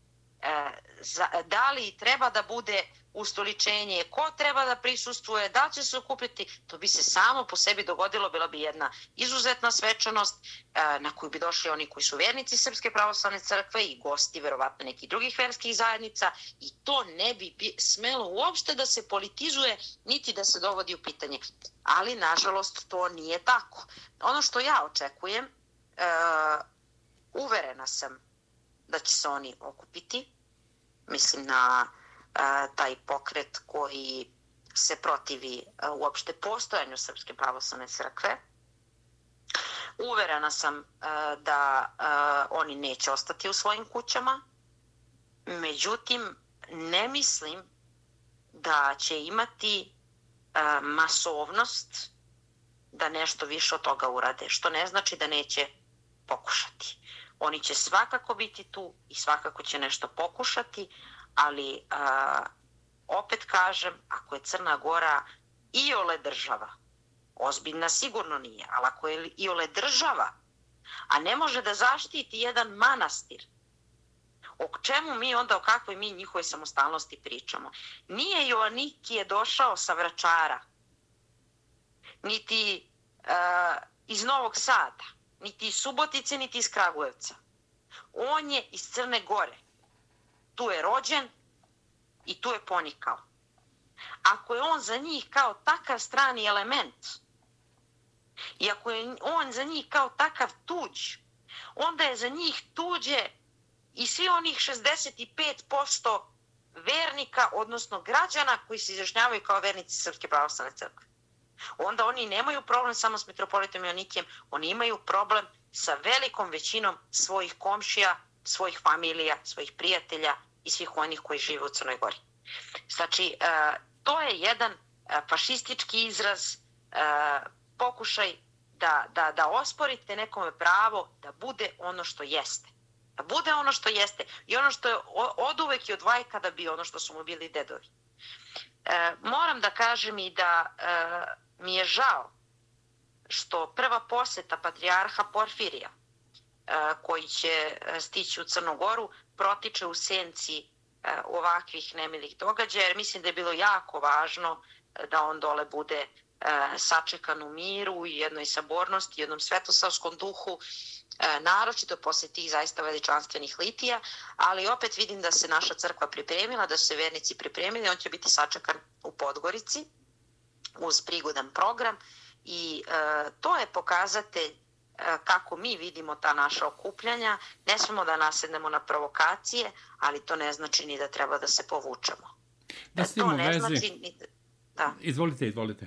da 1.45 1.71
li 1.71 1.97
treba 1.99 2.31
da 2.31 2.43
bude 2.43 2.83
ustoličenje, 3.15 4.05
ko 4.11 4.31
treba 4.37 4.65
da 4.65 4.77
prisustuje, 4.77 5.49
da 5.49 5.71
će 5.75 5.85
se 5.85 5.99
okupiti, 5.99 6.61
to 6.67 6.79
bi 6.79 6.89
se 6.89 7.03
samo 7.03 7.47
po 7.47 7.57
sebi 7.57 7.85
dogodilo, 7.85 8.31
bila 8.31 8.49
bi 8.49 8.61
jedna 8.61 8.91
izuzetna 9.17 9.71
svečanost 9.71 10.35
e, 10.75 10.99
na 11.01 11.11
koju 11.11 11.31
bi 11.31 11.39
došli 11.39 11.71
oni 11.71 11.87
koji 11.87 12.05
su 12.05 12.17
vernici 12.17 12.57
Srpske 12.57 12.91
pravoslavne 12.91 13.41
crkve 13.41 13.85
i 13.85 13.99
gosti 13.99 14.41
verovatno 14.41 14.85
nekih 14.85 15.09
drugih 15.09 15.39
verskih 15.39 15.77
zajednica 15.77 16.31
i 16.61 16.71
to 16.85 17.05
ne 17.05 17.35
bi 17.35 17.55
smelo 17.79 18.29
uopšte 18.29 18.75
da 18.75 18.87
se 18.87 19.09
politizuje 19.09 19.77
niti 20.05 20.33
da 20.33 20.45
se 20.45 20.61
dovodi 20.61 20.95
u 20.95 21.03
pitanje. 21.03 21.39
Ali, 21.83 22.15
nažalost, 22.15 22.89
to 22.89 23.09
nije 23.09 23.39
tako. 23.39 23.87
Ono 24.21 24.43
što 24.43 24.61
ja 24.61 24.85
očekujem, 24.91 25.45
uh, 25.45 26.65
uverena 27.33 27.87
sam 27.87 28.19
da 28.89 28.99
će 28.99 29.15
se 29.15 29.29
oni 29.29 29.55
okupiti, 29.61 30.29
mislim 31.07 31.47
na 31.47 31.87
taj 32.75 32.97
pokret 33.07 33.59
koji 33.67 34.31
se 34.75 34.97
protivi 34.97 35.65
uopšte 35.99 36.33
postojanju 36.33 36.97
Srpske 36.97 37.35
pravoslavne 37.35 37.89
crkve. 37.89 38.41
Uverena 39.99 40.51
sam 40.51 40.85
da 41.39 41.91
oni 42.51 42.77
neće 42.77 43.11
ostati 43.11 43.49
u 43.49 43.53
svojim 43.53 43.85
kućama, 43.85 44.43
međutim 45.47 46.37
ne 46.71 47.09
mislim 47.09 47.63
da 48.53 48.95
će 48.99 49.25
imati 49.25 49.95
masovnost 50.83 52.11
da 52.93 53.09
nešto 53.09 53.47
više 53.47 53.75
od 53.75 53.81
toga 53.81 54.09
urade, 54.09 54.49
što 54.49 54.71
ne 54.71 54.87
znači 54.87 55.17
da 55.17 55.27
neće 55.27 55.67
pokušati. 56.27 56.99
Oni 57.39 57.61
će 57.61 57.75
svakako 57.75 58.35
biti 58.35 58.65
tu 58.65 58.95
i 59.09 59.15
svakako 59.15 59.63
će 59.63 59.79
nešto 59.79 60.09
pokušati, 60.09 60.89
ali 61.35 61.87
a, 61.91 62.47
opet 63.09 63.45
kažem, 63.45 63.95
ako 64.09 64.35
je 64.35 64.43
Crna 64.45 64.77
Gora 64.77 65.25
i 65.73 65.95
ole 65.95 66.19
država, 66.19 66.69
ozbiljna 67.35 67.89
sigurno 67.89 68.39
nije, 68.39 68.67
ali 68.71 68.87
ako 68.87 69.09
je 69.09 69.33
i 69.37 69.49
ole 69.49 69.67
država, 69.67 70.33
a 71.09 71.19
ne 71.19 71.37
može 71.37 71.63
da 71.63 71.75
zaštiti 71.75 72.39
jedan 72.39 72.69
manastir, 72.69 73.47
o 74.59 74.79
čemu 74.83 75.15
mi 75.15 75.35
onda, 75.35 75.57
o 75.57 75.61
kakvoj 75.61 75.97
mi 75.97 76.13
njihove 76.13 76.45
samostalnosti 76.45 77.21
pričamo? 77.25 77.71
Nije 78.09 78.49
Joannikije 78.49 79.25
došao 79.25 79.77
sa 79.77 79.95
vračara, 79.95 80.61
niti 82.23 82.91
uh, 83.19 83.83
iz 84.07 84.25
Novog 84.25 84.57
Sada, 84.57 85.05
niti 85.41 85.69
iz 85.69 85.75
Subotice, 85.75 86.39
niti 86.39 86.59
iz 86.59 86.71
Kragujevca. 86.71 87.35
On 88.13 88.51
je 88.51 88.69
iz 88.71 88.91
Crne 88.91 89.21
Gore 89.21 89.64
tu 90.55 90.71
je 90.71 90.83
rođen 90.83 91.29
i 92.27 92.41
tu 92.41 92.49
je 92.49 92.67
ponikao. 92.67 93.19
Ako 94.23 94.55
je 94.55 94.63
on 94.63 94.81
za 94.81 94.97
njih 94.97 95.27
kao 95.31 95.55
takav 95.55 95.99
strani 95.99 96.45
element 96.45 97.07
i 98.59 98.71
ako 98.71 98.91
je 98.91 99.17
on 99.21 99.53
za 99.53 99.65
njih 99.65 99.87
kao 99.89 100.09
takav 100.09 100.53
tuđ, 100.67 101.17
onda 101.75 102.05
je 102.05 102.17
za 102.17 102.29
njih 102.29 102.63
tuđe 102.75 103.31
i 103.95 104.07
svi 104.07 104.29
onih 104.29 104.57
65% 104.57 106.21
vernika, 106.75 107.49
odnosno 107.53 108.03
građana 108.03 108.59
koji 108.67 108.79
se 108.79 108.93
izrašnjavaju 108.93 109.43
kao 109.43 109.61
vernici 109.61 109.99
Srpske 109.99 110.29
pravoslavne 110.29 110.77
crkve. 110.77 111.07
Onda 111.79 112.07
oni 112.07 112.27
nemaju 112.27 112.63
problem 112.63 112.95
samo 112.95 113.19
s 113.19 113.27
metropolitom 113.27 113.85
Jonikijem, 113.85 114.27
oni 114.51 114.69
imaju 114.69 114.99
problem 115.07 115.47
sa 115.73 115.95
velikom 115.95 116.51
većinom 116.51 116.97
svojih 117.11 117.55
komšija 117.59 118.17
svojih 118.45 118.79
familija, 118.83 119.37
svojih 119.45 119.73
prijatelja 119.73 120.35
i 120.65 120.71
svih 120.71 120.97
onih 120.97 121.21
koji 121.21 121.39
žive 121.39 121.65
u 121.65 121.69
Crnoj 121.69 121.99
Gori. 121.99 122.17
Znači, 122.89 123.37
e, 123.41 123.75
to 124.03 124.21
je 124.21 124.39
jedan 124.39 124.73
e, 124.73 124.77
fašistički 125.29 126.07
izraz, 126.07 126.55
e, 126.55 126.57
pokušaj 127.79 128.37
da, 128.77 129.07
da, 129.15 129.33
da 129.33 129.49
osporite 129.49 130.17
nekome 130.17 130.59
pravo 130.59 131.09
da 131.23 131.33
bude 131.33 131.71
ono 131.79 132.05
što 132.05 132.23
jeste. 132.23 132.69
Da 133.15 133.23
bude 133.23 133.55
ono 133.55 133.73
što 133.73 133.89
jeste 133.89 134.25
i 134.47 134.57
ono 134.57 134.71
što 134.71 134.89
je 134.89 134.97
od 135.37 135.61
uvek 135.61 135.89
i 135.89 135.93
od 135.93 136.03
vajka 136.03 136.41
da 136.41 136.51
bi 136.51 136.69
ono 136.69 136.85
što 136.85 136.99
su 136.99 137.15
mu 137.15 137.25
bili 137.25 137.49
dedovi. 137.49 137.89
Moram 139.23 139.61
da 139.61 139.71
kažem 139.71 140.19
i 140.19 140.31
da 140.31 140.75
mi 141.59 141.75
je 141.75 141.85
žao 141.85 142.31
što 143.29 143.73
prva 143.77 144.01
poseta 144.01 144.57
patrijarha 144.57 145.25
Porfirija, 145.33 145.91
koji 147.03 147.23
će 147.23 147.77
stići 148.01 148.41
u 148.41 148.45
Crnogoru, 148.45 149.11
protiče 149.37 149.87
u 149.87 149.95
senci 149.95 150.69
ovakvih 151.25 151.95
nemilih 151.95 152.37
događaja, 152.39 152.87
jer 152.87 152.97
mislim 152.97 153.23
da 153.23 153.29
je 153.29 153.33
bilo 153.33 153.53
jako 153.53 154.01
važno 154.01 154.63
da 155.11 155.23
on 155.23 155.41
dole 155.41 155.65
bude 155.65 156.07
sačekan 156.77 157.43
u 157.43 157.51
miru 157.51 158.07
i 158.07 158.17
jednoj 158.17 158.45
sabornosti, 158.47 159.21
jednom 159.21 159.41
svetosavskom 159.41 160.17
duhu, 160.17 160.59
naročito 161.41 161.97
posle 161.97 162.29
tih 162.29 162.51
zaista 162.51 162.83
veličanstvenih 162.83 163.59
litija, 163.59 164.01
ali 164.37 164.67
opet 164.67 164.97
vidim 164.97 165.23
da 165.23 165.31
se 165.33 165.49
naša 165.49 165.75
crkva 165.75 166.11
pripremila, 166.11 166.67
da 166.67 166.77
su 166.77 166.87
se 166.87 166.97
vernici 166.97 167.39
pripremili, 167.39 167.89
on 167.89 167.97
će 167.97 168.11
biti 168.11 168.31
sačekan 168.31 168.77
u 169.03 169.13
Podgorici 169.13 169.85
uz 170.79 171.01
prigodan 171.01 171.51
program 171.51 171.97
i 172.45 172.85
to 173.41 173.57
je 173.57 173.67
pokazatelj 173.67 174.64
kako 175.25 175.57
mi 175.57 175.77
vidimo 175.77 176.15
ta 176.15 176.35
naša 176.35 176.67
okupljanja. 176.67 177.39
Ne 177.67 177.79
smemo 177.79 178.05
da 178.05 178.17
nasednemo 178.17 178.69
na 178.69 178.81
provokacije, 178.81 179.71
ali 179.99 180.21
to 180.21 180.37
ne 180.37 180.53
znači 180.53 180.87
ni 180.87 180.99
da 180.99 181.09
treba 181.09 181.39
da 181.39 181.47
se 181.47 181.67
povučemo. 181.69 182.29
Da 182.95 183.03
e, 183.03 183.07
to 183.17 183.33
ne 183.33 183.49
vezi... 183.49 183.59
znači 183.59 183.99
ni 184.03 184.15
da... 184.19 184.27
da. 184.77 184.95
Izvolite, 185.01 185.49
izvolite. 185.49 185.87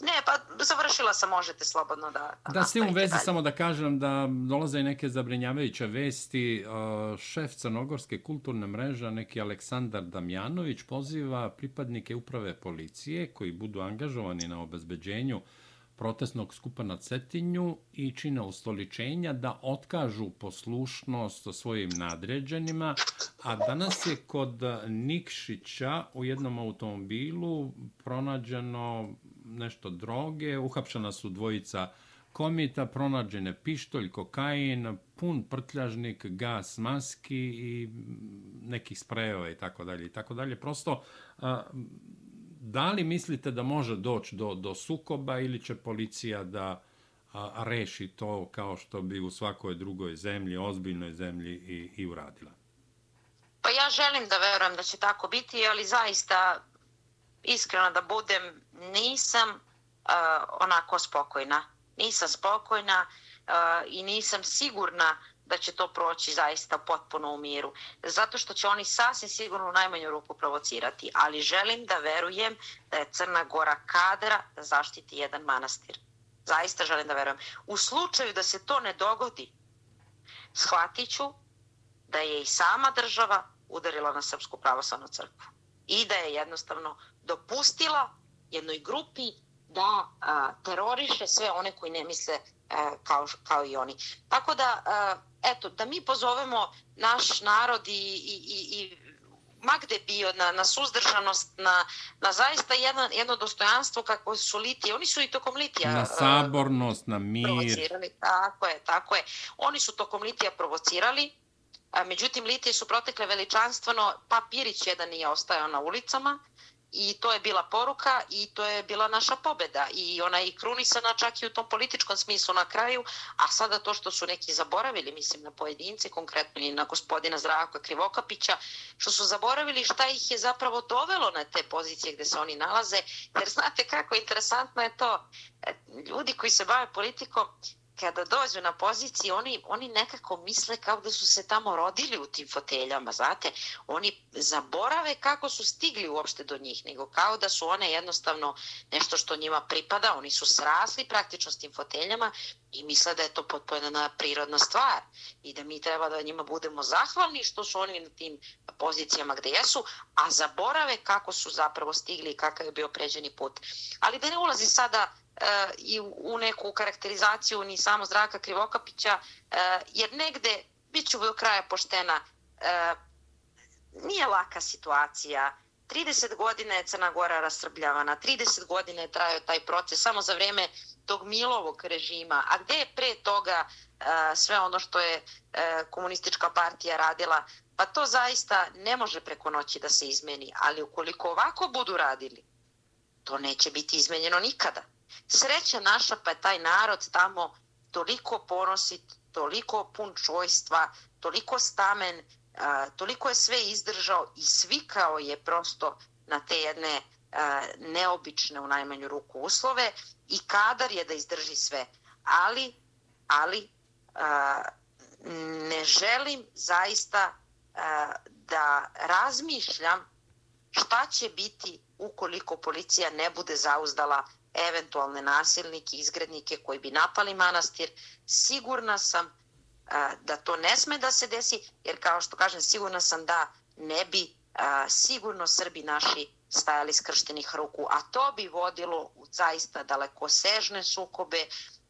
Ne, 0.00 0.12
pa 0.26 0.64
završila 0.64 1.12
sam, 1.12 1.30
možete 1.30 1.64
slobodno 1.64 2.10
da... 2.10 2.34
Da, 2.46 2.52
da 2.52 2.62
s 2.62 2.72
tim 2.72 2.88
u 2.88 2.92
vezi 2.92 3.10
dalje. 3.10 3.24
samo 3.24 3.42
da 3.42 3.52
kažem 3.52 3.98
da 3.98 4.28
dolaze 4.48 4.80
i 4.80 4.82
neke 4.82 5.08
zabrinjavajuće 5.08 5.86
vesti. 5.86 6.64
Šef 7.18 7.54
Crnogorske 7.54 8.22
kulturne 8.22 8.66
mreže, 8.66 9.10
neki 9.10 9.40
Aleksandar 9.40 10.02
Damjanović, 10.02 10.82
poziva 10.82 11.50
pripadnike 11.50 12.14
uprave 12.14 12.60
policije 12.60 13.34
koji 13.34 13.52
budu 13.52 13.80
angažovani 13.80 14.48
na 14.48 14.62
obezbeđenju 14.62 15.40
protestnog 15.96 16.54
skupa 16.54 16.82
na 16.82 16.96
Cetinju 16.96 17.76
i 17.92 18.12
čina 18.12 18.44
ustoličenja 18.44 19.32
da 19.32 19.58
otkažu 19.62 20.30
poslušnost 20.30 21.46
svojim 21.52 21.90
nadređenima, 21.96 22.94
a 23.42 23.56
danas 23.56 24.06
je 24.06 24.16
kod 24.16 24.60
Nikšića 24.88 26.04
u 26.14 26.24
jednom 26.24 26.58
automobilu 26.58 27.72
pronađeno 28.04 29.14
nešto 29.44 29.90
droge, 29.90 30.58
uhapšena 30.58 31.12
su 31.12 31.28
dvojica 31.28 31.88
komita, 32.32 32.86
pronađene 32.86 33.54
pištolj, 33.54 34.10
kokain, 34.10 34.96
pun 35.14 35.42
prtljažnik, 35.42 36.26
gas, 36.26 36.78
maski 36.78 37.38
i 37.38 37.88
nekih 38.62 38.98
sprejeva 38.98 39.50
i 39.50 39.56
tako 39.56 39.84
dalje 39.84 40.06
i 40.06 40.08
tako 40.08 40.34
dalje. 40.34 40.56
Prosto, 40.56 41.02
da 42.66 42.92
li 42.92 43.04
mislite 43.04 43.50
da 43.50 43.62
može 43.62 43.96
doći 43.96 44.36
do, 44.36 44.54
do 44.54 44.74
sukoba 44.74 45.38
ili 45.40 45.64
će 45.64 45.74
policija 45.74 46.44
da 46.44 46.82
a, 47.32 47.64
reši 47.64 48.08
to 48.08 48.48
kao 48.52 48.76
što 48.76 49.02
bi 49.02 49.20
u 49.20 49.30
svakoj 49.30 49.74
drugoj 49.74 50.16
zemlji, 50.16 50.56
ozbiljnoj 50.56 51.12
zemlji 51.12 51.52
i, 51.52 52.02
i 52.02 52.06
uradila? 52.06 52.50
Pa 53.62 53.70
ja 53.70 53.90
želim 53.90 54.28
da 54.28 54.38
verujem 54.38 54.76
da 54.76 54.82
će 54.82 54.96
tako 54.96 55.28
biti, 55.28 55.66
ali 55.70 55.84
zaista 55.84 56.64
iskreno 57.42 57.90
da 57.90 58.02
budem, 58.02 58.42
nisam 58.92 59.48
uh, 59.48 59.60
onako 60.60 60.98
spokojna. 60.98 61.62
Nisam 61.96 62.28
spokojna 62.28 63.06
uh, 63.06 63.52
i 63.86 64.02
nisam 64.02 64.44
sigurna 64.44 65.16
da 65.46 65.58
će 65.58 65.72
to 65.72 65.88
proći 65.88 66.32
zaista 66.32 66.78
potpuno 66.78 67.34
u 67.34 67.38
miru. 67.38 67.72
Zato 68.02 68.38
što 68.38 68.54
će 68.54 68.68
oni 68.68 68.84
sasvim 68.84 69.28
sigurno 69.28 69.68
u 69.68 69.72
najmanju 69.72 70.10
ruku 70.10 70.34
provocirati. 70.34 71.10
Ali 71.14 71.42
želim 71.42 71.84
da 71.86 71.98
verujem 71.98 72.56
da 72.90 72.96
je 72.96 73.10
Crna 73.12 73.44
Gora 73.44 73.76
kadra 73.86 74.42
da 74.54 74.62
zaštiti 74.62 75.16
jedan 75.16 75.42
manastir. 75.42 75.98
Zaista 76.44 76.84
želim 76.84 77.06
da 77.06 77.14
verujem. 77.14 77.38
U 77.66 77.76
slučaju 77.76 78.32
da 78.32 78.42
se 78.42 78.66
to 78.66 78.80
ne 78.80 78.92
dogodi, 78.92 79.52
shvatit 80.54 81.10
ću 81.10 81.32
da 82.08 82.18
je 82.18 82.40
i 82.40 82.46
sama 82.46 82.90
država 82.90 83.46
udarila 83.68 84.12
na 84.12 84.22
Srpsku 84.22 84.56
pravoslavnu 84.56 85.08
crkvu 85.08 85.46
i 85.86 86.04
da 86.04 86.14
je 86.14 86.34
jednostavno 86.34 86.96
dopustila 87.22 88.10
jednoj 88.50 88.78
grupi 88.78 89.32
da 89.68 90.08
a, 90.20 90.52
teroriše 90.64 91.26
sve 91.26 91.50
one 91.50 91.72
koji 91.72 91.92
ne 91.92 92.04
misle 92.04 92.34
a, 92.70 92.96
kao, 93.04 93.26
kao 93.44 93.66
i 93.66 93.76
oni. 93.76 93.96
Tako 94.28 94.54
da, 94.54 94.82
a, 94.86 95.16
eto, 95.42 95.68
da 95.68 95.84
mi 95.84 96.00
pozovemo 96.00 96.72
naš 96.96 97.40
narod 97.40 97.88
i, 97.88 97.92
i, 97.92 98.36
i, 98.46 98.80
i 98.80 99.06
ma 99.62 99.78
gde 99.82 99.98
bio, 100.06 100.32
na, 100.32 100.52
na 100.52 100.64
suzdržanost, 100.64 101.52
na, 101.58 101.84
na 102.20 102.32
zaista 102.32 102.74
jedno, 102.74 103.08
jedno 103.12 103.36
dostojanstvo 103.36 104.02
kako 104.02 104.36
su 104.36 104.58
litije. 104.58 104.94
Oni 104.94 105.06
su 105.06 105.20
i 105.20 105.30
tokom 105.30 105.56
litija... 105.56 105.92
Na 105.92 106.06
sabornost, 106.06 107.06
na 107.06 107.18
mir. 107.18 107.44
Provocirali, 107.44 108.10
tako 108.20 108.66
je, 108.66 108.78
tako 108.84 109.14
je. 109.14 109.22
Oni 109.56 109.80
su 109.80 109.92
tokom 109.92 110.22
litija 110.22 110.50
provocirali, 110.50 111.32
a, 111.90 112.04
međutim 112.04 112.44
litije 112.44 112.72
su 112.72 112.88
protekle 112.88 113.26
veličanstveno, 113.26 114.12
papirić 114.28 114.86
jedan 114.86 115.08
nije 115.08 115.28
ostajao 115.28 115.68
na 115.68 115.80
ulicama, 115.80 116.38
i 116.98 117.14
to 117.14 117.32
je 117.32 117.40
bila 117.40 117.62
poruka 117.62 118.22
i 118.30 118.46
to 118.46 118.64
je 118.64 118.82
bila 118.82 119.08
naša 119.08 119.36
pobeda 119.36 119.86
i 119.94 120.22
ona 120.22 120.38
je 120.38 120.52
krunisana 120.52 121.14
čak 121.16 121.42
i 121.42 121.46
u 121.46 121.50
tom 121.50 121.68
političkom 121.68 122.16
smislu 122.16 122.54
na 122.54 122.64
kraju, 122.64 123.04
a 123.36 123.48
sada 123.48 123.78
to 123.78 123.94
što 123.94 124.10
su 124.10 124.26
neki 124.26 124.52
zaboravili, 124.52 125.12
mislim 125.12 125.42
na 125.42 125.50
pojedince, 125.50 126.08
konkretno 126.08 126.60
i 126.60 126.72
na 126.72 126.84
gospodina 126.84 127.38
Zdravka 127.38 127.78
Krivokapića, 127.80 128.56
što 128.98 129.10
su 129.10 129.24
zaboravili 129.24 129.84
šta 129.84 130.08
ih 130.08 130.30
je 130.30 130.38
zapravo 130.38 130.80
dovelo 130.80 131.30
na 131.30 131.44
te 131.44 131.62
pozicije 131.62 132.14
gde 132.14 132.24
se 132.24 132.38
oni 132.38 132.56
nalaze, 132.56 132.96
jer 133.34 133.48
znate 133.48 133.84
kako 133.84 134.14
interesantno 134.14 134.82
je 134.82 134.96
to, 134.96 135.28
e, 135.62 135.72
ljudi 136.06 136.32
koji 136.32 136.50
se 136.50 136.64
bave 136.64 136.92
politikom, 136.92 137.46
kada 138.00 138.24
dođu 138.24 138.60
na 138.60 138.72
poziciji, 138.72 139.30
oni, 139.30 139.62
oni 139.64 139.88
nekako 139.88 140.36
misle 140.36 140.76
kao 140.76 141.00
da 141.00 141.10
su 141.10 141.26
se 141.26 141.46
tamo 141.48 141.76
rodili 141.76 142.18
u 142.18 142.26
tim 142.26 142.48
foteljama, 142.48 143.12
znate. 143.12 143.52
Oni 143.86 144.22
zaborave 144.32 145.14
kako 145.14 145.48
su 145.48 145.64
stigli 145.64 146.08
uopšte 146.08 146.44
do 146.44 146.58
njih, 146.58 146.84
nego 146.84 147.06
kao 147.06 147.36
da 147.36 147.48
su 147.48 147.68
one 147.68 147.90
jednostavno 147.90 148.54
nešto 148.92 149.16
što 149.16 149.36
njima 149.36 149.60
pripada. 149.60 150.14
Oni 150.18 150.30
su 150.30 150.46
srasli 150.46 151.08
praktično 151.08 151.52
s 151.52 151.58
tim 151.58 151.72
foteljama 151.72 152.32
i 152.72 152.84
misle 152.84 153.14
da 153.14 153.22
je 153.22 153.34
to 153.34 153.48
potpuno 153.48 154.10
prirodna 154.18 154.58
stvar 154.58 155.02
i 155.42 155.52
da 155.52 155.64
mi 155.64 155.80
treba 155.80 156.08
da 156.08 156.22
njima 156.22 156.42
budemo 156.42 156.82
zahvalni 156.82 157.44
što 157.44 157.64
su 157.64 157.78
oni 157.78 158.00
na 158.00 158.08
tim 158.08 158.40
pozicijama 158.78 159.34
gde 159.34 159.48
jesu, 159.48 159.84
a 160.14 160.30
zaborave 160.30 160.96
kako 160.96 161.32
su 161.32 161.50
zapravo 161.50 161.92
stigli 161.92 162.30
i 162.30 162.36
kakav 162.36 162.66
je 162.66 162.72
bio 162.72 162.88
pređeni 162.88 163.30
put. 163.36 163.60
Ali 164.00 164.18
da 164.18 164.30
ne 164.30 164.38
ulazi 164.38 164.66
sada 164.66 165.14
i 165.78 166.00
u 166.00 166.38
neku 166.38 166.72
karakterizaciju 166.72 167.64
ni 167.64 167.76
samo 167.76 168.04
Zdraka 168.04 168.38
Krivokapića, 168.38 169.18
e, 169.50 169.80
jer 169.92 170.12
negde, 170.12 170.64
bit 170.92 171.08
ću 171.08 171.18
do 171.18 171.32
kraja 171.32 171.62
poštena, 171.62 172.20
e, 172.60 172.94
nije 173.92 174.26
laka 174.26 174.60
situacija. 174.60 175.56
30 175.88 176.36
godina 176.36 176.74
je 176.74 176.84
Crna 176.84 177.10
Gora 177.10 177.40
rasrbljavana, 177.40 178.16
30 178.16 178.66
godina 178.66 179.02
je 179.02 179.12
trajao 179.12 179.40
taj 179.40 179.60
proces 179.60 180.02
samo 180.02 180.22
za 180.22 180.34
vreme 180.34 180.68
tog 181.06 181.26
Milovog 181.26 181.84
režima. 181.84 182.44
A 182.48 182.58
gde 182.58 182.74
je 182.74 182.92
pre 182.96 183.14
toga 183.22 183.68
e, 183.68 184.36
sve 184.36 184.60
ono 184.60 184.78
što 184.78 185.00
je 185.00 185.22
e, 185.52 185.84
komunistička 185.90 186.50
partija 186.50 186.96
radila? 186.96 187.44
Pa 187.76 187.86
to 187.86 188.06
zaista 188.06 188.66
ne 188.74 188.96
može 188.96 189.20
preko 189.20 189.50
noći 189.50 189.80
da 189.80 189.88
se 189.88 190.08
izmeni, 190.08 190.52
ali 190.60 190.82
ukoliko 190.82 191.28
ovako 191.28 191.68
budu 191.68 191.96
radili, 191.96 192.44
to 193.24 193.38
neće 193.38 193.70
biti 193.70 193.96
izmenjeno 193.96 194.40
nikada. 194.40 194.95
Sreća 195.28 195.80
naša 195.80 196.16
pa 196.24 196.30
je 196.30 196.40
taj 196.40 196.58
narod 196.58 197.08
tamo 197.10 197.54
toliko 197.90 198.38
ponosit, 198.48 199.02
toliko 199.32 199.92
pun 199.94 200.14
čojstva, 200.14 200.88
toliko 201.20 201.58
stamen, 201.58 202.24
a, 202.58 202.90
toliko 202.90 203.28
je 203.28 203.34
sve 203.34 203.62
izdržao 203.62 204.32
i 204.36 204.42
svikao 204.42 205.18
je 205.18 205.44
prosto 205.44 205.98
na 206.26 206.40
te 206.46 206.56
jedne 206.56 207.00
a, 207.32 207.62
neobične 207.78 208.60
u 208.60 208.66
najmanju 208.66 209.08
ruku 209.08 209.40
uslove 209.40 209.92
i 210.28 210.38
kadar 210.46 210.92
je 210.92 211.04
da 211.04 211.14
izdrži 211.14 211.56
sve. 211.56 211.86
Ali, 212.24 212.74
ali 213.26 213.70
a, 214.14 214.62
ne 215.70 215.84
želim 215.84 216.46
zaista 216.54 217.34
da 218.28 218.90
razmišljam 218.94 220.10
šta 220.70 221.06
će 221.06 221.28
biti 221.28 221.80
ukoliko 221.98 222.56
policija 222.56 223.10
ne 223.10 223.30
bude 223.30 223.56
zauzdala 223.56 224.24
eventualne 224.68 225.22
nasilnike, 225.22 225.96
izgrednike 225.96 226.56
koji 226.56 226.78
bi 226.78 226.90
napali 226.90 227.34
manastir. 227.34 227.90
Sigurna 228.26 228.98
sam 228.98 229.30
a, 229.90 230.10
da 230.22 230.36
to 230.36 230.56
ne 230.56 230.76
sme 230.76 230.98
da 230.98 231.12
se 231.12 231.26
desi, 231.26 231.60
jer 231.84 232.00
kao 232.00 232.20
što 232.20 232.36
kažem, 232.36 232.60
sigurna 232.60 233.00
sam 233.00 233.26
da 233.26 233.52
ne 233.76 234.04
bi 234.04 234.34
a, 234.54 234.88
sigurno 234.88 235.46
Srbi 235.46 235.82
naši 235.82 236.28
stajali 236.50 236.92
skrštenih 236.92 237.54
ruku, 237.54 237.86
a 237.90 238.02
to 238.02 238.32
bi 238.36 238.48
vodilo 238.48 239.10
u 239.14 239.26
zaista 239.32 239.82
dalekosežne 239.82 240.82
sukobe, 240.84 241.46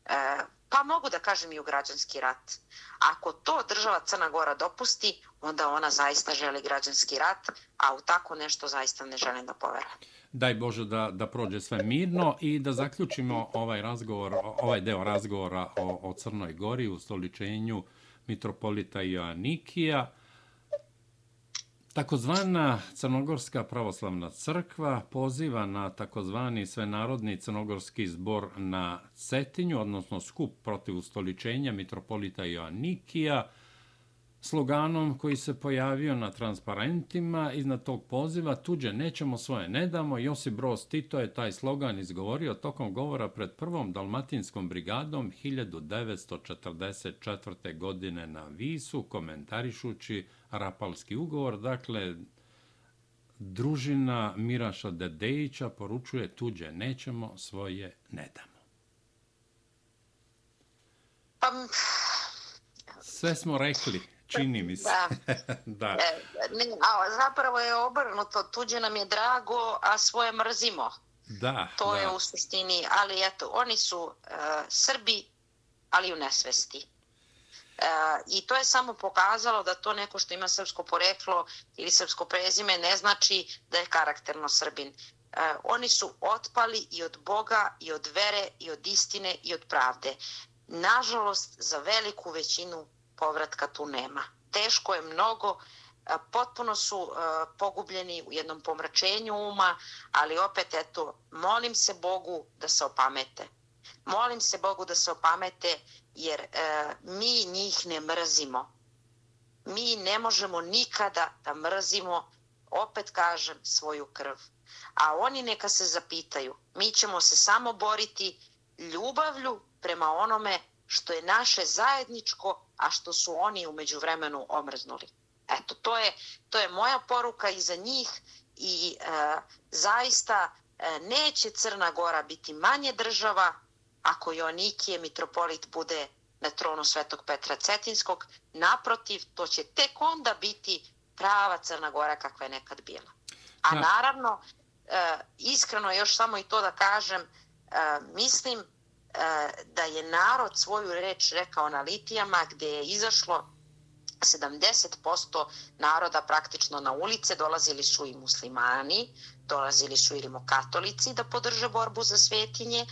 a, 0.07 0.45
pa 0.69 0.83
mogu 0.83 1.11
da 1.11 1.19
kažem 1.19 1.53
i 1.53 1.59
u 1.59 1.63
građanski 1.63 2.21
rat. 2.21 2.53
Ako 2.99 3.33
to 3.33 3.63
država 3.69 4.01
Crna 4.01 4.29
Gora 4.29 4.55
dopusti, 4.55 5.23
onda 5.47 5.69
ona 5.69 5.91
zaista 5.91 6.33
želi 6.35 6.61
građanski 6.63 7.15
rat, 7.19 7.59
a 7.77 7.95
u 7.95 7.99
tako 8.07 8.35
nešto 8.35 8.69
zaista 8.69 9.07
ne 9.07 9.17
želim 9.17 9.47
da 9.47 9.55
poverujem. 9.55 9.99
Daj 10.33 10.55
Bože 10.55 10.85
da, 10.85 11.11
da 11.13 11.27
prođe 11.27 11.61
sve 11.61 11.83
mirno 11.83 12.37
i 12.41 12.59
da 12.59 12.73
zaključimo 12.73 13.51
ovaj 13.53 13.83
razgovor, 13.83 14.35
ovaj 14.43 14.81
deo 14.81 15.05
razgovora 15.05 15.73
o, 15.77 16.01
o 16.03 16.13
Crnoj 16.13 16.53
Gori 16.53 16.89
u 16.89 16.99
stoličenju 16.99 17.85
mitropolita 18.27 19.01
Joannikija. 19.01 20.13
Takozvana 21.93 22.79
Crnogorska 22.95 23.65
pravoslavna 23.65 24.31
crkva 24.31 25.01
poziva 25.11 25.67
na 25.67 25.91
takozvani 25.91 26.67
svenarodni 26.67 27.37
crnogorski 27.37 28.07
zbor 28.07 28.49
na 28.57 29.01
Cetinju, 29.15 29.81
odnosno 29.81 30.21
skup 30.21 30.53
protiv 30.63 30.97
ustoličenja 30.97 31.73
mitropolita 31.73 32.45
Joannikija, 32.45 33.51
sloganom 34.41 35.19
koji 35.19 35.37
se 35.37 35.61
pojavio 35.61 36.15
na 36.15 36.31
transparentima 36.31 37.53
iznad 37.53 37.85
tog 37.85 38.05
poziva 38.05 38.57
tuđe 38.57 38.93
nećemo 38.93 39.39
svoje 39.39 39.69
ne 39.69 39.87
damo. 39.87 40.19
Josip 40.19 40.55
Broz 40.55 40.89
Tito 40.89 41.21
je 41.21 41.35
taj 41.35 41.53
slogan 41.53 41.99
izgovorio 41.99 42.55
tokom 42.55 42.95
govora 42.95 43.29
pred 43.29 43.53
prvom 43.53 43.93
dalmatinskom 43.93 44.69
brigadom 44.69 45.33
1944. 45.45 47.79
godine 47.79 48.27
na 48.27 48.45
Visu, 48.45 49.03
komentarišući 49.03 50.27
Rapalski 50.51 51.17
ugovor. 51.17 51.61
Dakle, 51.61 52.15
družina 53.39 54.35
Miraša 54.37 54.91
Dedejića 54.91 55.69
poručuje 55.69 56.29
tuđe 56.29 56.73
nećemo, 56.73 57.39
svoje 57.39 57.97
ne 58.11 58.31
damo. 58.35 58.57
Pa, 61.39 61.47
Sve 63.03 63.35
smo 63.35 63.59
rekli. 63.59 64.16
Čini 64.27 64.63
mi 64.63 64.77
se. 64.77 64.89
Da. 64.89 65.09
da. 65.81 65.87
E, 65.87 66.23
ne, 66.53 66.65
a 66.81 67.11
zapravo 67.11 67.61
je 67.61 67.75
obrnuto. 67.75 68.43
Tuđe 68.43 68.81
nam 68.81 68.97
je 68.97 69.05
drago, 69.05 69.79
a 69.83 69.99
svoje 69.99 70.33
mrzimo. 70.33 70.91
Da. 71.27 71.69
To 71.77 71.93
da. 71.93 71.99
je 71.99 72.09
u 72.09 72.21
suštini. 72.21 72.87
Ali 72.91 73.23
eto, 73.23 73.51
oni 73.53 73.77
su 73.77 73.99
uh, 73.99 74.13
Srbi, 74.69 75.27
ali 75.91 76.13
u 76.13 76.17
nesvesti. 76.17 76.87
Uh, 77.79 77.85
I 78.27 78.47
to 78.47 78.55
je 78.55 78.65
samo 78.65 78.95
pokazalo 78.95 79.63
da 79.63 79.75
to 79.75 79.93
neko 79.93 80.19
što 80.19 80.35
ima 80.35 80.49
srpsko 80.49 80.83
poreklo 80.83 81.47
ili 81.77 81.91
srpsko 81.91 82.25
prezime 82.25 82.79
ne 82.79 82.97
znači 82.97 83.61
da 83.71 83.79
je 83.79 83.87
karakterno 83.87 84.49
Srbin. 84.49 84.89
Uh, 84.89 85.43
oni 85.65 85.89
su 85.89 86.15
otpali 86.21 86.87
i 86.91 87.03
od 87.03 87.19
Boga, 87.19 87.77
i 87.81 87.93
od 87.93 88.07
vere, 88.07 88.49
i 88.59 88.71
od 88.71 88.87
istine, 88.87 89.37
i 89.43 89.55
od 89.55 89.65
pravde. 89.69 90.17
Nažalost, 90.67 91.55
za 91.59 91.79
veliku 91.79 92.31
većinu 92.31 92.87
povratka 93.17 93.67
tu 93.67 93.87
nema. 93.87 94.23
Teško 94.51 94.95
je 94.95 95.03
mnogo, 95.03 95.59
potpuno 96.31 96.75
su 96.75 97.13
pogubljeni 97.59 98.23
u 98.27 98.33
jednom 98.33 98.61
pomračenju 98.61 99.35
uma, 99.35 99.79
ali 100.13 100.39
opet 100.39 100.75
eto, 100.75 101.19
molim 101.31 101.75
se 101.75 101.95
Bogu 101.95 102.47
da 102.59 102.69
se 102.69 102.85
opamete. 102.85 103.49
Molim 104.05 104.41
se 104.41 104.59
Bogu 104.59 104.85
da 104.85 104.95
se 104.95 105.11
opamete 105.11 105.79
jer 106.15 106.41
e, 106.41 106.49
mi 107.03 107.45
njih 107.45 107.87
ne 107.87 108.01
mrzimo. 108.01 108.73
Mi 109.65 109.97
ne 109.97 110.19
možemo 110.19 110.61
nikada 110.61 111.33
da 111.45 111.55
mrzimo, 111.55 112.31
opet 112.71 113.11
kažem, 113.11 113.59
svoju 113.65 114.07
krv. 114.07 114.37
A 114.95 115.17
oni 115.17 115.43
neka 115.43 115.69
se 115.69 115.85
zapitaju, 115.85 116.57
mi 116.75 116.91
ćemo 116.91 117.21
se 117.21 117.37
samo 117.37 117.73
boriti 117.73 118.41
ljubavlju 118.79 119.61
prema 119.81 120.13
onome 120.13 120.61
što 120.87 121.13
je 121.13 121.23
naše 121.23 121.65
zajedničko, 121.65 122.66
a 122.77 122.91
što 122.91 123.13
su 123.13 123.37
oni 123.39 123.67
umeđu 123.67 123.99
vremenu 123.99 124.47
omrznuli. 124.49 125.09
Eto, 125.49 125.75
to 125.75 125.99
je, 125.99 126.13
to 126.51 126.59
je 126.59 126.69
moja 126.69 126.99
poruka 127.09 127.49
i 127.49 127.61
za 127.61 127.77
njih 127.77 128.09
i 128.57 128.97
e, 129.01 129.37
zaista 129.71 130.51
e, 130.79 130.99
neće 131.01 131.51
Crna 131.51 131.91
Gora 131.91 132.23
biti 132.23 132.53
manje 132.55 132.93
država 132.93 133.55
ako 134.03 134.33
Joannikije 134.33 134.99
mitropolit 134.99 135.69
bude 135.69 136.09
na 136.41 136.51
tronu 136.51 136.85
Svetog 136.85 137.23
Petra 137.27 137.57
Cetinskog. 137.57 138.27
Naprotiv, 138.53 139.23
to 139.35 139.47
će 139.47 139.65
tek 139.65 140.01
onda 140.01 140.35
biti 140.41 140.93
prava 141.17 141.59
Crna 141.59 141.91
Gora 141.91 142.17
kakva 142.17 142.47
je 142.47 142.51
nekad 142.51 142.83
bila. 142.83 143.11
A 143.63 143.75
da. 143.75 143.81
naravno, 143.81 144.41
e, 144.87 145.19
iskreno 145.39 145.93
još 145.93 146.17
samo 146.17 146.39
i 146.39 146.43
to 146.43 146.61
da 146.61 146.73
kažem, 146.73 147.21
e, 147.21 147.27
mislim 148.15 148.65
da 149.65 149.83
je 149.83 150.03
narod 150.03 150.59
svoju 150.59 150.93
reč 150.93 151.33
rekao 151.33 151.69
na 151.69 151.83
litijama 151.83 152.39
gde 152.51 152.67
je 152.67 152.85
izašlo 152.85 153.57
70% 154.21 155.47
naroda 155.79 156.23
praktično 156.23 156.81
na 156.81 156.93
ulice, 156.93 157.35
dolazili 157.35 157.83
su 157.83 158.07
i 158.07 158.15
muslimani, 158.15 159.13
dolazili 159.47 159.97
su 159.97 160.17
i 160.17 160.21
rimokatolici 160.21 161.15
da 161.15 161.25
podrže 161.25 161.69
borbu 161.69 162.03
za 162.03 162.19
svetinje, 162.19 162.87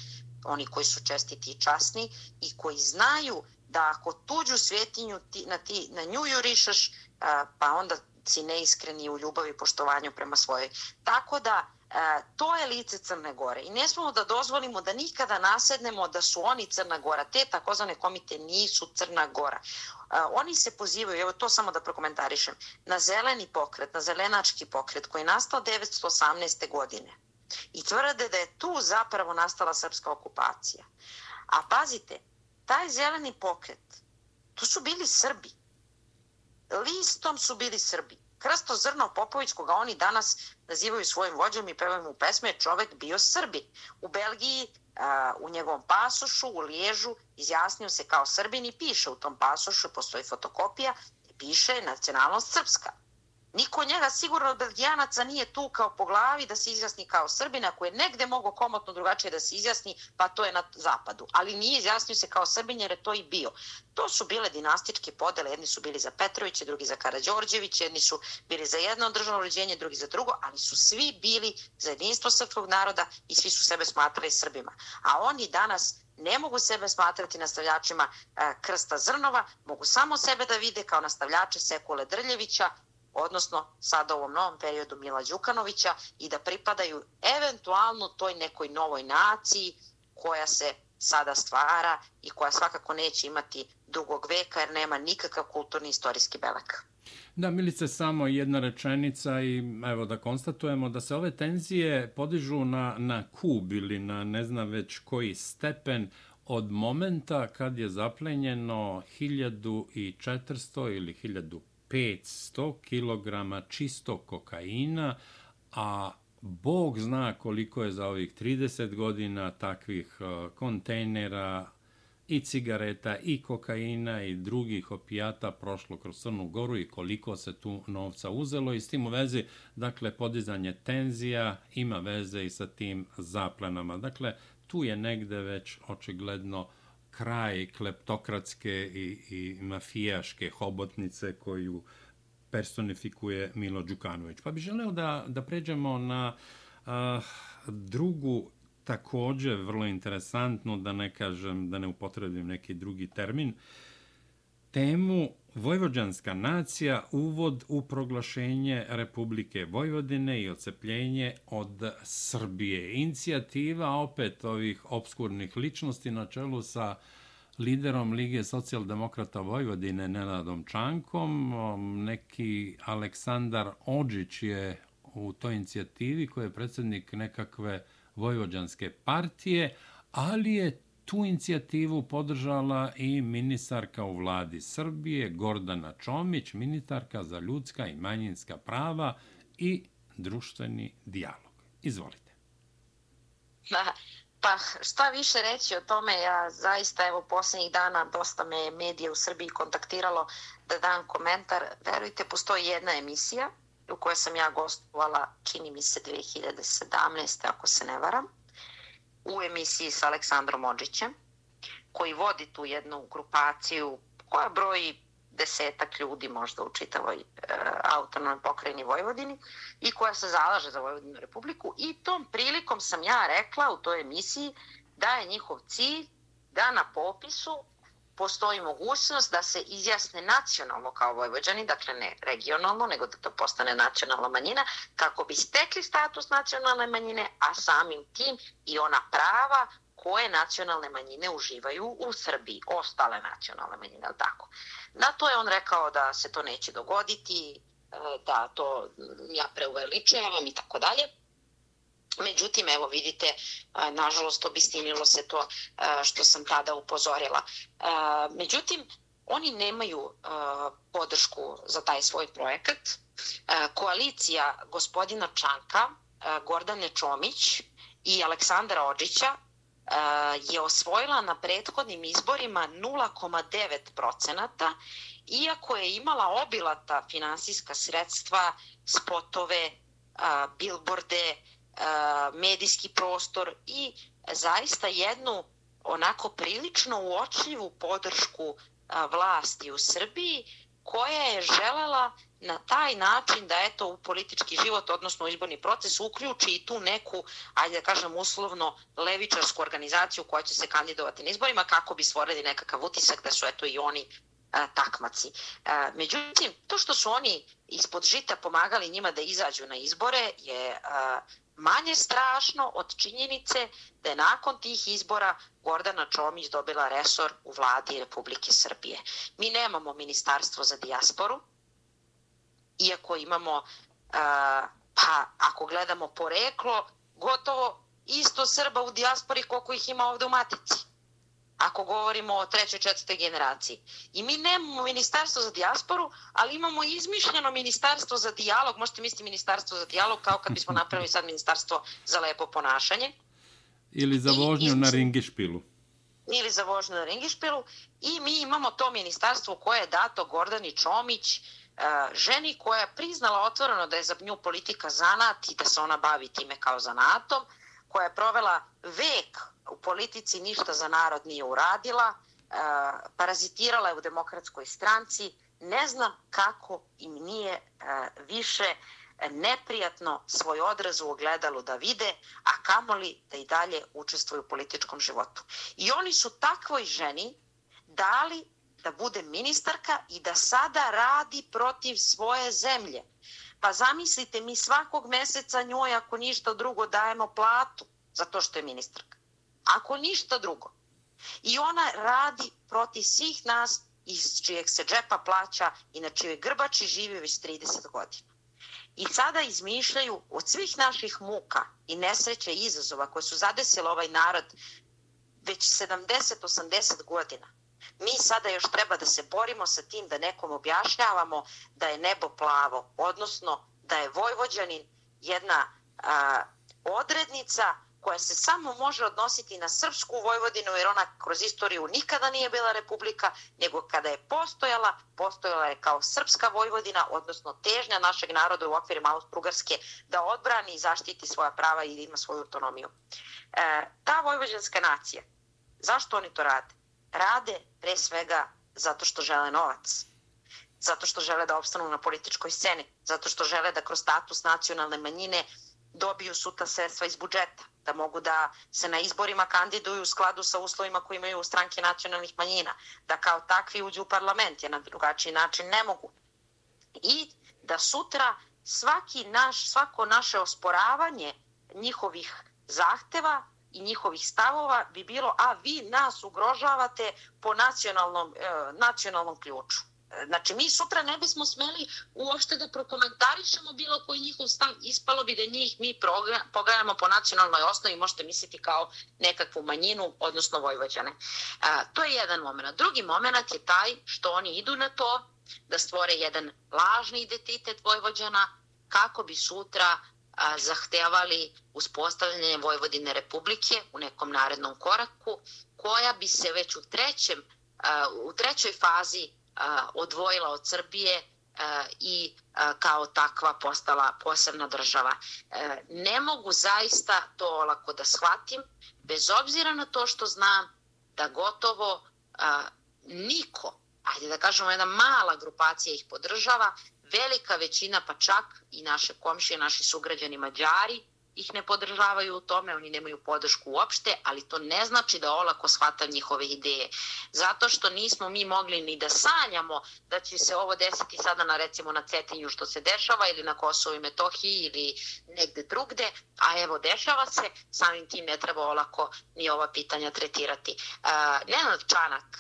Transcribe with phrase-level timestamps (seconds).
[0.45, 2.11] oni koji su čestiti i časni
[2.41, 6.93] i koji znaju da ako tuđu svetinju ti, na, ti, na nju jurišaš,
[7.59, 10.70] pa onda si neiskreni u ljubavi i poštovanju prema svojoj.
[11.05, 11.66] Tako da
[12.36, 16.42] to je lice Crne Gore i ne smemo da dozvolimo da nikada nasednemo da su
[16.45, 17.24] oni Crna Gora.
[17.24, 19.61] Te takozvane komite nisu Crna Gora.
[19.61, 22.55] E, oni se pozivaju, evo to samo da prokomentarišem,
[22.86, 26.70] na zeleni pokret, na zelenački pokret koji je nastao 1918.
[26.70, 27.18] godine
[27.72, 30.84] i tvrde da je tu zapravo nastala srpska okupacija.
[31.47, 32.20] A pazite,
[32.66, 34.03] taj zeleni pokret,
[34.55, 35.51] to su bili Srbi.
[36.70, 38.24] Listom su bili Srbi.
[38.45, 40.36] Krsto Zrno Popović, koga oni danas
[40.68, 43.62] nazivaju svojim vođom i pevaju mu pesme, je čovek bio Srbin.
[44.01, 44.66] U Belgiji,
[45.40, 50.24] u njegovom pasošu, u Liježu, izjasnio se kao Srbin i piše u tom pasošu, postoji
[50.24, 50.95] fotokopija,
[51.38, 52.92] piše nacionalnost srpska.
[53.55, 57.71] Niko njega sigurno od Belgijanaca nije tu kao po glavi da se izjasni kao Srbina
[57.71, 61.27] koji je negde mogo komotno drugačije da se izjasni, pa to je na zapadu.
[61.33, 63.51] Ali nije izjasnio se kao Srbin jer je to i bio.
[63.95, 68.21] To su bile dinastičke podele, jedni su bili za Petrovića, drugi za Karadžorđević, jedni su
[68.49, 72.69] bili za jedno državno uređenje, drugi za drugo, ali su svi bili za jedinstvo srpskog
[72.69, 74.73] naroda i svi su sebe smatrali Srbima.
[75.03, 80.57] A oni danas ne mogu sebe smatrati nastavljačima e, Krsta Zrnova, mogu samo sebe da
[80.57, 82.71] vide kao nastavljače Sekule Drljevića,
[83.15, 87.03] odnosno sada u ovom novom periodu Mila Đukanovića i da pripadaju
[87.37, 89.75] eventualno toj nekoj novoj naciji
[90.15, 90.65] koja se
[90.99, 96.85] sada stvara i koja svakako neće imati dugog veka jer nema nikakav kulturni istorijski belek.
[97.37, 102.95] Da, Milice, samo jedna rečenica i evo da konstatujemo da se ove tenzije podižu na,
[102.99, 106.11] na kub ili na ne znam već koji stepen
[106.47, 115.16] od momenta kad je zaplenjeno 1400 ili 1500 500 kg čistog kokaina,
[115.72, 121.70] a Bog zna koliko je za ovih 30 godina takvih uh, kontejnera
[122.28, 127.82] i cigareta i kokaina i drugih opijata prošlo kroz Crnu Goru i koliko se tu
[127.86, 129.45] novca uzelo i s tim u vezi,
[129.76, 133.97] dakle, podizanje tenzija ima veze i sa tim zaplenama.
[133.97, 134.34] Dakle,
[134.66, 136.68] tu je negde već očigledno
[137.17, 141.83] kraj kleptokratske i, i mafijaške hobotnice koju
[142.51, 144.41] personifikuje Milo Đukanović.
[144.41, 146.37] Pa bih želeo da, da pređemo na
[146.87, 147.21] a,
[147.67, 148.51] drugu
[148.85, 153.55] takođe vrlo interesantnu, da ne kažem, da ne upotrebim neki drugi termin,
[154.75, 162.95] temu Vojvođanska nacija, uvod u proglašenje Republike Vojvodine i ocepljenje od Srbije.
[162.95, 166.95] Inicijativa opet ovih obskurnih ličnosti na čelu sa
[167.59, 171.55] liderom Lige socijaldemokrata Vojvodine Nenadom Čankom.
[172.05, 174.81] Neki Aleksandar Ođić je
[175.14, 177.85] u toj inicijativi koji je predsednik nekakve
[178.16, 179.77] Vojvođanske partije,
[180.12, 187.87] ali je tu inicijativu podržala i ministarka u vladi Srbije Gordana Čomić, ministarka za ljudska
[187.87, 189.19] i manjinska prava
[189.59, 189.85] i
[190.17, 191.53] društveni dijalog.
[191.83, 192.35] Izvolite.
[194.41, 199.15] Pa šta više reći o tome, ja zaista evo poslednjih dana dosta me medije u
[199.15, 200.27] Srbiji kontaktiralo
[200.69, 201.65] da dam komentar.
[201.85, 203.51] Verujte, postoji jedna emisija
[203.91, 207.49] u kojoj sam ja gostovala, čini mi se 2017.
[207.49, 208.27] ako se ne varam,
[209.25, 211.14] u emisiji sa Aleksandrom Ođićem,
[211.93, 213.99] koji vodi tu jednu grupaciju
[214.29, 215.01] koja broji
[215.31, 217.22] desetak ljudi možda u čitavoj e,
[217.85, 219.39] autonomnoj pokrajini Vojvodini
[219.81, 224.01] i koja se zalaže za Vojvodinu republiku i tom prilikom sam ja rekla u toj
[224.01, 224.55] emisiji
[224.97, 226.07] da je njihov cilj
[226.53, 227.64] da na popisu
[228.17, 233.75] postoji mogućnost da se izjasne nacionalno kao Vojvođani, dakle ne regionalno, nego da to postane
[233.75, 234.65] nacionalna manjina,
[234.97, 241.31] kako bi stekli status nacionalne manjine, a samim tim i ona prava koje nacionalne manjine
[241.31, 244.49] uživaju u Srbiji, ostale nacionalne manjine, ali tako.
[244.95, 247.61] Na to je on rekao da se to neće dogoditi,
[247.93, 247.97] e,
[248.27, 248.89] da to
[249.31, 251.24] ja preuveličavam i tako dalje.
[252.19, 253.35] Međutim, evo vidite,
[253.93, 255.49] nažalost obistinilo se to
[256.03, 257.43] što sam tada upozorila.
[258.31, 258.89] Međutim,
[259.27, 260.15] oni nemaju
[260.93, 262.79] podršku za taj svoj projekat.
[263.75, 265.91] Koalicija gospodina Čanka,
[266.47, 267.62] Gordane Čomić
[268.05, 269.37] i Aleksandra Ođića
[270.51, 274.75] je osvojila na prethodnim izborima 0,9 procenata,
[275.27, 278.53] iako je imala obilata finansijska sredstva,
[278.87, 279.71] spotove,
[280.59, 281.37] bilborde,
[282.33, 283.93] medijski prostor i
[284.33, 285.45] zaista jednu
[285.85, 288.57] onako prilično uočljivu podršku
[289.11, 290.45] vlasti u Srbiji
[290.85, 296.01] koja je želela na taj način da eto u politički život, odnosno u izborni proces,
[296.01, 301.31] uključi i tu neku, ajde da kažem uslovno, levičarsku organizaciju koja će se kandidovati na
[301.31, 304.07] izborima kako bi stvorili nekakav utisak da su eto i oni
[304.53, 305.33] a, takmaci.
[305.64, 310.81] A, međutim, to što su oni ispod žita pomagali njima da izađu na izbore je
[310.85, 311.20] a,
[311.57, 313.69] manje strašno od činjenice
[314.03, 315.31] da je nakon tih izbora
[315.63, 318.99] Gordana Čomić dobila resor u vladi Republike Srbije.
[319.39, 321.41] Mi nemamo ministarstvo za dijasporu,
[322.81, 323.63] iako imamo,
[324.95, 326.87] pa ako gledamo poreklo,
[327.17, 330.93] gotovo isto Srba u dijaspori koliko ih ima ovde u Matici
[331.59, 333.81] ako govorimo o trećoj, četvrtoj generaciji.
[334.13, 339.79] I mi nemamo ministarstvo za dijasporu, ali imamo izmišljeno ministarstvo za dijalog, možete misliti ministarstvo
[339.79, 343.13] za dijalog kao kad bismo napravili sad ministarstvo za lepo ponašanje.
[343.93, 345.63] Ili za vožnju I, na ringišpilu.
[346.27, 347.65] Ili za vožnju na ringišpilu.
[348.01, 351.41] I mi imamo to ministarstvo koje je dato Gordani Čomić, e,
[352.15, 355.97] ženi koja je priznala otvoreno da je za nju politika zanat i da se ona
[355.97, 357.43] bavi time kao zanatom,
[357.89, 362.55] koja je provela vek u politici ništa za narod nije uradila, e,
[363.17, 367.61] parazitirala je u demokratskoj stranci, ne znam kako im nije e,
[368.29, 368.75] više
[369.31, 375.01] neprijatno svoj odraz u ogledalu da vide, a kamoli da i dalje učestvuju u političkom
[375.01, 375.43] životu.
[375.77, 377.35] I oni su takvoj ženi
[377.87, 378.45] dali
[378.83, 383.03] da bude ministarka i da sada radi protiv svoje zemlje.
[383.61, 389.14] Pa zamislite, mi svakog meseca njoj, ako ništa drugo, dajemo platu zato što je ministarka
[389.65, 390.73] ako ništa drugo.
[391.43, 396.87] I ona radi protiv svih nas iz čijeg se džepa plaća i na čijoj grbači
[396.87, 398.35] živi već 30 godina.
[398.97, 404.09] I sada izmišljaju od svih naših muka i nesreće i izazova koje su zadesile ovaj
[404.09, 404.45] narod
[405.43, 407.47] već 70-80 godina.
[408.01, 411.45] Mi sada još treba da se borimo sa tim da nekom objašnjavamo
[411.77, 414.83] da je nebo plavo, odnosno da je Vojvođanin
[415.21, 416.43] jedna a,
[416.85, 417.75] odrednica
[418.05, 422.73] koja se samo može odnositi na srpsku Vojvodinu, jer ona kroz istoriju nikada nije bila
[422.73, 428.73] republika, nego kada je postojala, postojala je kao srpska Vojvodina, odnosno težnja našeg naroda u
[428.73, 429.75] okvirima Austro-Ugarske
[430.09, 432.89] da odbrani i zaštiti svoja prava i da ima svoju autonomiju.
[433.53, 435.23] E, ta vojvođanska nacija,
[435.79, 436.75] zašto oni to rade?
[437.15, 440.07] rade pre svega zato što žele novac,
[440.81, 444.99] zato što žele da opstanu na političkoj sceni, zato što žele da kroz status nacionalne
[444.99, 445.45] manjine
[445.95, 450.59] dobiju suta sredstva iz budžeta, da mogu da se na izborima kandiduju u skladu sa
[450.59, 452.74] uslovima koje imaju stranke nacionalnih manjina,
[453.07, 456.11] da kao takvi uđu u parlament, jer na drugačiji način ne mogu.
[456.95, 457.30] I
[457.62, 461.35] da sutra svaki naš, svako naše osporavanje
[461.74, 469.41] njihovih zahteva i njihovih stavova bi bilo, a vi nas ugrožavate po nacionalnom, e, nacionalnom
[469.41, 469.93] ključu.
[470.27, 474.69] Znači, mi sutra ne bismo smeli uopšte da prokomentarišemo bilo koji njihov stav.
[474.83, 476.01] Ispalo bi da njih mi
[476.53, 481.12] pogledamo po nacionalnoj osnovi, možete misliti kao nekakvu manjinu, odnosno Vojvođane.
[481.61, 482.79] A, to je jedan moment.
[482.79, 485.23] Drugi moment je taj što oni idu na to
[485.69, 488.49] da stvore jedan lažni identitet Vojvođana
[488.89, 489.99] kako bi sutra
[490.37, 495.39] a, zahtevali uspostavljanje Vojvodine Republike u nekom narednom koraku,
[495.77, 497.43] koja bi se već u, trećem,
[497.79, 499.29] a, u trećoj fazi
[499.95, 501.23] odvojila od Srbije
[502.01, 502.37] i
[502.79, 505.13] kao takva postala posebna država.
[505.51, 508.63] E, ne mogu zaista to olako da shvatim,
[509.03, 510.69] bez obzira na to što znam
[511.17, 512.09] da gotovo
[513.03, 519.15] niko, ajde da kažemo jedna mala grupacija ih podržava, velika većina pa čak i naše
[519.21, 521.05] komšije, naši sugrađani Mađari,
[521.37, 525.68] ih ne podržavaju u tome, oni nemaju podršku uopšte, ali to ne znači da olako
[525.68, 526.89] shvatam njihove ideje.
[527.32, 531.57] Zato što nismo mi mogli ni da sanjamo da će se ovo desiti sada na
[531.57, 534.95] recimo na Cetinju što se dešava ili na Kosovo i Metohiji ili
[535.28, 540.76] negde drugde, a evo dešava se, samim tim ne treba olako ni ova pitanja tretirati.
[541.03, 541.11] Uh,
[541.49, 542.39] Nenad Čanak,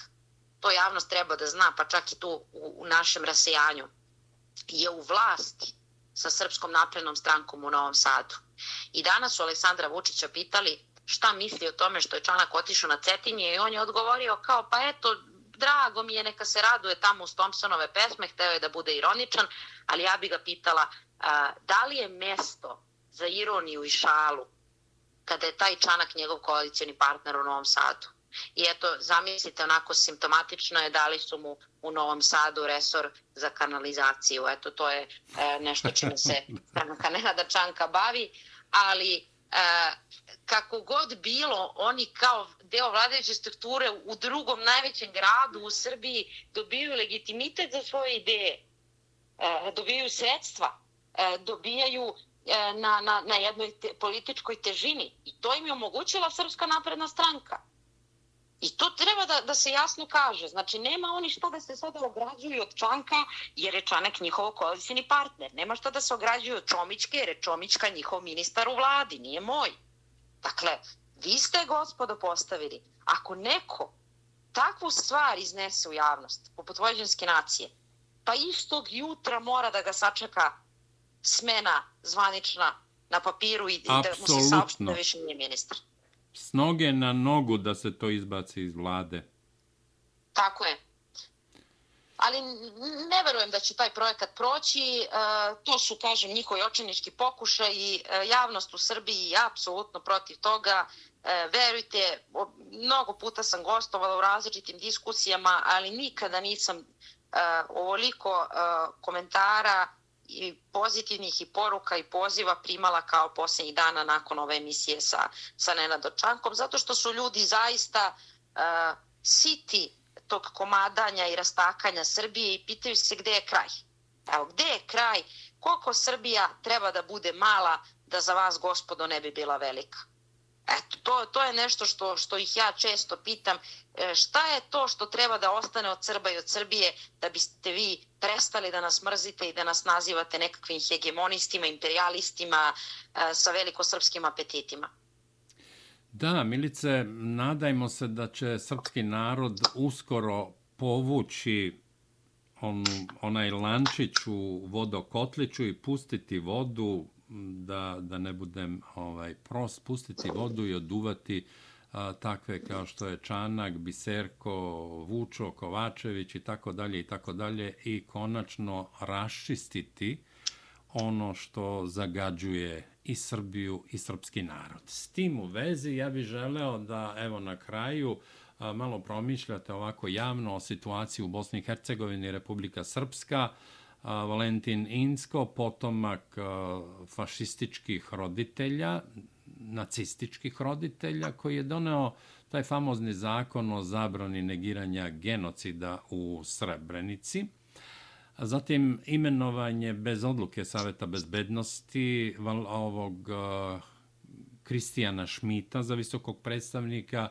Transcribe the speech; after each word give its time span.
to 0.60 0.70
javnost 0.70 1.10
treba 1.10 1.36
da 1.36 1.46
zna, 1.46 1.72
pa 1.76 1.84
čak 1.84 2.12
i 2.12 2.18
tu 2.20 2.28
u, 2.52 2.74
u 2.76 2.86
našem 2.86 3.24
rasejanju, 3.24 3.88
je 4.68 4.90
u 4.90 5.02
vlasti 5.02 5.74
sa 6.14 6.30
Srpskom 6.30 6.72
naprednom 6.72 7.16
strankom 7.16 7.64
u 7.64 7.70
Novom 7.70 7.94
Sadu. 7.94 8.34
I 8.94 9.02
danas 9.02 9.36
su 9.36 9.42
Aleksandra 9.42 9.88
Vučića 9.88 10.28
pitali 10.28 10.84
šta 11.06 11.32
misli 11.32 11.68
o 11.68 11.72
tome 11.72 12.00
što 12.00 12.16
je 12.16 12.22
Čanak 12.22 12.54
otišao 12.54 12.88
na 12.88 13.00
Cetinje 13.00 13.54
i 13.54 13.58
on 13.58 13.72
je 13.72 13.80
odgovorio 13.80 14.36
kao 14.36 14.68
pa 14.70 14.88
eto, 14.88 15.16
drago 15.56 16.02
mi 16.02 16.14
je, 16.14 16.24
neka 16.24 16.44
se 16.44 16.62
raduje 16.62 17.00
tamo 17.00 17.24
uz 17.24 17.34
Thompsonove 17.34 17.92
pesme, 17.92 18.28
hteo 18.28 18.52
je 18.52 18.60
da 18.60 18.68
bude 18.68 18.96
ironičan, 18.96 19.46
ali 19.86 20.02
ja 20.02 20.16
bi 20.20 20.28
ga 20.28 20.38
pitala 20.38 20.86
a, 21.20 21.52
da 21.62 21.84
li 21.84 21.96
je 21.96 22.08
mesto 22.08 22.82
za 23.10 23.26
ironiju 23.26 23.84
i 23.84 23.90
šalu 23.90 24.46
kada 25.24 25.46
je 25.46 25.56
taj 25.56 25.76
Čanak 25.76 26.14
njegov 26.14 26.38
koalicijani 26.38 26.98
partner 26.98 27.36
u 27.36 27.44
Novom 27.44 27.64
Sadu. 27.64 28.08
I 28.54 28.64
eto, 28.68 28.96
zamislite, 29.00 29.62
onako 29.62 29.94
simptomatično 29.94 30.80
je 30.80 30.90
dali 30.90 31.18
su 31.18 31.38
mu 31.38 31.56
u 31.82 31.90
Novom 31.90 32.22
Sadu 32.22 32.66
resor 32.66 33.10
za 33.34 33.50
kanalizaciju. 33.50 34.44
Eto, 34.48 34.70
to 34.70 34.90
je 34.90 35.02
e, 35.02 35.58
nešto 35.60 35.90
čime 35.90 36.16
se 36.16 36.42
Nenada 37.12 37.44
Čanka 37.44 37.86
bavi, 37.86 38.30
ali 38.74 39.14
e, 39.14 39.22
kako 40.46 40.80
god 40.80 41.18
bilo, 41.18 41.72
oni 41.76 42.06
kao 42.06 42.46
deo 42.62 42.90
vladajuće 42.90 43.34
strukture 43.34 43.90
u 43.90 44.14
drugom 44.16 44.60
najvećem 44.60 45.12
gradu 45.12 45.66
u 45.66 45.70
Srbiji 45.70 46.46
dobiju 46.54 46.94
legitimitet 46.94 47.72
za 47.72 47.82
svoje 47.82 48.16
ideje, 48.16 48.52
e, 49.38 49.72
dobijaju 49.76 50.10
sredstva, 50.10 50.78
e, 51.14 51.38
dobijaju 51.38 52.14
e, 52.46 52.72
na, 52.74 53.00
na, 53.00 53.22
na 53.26 53.34
jednoj 53.34 53.80
te, 53.80 53.94
političkoj 54.00 54.62
težini. 54.62 55.12
I 55.24 55.40
to 55.40 55.54
im 55.54 55.66
je 55.66 55.72
omogućila 55.72 56.30
Srpska 56.30 56.66
napredna 56.66 57.08
stranka. 57.08 57.73
I 58.60 58.76
to 58.76 58.90
treba 58.90 59.26
da, 59.26 59.40
da 59.40 59.54
se 59.54 59.70
jasno 59.70 60.06
kaže. 60.06 60.48
Znači, 60.48 60.78
nema 60.78 61.08
oni 61.08 61.30
što 61.30 61.50
da 61.50 61.60
se 61.60 61.76
sada 61.76 62.00
ograđuju 62.06 62.62
od 62.62 62.74
Čanka, 62.74 63.24
jer 63.56 63.74
je 63.74 63.80
Čanak 63.80 64.20
njihov 64.20 64.50
koalicijni 64.50 65.08
partner. 65.08 65.54
Nema 65.54 65.76
što 65.76 65.90
da 65.90 66.00
se 66.00 66.14
ograđuju 66.14 66.56
od 66.56 66.66
Čomićke, 66.66 67.16
jer 67.16 67.28
je 67.28 67.40
Čomićka 67.42 67.88
njihov 67.88 68.22
ministar 68.22 68.68
u 68.68 68.76
vladi, 68.76 69.18
nije 69.18 69.40
moj. 69.40 69.72
Dakle, 70.42 70.78
vi 71.24 71.38
ste, 71.38 71.64
gospodo, 71.66 72.18
postavili. 72.18 72.82
Ako 73.04 73.34
neko 73.34 73.92
takvu 74.52 74.90
stvar 74.90 75.38
iznese 75.38 75.88
u 75.88 75.92
javnost, 75.92 76.50
poput 76.56 76.78
vođenske 76.78 77.26
nacije, 77.26 77.70
pa 78.24 78.34
istog 78.34 78.92
jutra 78.92 79.40
mora 79.40 79.70
da 79.70 79.82
ga 79.82 79.92
sačeka 79.92 80.52
smena 81.22 81.82
zvanična 82.02 82.74
na 83.10 83.20
papiru 83.20 83.68
i 83.68 83.82
Absolutno. 83.88 84.26
da 84.26 84.34
mu 84.34 84.40
se 84.40 84.48
saopšte 84.48 84.84
da 84.84 84.92
više 84.92 85.18
nije 85.18 85.36
ministar 85.36 85.78
s 86.34 86.52
noge 86.52 86.92
na 86.92 87.12
nogu 87.12 87.58
da 87.58 87.74
se 87.74 87.98
to 87.98 88.10
izbaci 88.10 88.62
iz 88.62 88.74
vlade. 88.76 89.22
Tako 90.32 90.64
je. 90.64 90.76
Ali 92.16 92.40
ne 93.10 93.22
verujem 93.24 93.50
da 93.50 93.60
će 93.60 93.74
taj 93.74 93.90
projekat 93.90 94.34
proći. 94.36 95.00
E, 95.00 95.06
to 95.64 95.78
su, 95.78 95.96
kažem, 96.00 96.30
njihovi 96.30 96.62
očinički 96.62 97.10
pokušaj 97.10 97.72
i 97.72 97.94
e, 97.94 98.26
javnost 98.26 98.74
u 98.74 98.78
Srbiji 98.78 99.30
je 99.30 99.38
apsolutno 99.46 100.00
protiv 100.00 100.36
toga. 100.40 100.86
E, 101.24 101.48
verujte, 101.52 102.24
mnogo 102.70 103.12
puta 103.12 103.42
sam 103.42 103.62
gostovala 103.62 104.18
u 104.18 104.20
različitim 104.20 104.78
diskusijama, 104.78 105.62
ali 105.64 105.90
nikada 105.90 106.40
nisam 106.40 106.86
ovoliko 107.68 108.46
komentara 109.00 109.88
i 110.28 110.54
pozitivnih 110.72 111.40
i 111.40 111.46
poruka 111.46 111.96
i 111.96 112.02
poziva 112.02 112.56
primala 112.62 113.02
kao 113.02 113.34
posljednjih 113.34 113.74
dana 113.74 114.04
nakon 114.04 114.38
ove 114.38 114.56
emisije 114.56 115.00
sa, 115.00 115.28
sa 115.56 115.74
Nenadom 115.74 116.12
Čankom, 116.16 116.54
zato 116.54 116.78
što 116.78 116.94
su 116.94 117.12
ljudi 117.12 117.44
zaista 117.44 118.16
uh, 118.16 118.98
siti 119.22 119.92
tog 120.28 120.42
komadanja 120.54 121.26
i 121.26 121.36
rastakanja 121.36 122.04
Srbije 122.04 122.54
i 122.54 122.66
pitaju 122.66 122.96
se 122.96 123.16
gde 123.16 123.30
je 123.30 123.46
kraj. 123.46 123.68
Evo, 124.34 124.44
gde 124.44 124.64
je 124.64 124.86
kraj? 124.86 125.22
Koliko 125.60 125.94
Srbija 125.94 126.48
treba 126.62 126.90
da 126.92 127.02
bude 127.02 127.32
mala 127.32 127.78
da 128.06 128.20
za 128.20 128.34
vas, 128.34 128.58
gospodo, 128.58 129.06
ne 129.06 129.20
bi 129.20 129.30
bila 129.30 129.56
velika? 129.56 129.98
Eto, 130.66 130.96
to, 131.02 131.26
to 131.32 131.42
je 131.42 131.52
nešto 131.52 131.84
što, 131.84 132.16
što 132.16 132.38
ih 132.38 132.56
ja 132.56 132.72
često 132.76 133.16
pitam. 133.24 133.56
E, 133.94 134.14
šta 134.14 134.46
je 134.46 134.60
to 134.70 134.88
što 134.88 135.06
treba 135.06 135.38
da 135.38 135.52
ostane 135.52 135.90
od 135.90 135.98
Srba 136.00 136.30
i 136.30 136.38
od 136.38 136.48
Srbije 136.48 136.92
da 137.20 137.28
biste 137.28 137.72
vi 137.72 137.98
prestali 138.20 138.70
da 138.70 138.80
nas 138.80 139.02
mrzite 139.02 139.48
i 139.48 139.52
da 139.52 139.64
nas 139.64 139.84
nazivate 139.84 140.38
nekakvim 140.38 140.80
hegemonistima, 140.88 141.66
imperialistima 141.66 142.72
e, 142.72 143.34
sa 143.34 143.50
velikosrpskim 143.50 144.24
apetitima? 144.24 144.88
Da, 146.12 146.44
Milice, 146.44 147.04
nadajmo 147.08 147.88
se 147.88 148.06
da 148.06 148.28
će 148.32 148.58
srpski 148.58 149.02
narod 149.02 149.60
uskoro 149.74 150.52
povući 150.76 151.80
on, 152.60 152.84
onaj 153.22 153.50
lančić 153.50 154.12
u 154.26 154.66
vodokotliću 154.66 155.64
i 155.64 155.82
pustiti 155.82 156.38
vodu 156.38 157.06
da, 157.42 157.98
da 158.00 158.18
ne 158.18 158.32
budem 158.32 158.80
ovaj, 158.94 159.34
prost, 159.34 159.84
pustiti 159.84 160.30
vodu 160.34 160.66
i 160.66 160.74
oduvati 160.74 161.44
a, 161.92 162.12
takve 162.12 162.64
kao 162.64 162.86
što 162.86 163.06
je 163.06 163.18
Čanak, 163.22 163.78
Biserko, 163.78 164.54
Vučo, 165.08 165.50
Kovačević 165.50 166.34
i 166.34 166.40
tako 166.40 166.72
dalje 166.72 167.00
i 167.00 167.06
tako 167.06 167.32
dalje 167.32 167.74
i 167.84 168.04
konačno 168.06 168.88
raščistiti 169.00 170.18
ono 170.92 171.34
što 171.34 171.86
zagađuje 171.86 172.88
i 173.04 173.14
Srbiju 173.14 173.84
i 173.90 173.98
srpski 173.98 174.42
narod. 174.42 174.82
S 174.86 175.08
tim 175.08 175.40
u 175.40 175.46
vezi 175.46 175.96
ja 175.96 176.10
bih 176.10 176.24
želeo 176.24 176.78
da 176.78 177.14
evo 177.18 177.40
na 177.40 177.56
kraju 177.56 178.18
a, 178.58 178.72
malo 178.72 178.98
promišljate 178.98 179.72
ovako 179.72 180.08
javno 180.08 180.54
o 180.54 180.60
situaciji 180.60 181.24
u 181.24 181.28
Bosni 181.28 181.58
i 181.58 181.62
Hercegovini 181.62 182.32
Republika 182.32 182.84
Srpska, 182.84 183.48
Valentin 184.04 184.86
Insko, 184.90 185.46
potomak 185.46 186.36
fašističkih 187.14 188.08
roditelja, 188.12 189.02
nacističkih 189.58 190.60
roditelja, 190.60 191.32
koji 191.32 191.56
je 191.56 191.62
doneo 191.62 192.12
taj 192.48 192.62
famozni 192.62 193.12
zakon 193.12 193.72
o 193.72 193.82
zabrani 193.82 194.42
negiranja 194.42 195.10
genocida 195.10 195.98
u 196.10 196.42
Srebrenici, 196.44 197.46
Zatim 198.38 199.00
imenovanje 199.06 199.92
bez 199.92 200.24
odluke 200.24 200.64
Saveta 200.64 201.06
bezbednosti 201.06 202.36
ovog 202.68 203.28
Kristijana 204.62 205.26
Šmita 205.26 205.82
za 205.82 205.94
visokog 205.94 206.40
predstavnika. 206.42 207.28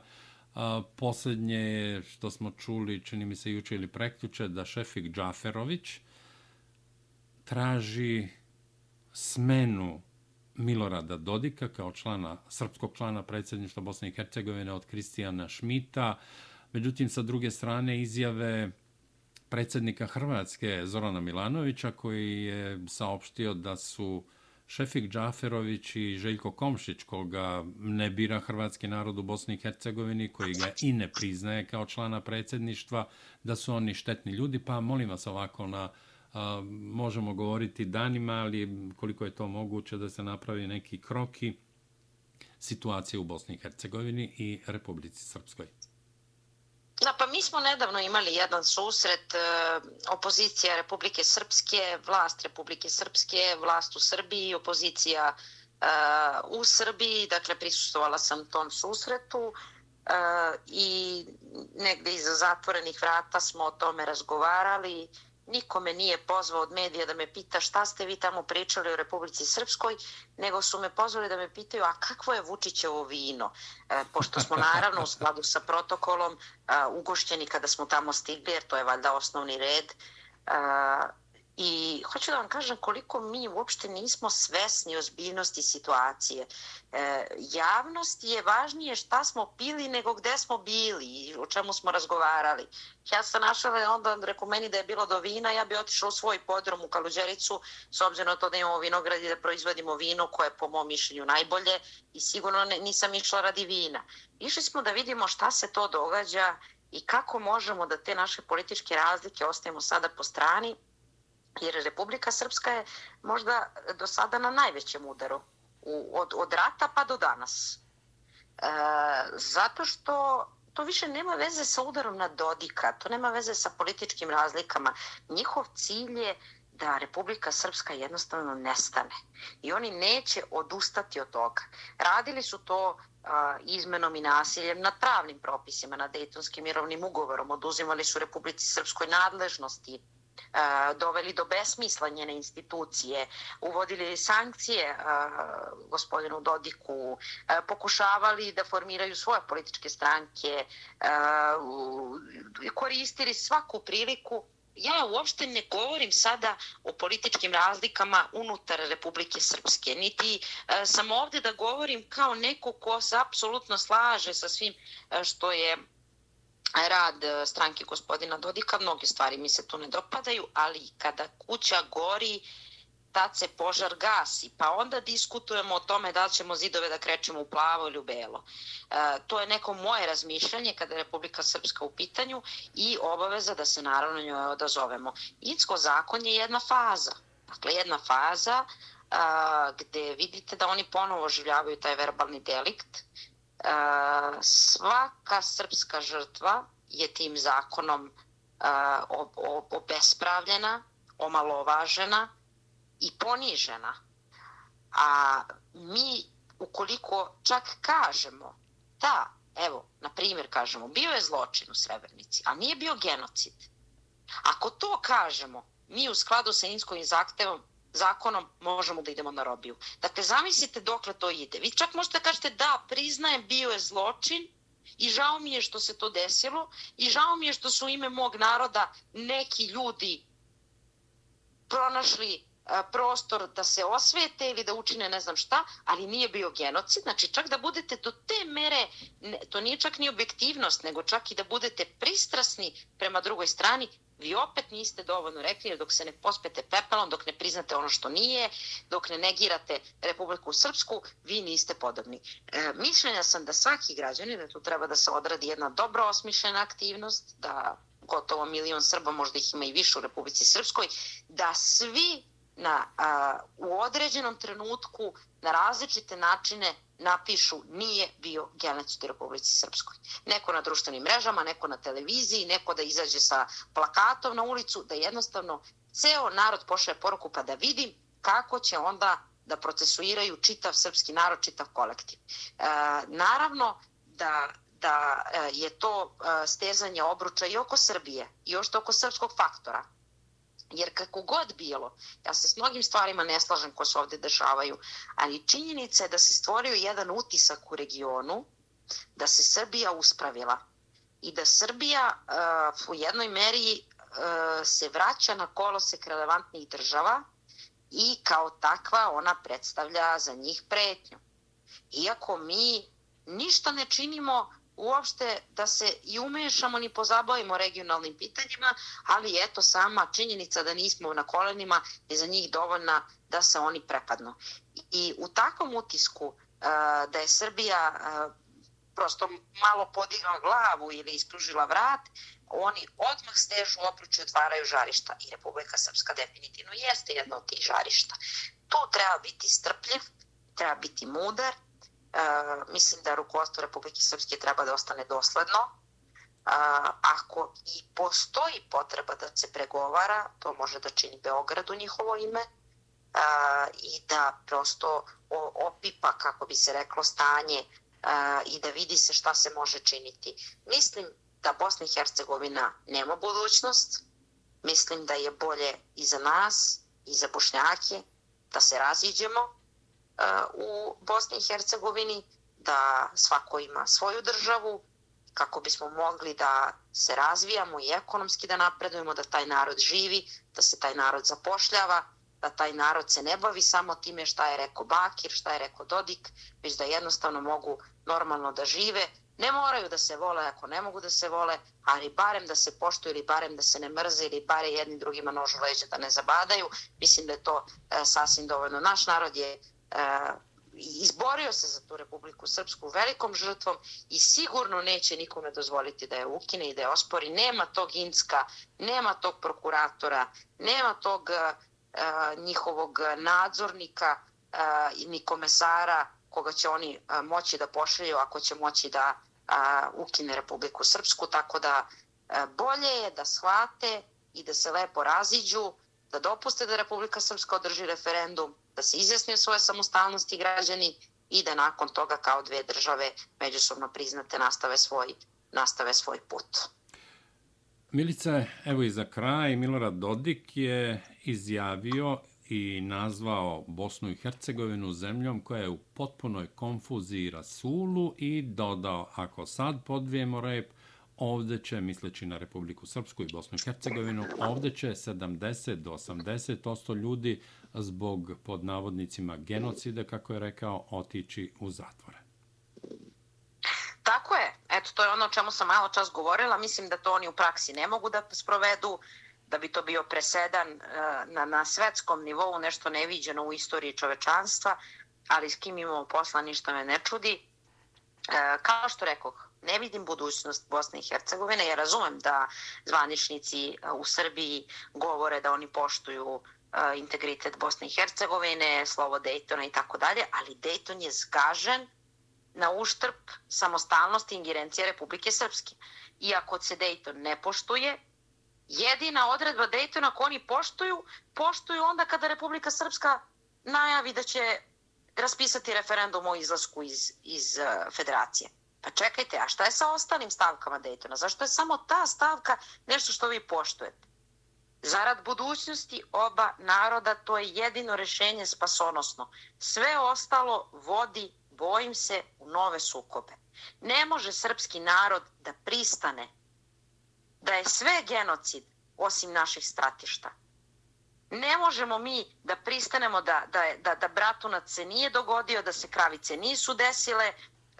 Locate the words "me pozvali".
70.79-71.29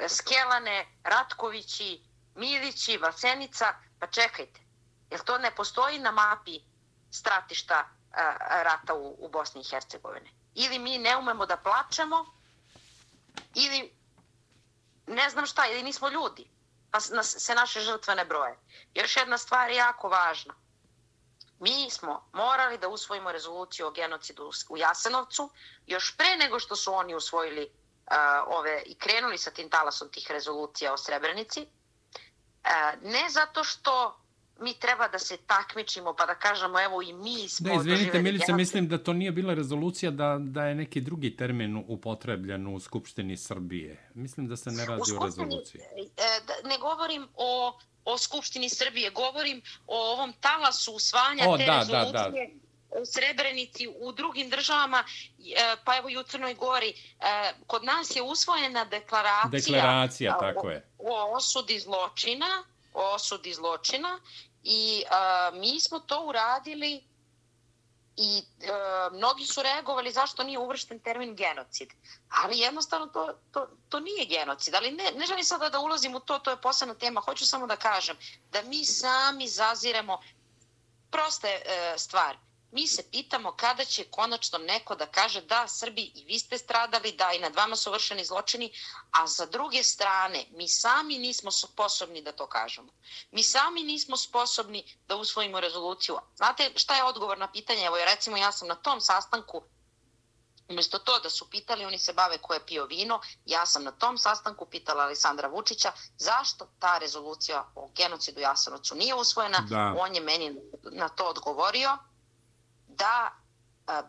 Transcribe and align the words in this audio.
Skelane, 0.08 0.88
Ratkovići, 1.04 2.04
Milići, 2.36 2.98
Vasenica, 2.98 3.74
pa 4.00 4.08
čekajte, 4.08 4.62
jer 5.10 5.22
to 5.22 5.38
ne 5.38 5.56
postoji 5.56 6.00
na 6.00 6.12
mapi 6.12 6.73
stratišta 7.14 7.90
rata 8.49 8.94
u, 8.94 9.15
u 9.19 9.30
Bosni 9.30 9.61
i 9.61 9.69
Hercegovine? 9.69 10.30
Ili 10.56 10.80
mi 10.80 10.98
ne 10.98 11.18
umemo 11.18 11.45
da 11.45 11.57
plačemo, 11.57 12.26
ili 13.56 13.94
ne 15.07 15.30
znam 15.30 15.45
šta, 15.45 15.65
ili 15.68 15.84
nismo 15.84 16.10
ljudi, 16.10 16.49
pa 16.91 16.99
se 17.23 17.56
naše 17.56 17.80
žrtve 17.80 18.15
ne 18.15 18.26
broje. 18.26 18.57
Još 18.94 19.18
jedna 19.18 19.38
stvar 19.38 19.69
je 19.69 19.76
jako 19.76 20.10
važna. 20.10 20.53
Mi 21.60 21.90
smo 21.90 22.30
morali 22.34 22.77
da 22.77 22.88
usvojimo 22.88 23.31
rezoluciju 23.31 23.88
o 23.88 23.91
genocidu 23.91 24.52
u 24.69 24.77
Jasenovcu 24.77 25.49
još 25.88 26.18
pre 26.18 26.35
nego 26.38 26.60
što 26.60 26.76
su 26.76 26.94
oni 26.94 27.15
usvojili 27.15 27.72
ove 28.48 28.84
i 28.85 28.95
krenuli 28.95 29.38
sa 29.38 29.52
tim 29.52 29.69
talasom 29.69 30.10
tih 30.10 30.31
rezolucija 30.31 30.94
o 30.94 30.98
Srebrenici. 30.98 31.68
Ne 33.02 33.30
zato 33.30 33.64
što 33.64 34.23
mi 34.60 34.74
treba 34.74 35.08
da 35.08 35.20
se 35.20 35.38
takmičimo 35.38 36.14
pa 36.18 36.26
da 36.26 36.36
kažemo 36.36 36.82
evo 36.82 37.02
i 37.02 37.14
mi 37.14 37.50
smo 37.50 37.70
Da, 37.70 37.74
izvinite 37.74 38.22
Milice, 38.22 38.54
mislim 38.54 38.88
da 38.88 38.98
to 38.98 39.14
nije 39.14 39.32
bila 39.32 39.54
rezolucija 39.54 40.12
da, 40.12 40.38
da 40.40 40.66
je 40.66 40.76
neki 40.76 41.02
drugi 41.02 41.36
termin 41.36 41.84
upotrebljen 41.88 42.68
u 42.68 42.80
Skupštini 42.80 43.38
Srbije. 43.38 44.10
Mislim 44.14 44.48
da 44.48 44.58
se 44.58 44.72
ne 44.72 44.86
radi 44.86 45.12
o 45.20 45.26
rezoluciji. 45.26 45.82
E, 45.82 46.40
da, 46.48 46.70
ne 46.70 46.78
govorim 46.78 47.28
o, 47.36 47.80
o 48.06 48.18
Skupštini 48.18 48.70
Srbije, 48.70 49.10
govorim 49.10 49.62
o 49.88 50.12
ovom 50.12 50.34
talasu 50.40 50.94
usvanja 50.94 51.44
o, 51.50 51.58
te 51.58 51.66
da, 51.66 51.80
rezolucije. 51.80 52.12
Da, 52.12 52.30
da 52.30 52.64
u 53.02 53.06
Srebrenici, 53.06 53.88
u 54.00 54.12
drugim 54.12 54.50
državama, 54.50 55.04
e, 55.40 55.76
pa 55.86 55.98
evo 55.98 56.10
i 56.10 56.18
u 56.18 56.24
Crnoj 56.24 56.54
Gori, 56.54 56.90
e, 56.90 56.94
kod 57.68 57.84
nas 57.84 58.16
je 58.16 58.22
usvojena 58.22 58.86
deklaracija, 58.86 59.50
deklaracija 59.52 60.38
tako 60.40 60.70
je. 60.70 60.88
o 60.98 61.36
osudi 61.36 61.80
zločina, 61.80 62.64
osudi 62.94 63.53
zločina 63.53 64.20
i 64.64 65.03
a, 65.11 65.52
mi 65.53 65.80
smo 65.80 65.99
to 65.99 66.26
uradili 66.26 67.03
i 68.18 68.41
a, 68.72 69.10
mnogi 69.14 69.45
su 69.45 69.61
reagovali 69.64 70.11
zašto 70.11 70.44
nije 70.44 70.60
uvršten 70.60 70.99
termin 70.99 71.36
genocid. 71.36 71.90
Ali 72.30 72.60
jednostavno 72.60 73.07
to, 73.07 73.34
to, 73.52 73.68
to 73.90 73.99
nije 73.99 74.26
genocid. 74.26 74.76
Ali 74.76 74.91
ne, 74.91 75.11
ne 75.11 75.26
želim 75.26 75.44
sada 75.44 75.70
da 75.70 75.80
ulazim 75.80 76.15
u 76.15 76.20
to, 76.20 76.40
to 76.40 76.52
je 76.52 76.61
posebna 76.61 76.94
tema. 76.94 77.22
Hoću 77.22 77.48
samo 77.48 77.68
da 77.68 77.76
kažem 77.76 78.18
da 78.52 78.61
mi 78.61 78.86
sami 78.86 79.48
zaziremo 79.48 80.20
proste 81.11 81.48
e, 81.48 81.94
stvari 81.98 82.38
mi 82.74 82.88
se 82.88 83.04
pitamo 83.12 83.52
kada 83.52 83.86
će 83.86 84.04
konačno 84.04 84.58
neko 84.58 84.95
da 84.95 85.06
kaže 85.06 85.41
da 85.41 85.68
Srbi 85.68 86.02
i 86.16 86.24
vi 86.26 86.40
ste 86.40 86.58
stradali, 86.58 87.12
da 87.12 87.32
i 87.32 87.40
nad 87.40 87.56
vama 87.56 87.76
su 87.76 87.91
vršeni 87.91 88.26
zločini, 88.26 88.72
a 89.12 89.28
za 89.28 89.45
druge 89.45 89.84
strane 89.84 90.45
mi 90.52 90.68
sami 90.68 91.18
nismo 91.18 91.52
sposobni 91.52 92.22
da 92.22 92.32
to 92.32 92.48
kažemo. 92.48 92.91
Mi 93.32 93.44
sami 93.44 93.84
nismo 93.84 94.18
sposobni 94.18 94.84
da 95.08 95.16
usvojimo 95.16 95.60
rezoluciju. 95.60 96.18
Znate 96.36 96.72
šta 96.76 96.95
je 96.95 97.04
odgovor 97.04 97.38
na 97.38 97.52
pitanje? 97.52 97.86
Evo 97.86 97.98
recimo 98.06 98.38
ja 98.38 98.52
sam 98.52 98.68
na 98.68 98.76
tom 98.76 99.02
sastanku 99.02 99.64
Umesto 100.70 101.00
to 101.00 101.20
da 101.20 101.30
su 101.30 101.50
pitali, 101.50 101.86
oni 101.86 101.98
se 101.98 102.14
bave 102.14 102.38
ko 102.38 102.54
je 102.54 102.66
pio 102.66 102.86
vino, 102.86 103.22
ja 103.45 103.66
sam 103.66 103.84
na 103.84 103.91
tom 103.91 104.18
sastanku 104.18 104.66
pitala 104.66 105.04
Aleksandra 105.04 105.48
Vučića 105.48 105.91
zašto 106.18 106.68
ta 106.80 106.98
rezolucija 106.98 107.72
o 107.76 107.90
genocidu 107.95 108.40
Jasenovcu 108.40 108.95
nije 108.95 109.16
usvojena. 109.16 109.60
Da. 109.70 109.95
On 110.00 110.16
je 110.16 110.22
meni 110.22 110.56
na 110.91 111.10
to 111.10 111.24
odgovorio 111.24 111.98
da 112.98 113.32